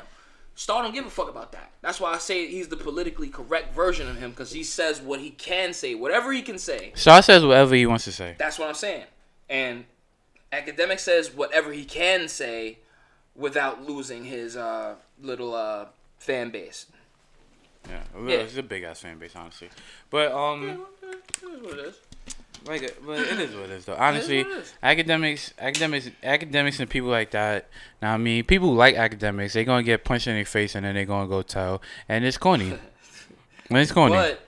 Star 0.59 0.83
don't 0.83 0.93
give 0.93 1.07
a 1.07 1.11
fuck 1.11 1.29
about 1.31 1.53
that. 1.53 1.71
That's 1.83 2.01
why 2.01 2.13
I 2.13 2.19
say 2.19 2.49
he's 2.49 2.67
the 2.67 2.77
politically 2.77 3.29
correct 3.29 3.73
version 3.73 4.09
of 4.09 4.17
him 4.17 4.31
because 4.31 4.51
he 4.51 4.65
says 4.65 5.01
what 5.01 5.21
he 5.21 5.31
can 5.31 5.73
say, 5.73 5.95
whatever 5.95 6.33
he 6.33 6.43
can 6.43 6.59
say. 6.59 6.91
Star 6.97 7.23
says 7.23 7.45
whatever 7.45 7.77
he 7.77 7.87
wants 7.87 8.03
to 8.07 8.13
say. 8.13 8.35
That's 8.39 8.59
what 8.59 8.67
I'm 8.69 8.75
saying. 8.75 9.05
And 9.49 9.85
academic 10.53 10.99
says 10.99 11.33
whatever 11.33 11.73
he 11.73 11.85
can 11.85 12.27
say 12.27 12.79
without 13.37 13.87
losing 13.87 14.25
his 14.25 14.57
uh, 14.57 14.97
little 15.23 15.55
uh, 15.55 15.87
fan 16.19 16.51
base. 16.51 16.87
Yeah, 17.89 18.01
Yeah. 18.27 18.39
it's 18.39 18.57
a 18.57 18.63
big 18.65 18.83
ass 18.83 19.03
fan 19.03 19.17
base, 19.17 19.37
honestly. 19.37 19.69
But 20.11 20.33
um, 20.33 20.85
That's 21.01 21.41
what 21.63 21.79
it 21.79 21.87
is. 21.87 22.01
Like, 22.67 22.85
uh, 22.85 22.89
but 23.07 23.21
it 23.21 23.41
is 23.41 23.55
what 23.55 23.65
it 23.65 23.71
is, 23.71 23.85
though. 23.85 23.97
Honestly, 23.97 24.43
what 24.43 24.53
it 24.53 24.59
is. 24.59 24.75
Akademiks, 24.83 25.55
Akademiks, 25.55 26.13
Akademiks, 26.23 26.81
and 26.81 26.91
people 26.91 27.09
like 27.09 27.31
that. 27.33 27.69
Now, 28.03 28.15
I 28.15 28.17
mean, 28.17 28.45
people 28.45 28.71
who 28.71 28.75
like 28.75 28.97
Akademiks. 28.97 29.53
they're 29.53 29.65
gonna 29.65 29.83
get 29.83 30.05
punched 30.05 30.27
in 30.27 30.35
their 30.35 30.45
face, 30.45 30.75
and 30.75 30.85
then 30.85 30.95
they're 30.95 31.05
gonna 31.05 31.29
go 31.29 31.43
tell, 31.43 31.81
and 32.09 32.25
it's 32.25 32.39
corny. 32.39 32.71
and 33.69 33.79
it's 33.79 33.93
corny. 33.93 34.15
But 34.15 34.41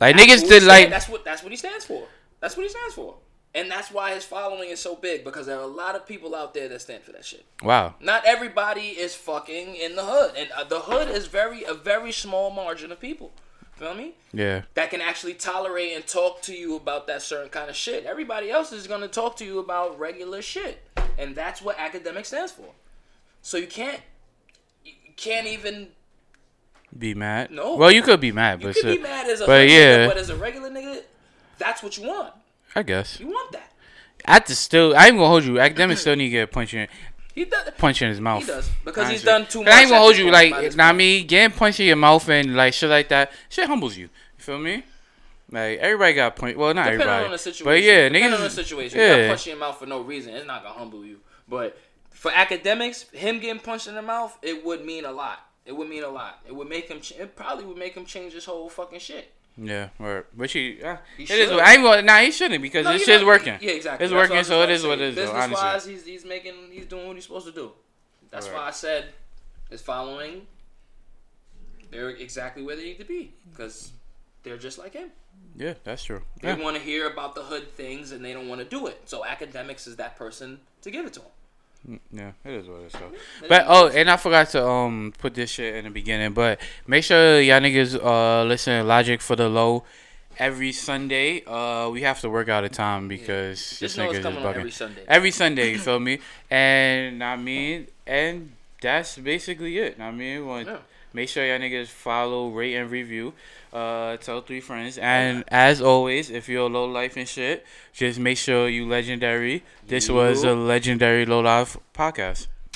like 0.00 0.16
niggas 0.16 0.48
did 0.48 0.62
like. 0.62 0.90
that's 0.90 1.08
what 1.08 1.24
that's 1.24 1.42
what 1.42 1.52
he 1.52 1.56
stands 1.56 1.84
for. 1.84 2.06
That's 2.40 2.56
what 2.56 2.62
he 2.62 2.68
stands 2.68 2.94
for. 2.94 3.16
And 3.54 3.70
that's 3.70 3.90
why 3.90 4.14
his 4.14 4.24
following 4.24 4.68
is 4.68 4.78
so 4.78 4.94
big 4.94 5.24
because 5.24 5.46
there 5.46 5.56
are 5.56 5.62
a 5.62 5.66
lot 5.66 5.96
of 5.96 6.06
people 6.06 6.34
out 6.34 6.54
there 6.54 6.68
that 6.68 6.80
stand 6.82 7.02
for 7.02 7.12
that 7.12 7.24
shit. 7.24 7.46
Wow. 7.62 7.94
Not 7.98 8.24
everybody 8.26 8.88
is 8.88 9.14
fucking 9.14 9.74
in 9.74 9.96
the 9.96 10.04
hood, 10.04 10.34
and 10.36 10.50
uh, 10.52 10.64
the 10.64 10.80
hood 10.80 11.08
is 11.08 11.26
very 11.26 11.64
a 11.64 11.74
very 11.74 12.12
small 12.12 12.50
margin 12.50 12.92
of 12.92 13.00
people. 13.00 13.32
Feel 13.78 13.94
me? 13.94 14.14
Yeah. 14.32 14.62
That 14.74 14.90
can 14.90 15.00
actually 15.00 15.34
tolerate 15.34 15.92
and 15.94 16.04
talk 16.04 16.42
to 16.42 16.54
you 16.54 16.74
about 16.76 17.06
that 17.06 17.22
certain 17.22 17.48
kind 17.48 17.70
of 17.70 17.76
shit. 17.76 18.04
Everybody 18.06 18.50
else 18.50 18.72
is 18.72 18.86
gonna 18.88 19.06
talk 19.08 19.36
to 19.36 19.44
you 19.44 19.60
about 19.60 19.98
regular 19.98 20.42
shit, 20.42 20.82
and 21.16 21.36
that's 21.36 21.62
what 21.62 21.78
academic 21.78 22.26
stands 22.26 22.50
for. 22.50 22.66
So 23.40 23.56
you 23.56 23.68
can't, 23.68 24.00
you 24.84 24.92
can't 25.16 25.46
even. 25.46 25.88
Be 26.98 27.14
mad. 27.14 27.50
No. 27.52 27.76
Well, 27.76 27.92
you 27.92 28.02
could 28.02 28.18
be 28.20 28.32
mad, 28.32 28.60
You 28.62 28.68
but 28.68 28.74
could 28.74 28.82
so- 28.82 28.96
be 28.96 29.02
mad 29.02 29.28
as 29.28 29.40
a 29.42 29.46
but 29.46 29.68
yeah. 29.68 29.98
nigga, 29.98 30.08
but 30.08 30.16
as 30.16 30.30
a 30.30 30.36
regular 30.36 30.70
nigga, 30.70 31.02
that's 31.58 31.82
what 31.82 31.96
you 31.96 32.08
want. 32.08 32.32
I 32.74 32.82
guess. 32.82 33.20
You 33.20 33.28
want 33.28 33.52
that. 33.52 33.72
I 34.24 34.40
just 34.40 34.62
still. 34.62 34.96
I 34.96 35.06
ain't 35.06 35.16
gonna 35.16 35.28
hold 35.28 35.44
you. 35.44 35.54
Akademiks 35.54 35.98
still 35.98 36.16
need 36.16 36.24
to 36.26 36.30
get 36.30 36.42
a 36.42 36.46
punch 36.48 36.74
in, 36.74 36.88
He 37.38 37.44
does. 37.44 37.70
punch 37.78 38.02
in 38.02 38.08
his 38.08 38.20
mouth. 38.20 38.40
He 38.44 38.46
does 38.50 38.70
because 38.84 39.08
he's 39.10 39.22
done 39.22 39.46
too 39.46 39.60
much. 39.64 39.72
I 39.72 39.80
ain't 39.82 39.90
gonna 39.90 40.00
hold 40.00 40.16
you 40.16 40.30
like. 40.30 40.50
by 40.52 40.60
this 40.62 40.76
Now 40.76 40.86
I 40.86 40.90
point. 40.90 40.98
mean, 40.98 41.26
getting 41.26 41.56
punched 41.56 41.80
in 41.80 41.86
your 41.86 41.96
mouth 41.96 42.28
and 42.28 42.56
like 42.56 42.74
shit 42.74 42.90
like 42.90 43.08
that. 43.08 43.32
Shit 43.48 43.66
humbles 43.66 43.96
you. 43.96 44.04
You 44.04 44.10
feel 44.44 44.58
me? 44.58 44.82
Like 45.50 45.78
everybody 45.78 46.14
got 46.14 46.36
punch. 46.36 46.56
Well, 46.56 46.74
not 46.74 46.84
Depending 46.84 47.00
everybody. 47.02 47.24
on 47.26 47.30
the 47.32 47.38
situation. 47.38 47.64
But 47.64 47.82
yeah, 47.82 48.08
Depending 48.08 48.30
niggas. 48.30 48.34
on 48.36 48.40
the 48.42 48.50
situation. 48.50 48.98
You 49.00 49.06
got 49.06 49.18
Yeah. 49.18 49.28
punched 49.28 49.46
in 49.46 49.50
your 49.52 49.60
mouth 49.60 49.78
for 49.78 49.86
no 49.86 50.00
reason. 50.00 50.34
It's 50.34 50.46
not 50.46 50.62
gonna 50.62 50.78
humble 50.78 51.04
you. 51.04 51.20
But 51.48 51.78
for 52.10 52.30
Akademiks, 52.32 53.10
him 53.14 53.38
getting 53.38 53.60
punched 53.60 53.86
in 53.88 53.94
the 53.94 54.02
mouth, 54.02 54.36
it 54.42 54.64
would 54.64 54.84
mean 54.84 55.04
a 55.04 55.12
lot. 55.12 55.38
It 55.64 55.72
would 55.76 55.88
mean 55.88 56.02
a 56.02 56.08
lot. 56.08 56.40
It 56.46 56.54
would 56.54 56.68
make 56.68 56.88
him. 56.88 57.00
Ch- 57.00 57.12
it 57.12 57.36
probably 57.36 57.64
would 57.64 57.76
make 57.78 57.94
him 57.94 58.04
change 58.04 58.32
his 58.32 58.44
whole 58.44 58.68
fucking 58.68 58.98
shit. 59.00 59.32
Yeah, 59.60 59.88
or 59.98 60.26
but 60.36 60.50
she. 60.50 60.82
Uh, 60.82 60.96
He 61.16 61.24
it 61.24 61.30
is. 61.30 61.50
I 61.50 61.74
ain't 61.74 61.82
gonna. 61.82 62.02
Nah, 62.02 62.18
he 62.20 62.30
shouldn't 62.30 62.62
because 62.62 62.84
No, 62.84 62.92
this 62.92 63.04
shit's 63.04 63.24
working. 63.24 63.58
Yeah, 63.60 63.72
exactly. 63.72 64.04
It's 64.04 64.12
That's 64.12 64.30
working, 64.30 64.44
so 64.44 64.62
it 64.62 64.70
is 64.70 64.84
what 64.86 65.00
it 65.00 65.08
is. 65.08 65.14
Though, 65.16 65.22
Business 65.22 65.42
honestly. 65.42 65.64
wise, 65.66 65.84
he's 65.86 66.04
he's 66.06 66.24
making 66.24 66.54
he's 66.70 66.86
doing 66.86 67.06
what 67.08 67.16
he's 67.16 67.24
supposed 67.24 67.46
to 67.46 67.52
do. 67.52 67.72
That's 68.30 68.46
Right. 68.48 68.54
why 68.56 68.68
I 68.68 68.70
said 68.70 69.06
his 69.70 69.82
following. 69.82 70.46
They're 71.90 72.10
exactly 72.10 72.62
where 72.62 72.76
they 72.76 72.84
need 72.84 72.98
to 72.98 73.04
be 73.04 73.32
because 73.50 73.92
they're 74.42 74.58
just 74.58 74.78
like 74.78 74.92
him. 74.94 75.10
Yeah, 75.56 75.74
that's 75.84 76.04
true. 76.04 76.22
They 76.42 76.48
Yeah. 76.48 76.62
want 76.62 76.76
to 76.76 76.82
hear 76.82 77.10
about 77.10 77.34
the 77.34 77.42
hood 77.42 77.72
things 77.74 78.12
and 78.12 78.24
they 78.24 78.32
don't 78.34 78.48
want 78.48 78.60
to 78.60 78.64
do 78.66 78.86
it. 78.86 79.00
So 79.06 79.22
Akademiks 79.24 79.86
is 79.88 79.96
that 79.96 80.16
person 80.16 80.60
to 80.82 80.90
give 80.90 81.06
it 81.06 81.14
to 81.14 81.20
them. 81.20 81.30
Yeah, 82.12 82.32
it 82.44 82.52
is 82.52 82.68
what 82.68 82.80
it 82.80 82.86
is. 82.86 82.92
Though. 82.92 83.48
But 83.48 83.64
oh, 83.68 83.88
and 83.88 84.10
I 84.10 84.16
forgot 84.16 84.48
to 84.50 84.66
um 84.66 85.12
put 85.18 85.34
this 85.34 85.50
shit 85.50 85.76
in 85.76 85.84
the 85.84 85.90
beginning. 85.90 86.32
But 86.32 86.60
make 86.86 87.04
sure 87.04 87.40
y'all 87.40 87.60
niggas 87.60 87.94
uh 88.02 88.44
listen 88.44 88.80
to 88.80 88.84
Logic 88.84 89.20
for 89.20 89.36
the 89.36 89.48
Low 89.48 89.84
every 90.38 90.72
Sunday. 90.72 91.44
Uh, 91.44 91.88
we 91.90 92.02
have 92.02 92.20
to 92.20 92.30
work 92.30 92.48
out 92.48 92.64
a 92.64 92.68
time 92.68 93.08
because 93.08 93.58
Just 93.58 93.80
this 93.80 93.96
know 93.96 94.08
nigga 94.10 94.18
is 94.18 94.26
bugging. 94.26 94.56
every 94.56 94.70
Sunday. 94.70 95.04
Every 95.08 95.30
Sunday, 95.30 95.72
you 95.72 95.78
feel 95.78 96.00
me? 96.00 96.18
And 96.50 97.22
I 97.22 97.36
mean, 97.36 97.86
and 98.06 98.52
that's 98.80 99.18
basically 99.18 99.78
it. 99.78 100.00
I 100.00 100.10
mean, 100.10 100.46
want 100.46 100.66
Yeah. 100.68 100.78
Make 101.12 101.28
sure 101.28 101.44
y'all 101.44 101.58
niggas 101.58 101.88
follow, 101.88 102.48
rate, 102.50 102.74
and 102.74 102.90
review. 102.90 103.32
Uh, 103.72 104.16
tell 104.16 104.40
three 104.40 104.60
friends. 104.60 104.98
And 104.98 105.44
as 105.48 105.80
always, 105.80 106.30
if 106.30 106.48
you're 106.48 106.66
a 106.66 106.72
low 106.72 106.86
life 106.86 107.16
and 107.16 107.28
shit, 107.28 107.66
just 107.92 108.18
make 108.18 108.38
sure 108.38 108.68
you 108.68 108.86
legendary. 108.86 109.62
This 109.86 110.08
was 110.08 110.44
a 110.44 110.54
legendary 110.54 111.26
low 111.26 111.40
life 111.40 111.76
podcast. 111.94 112.46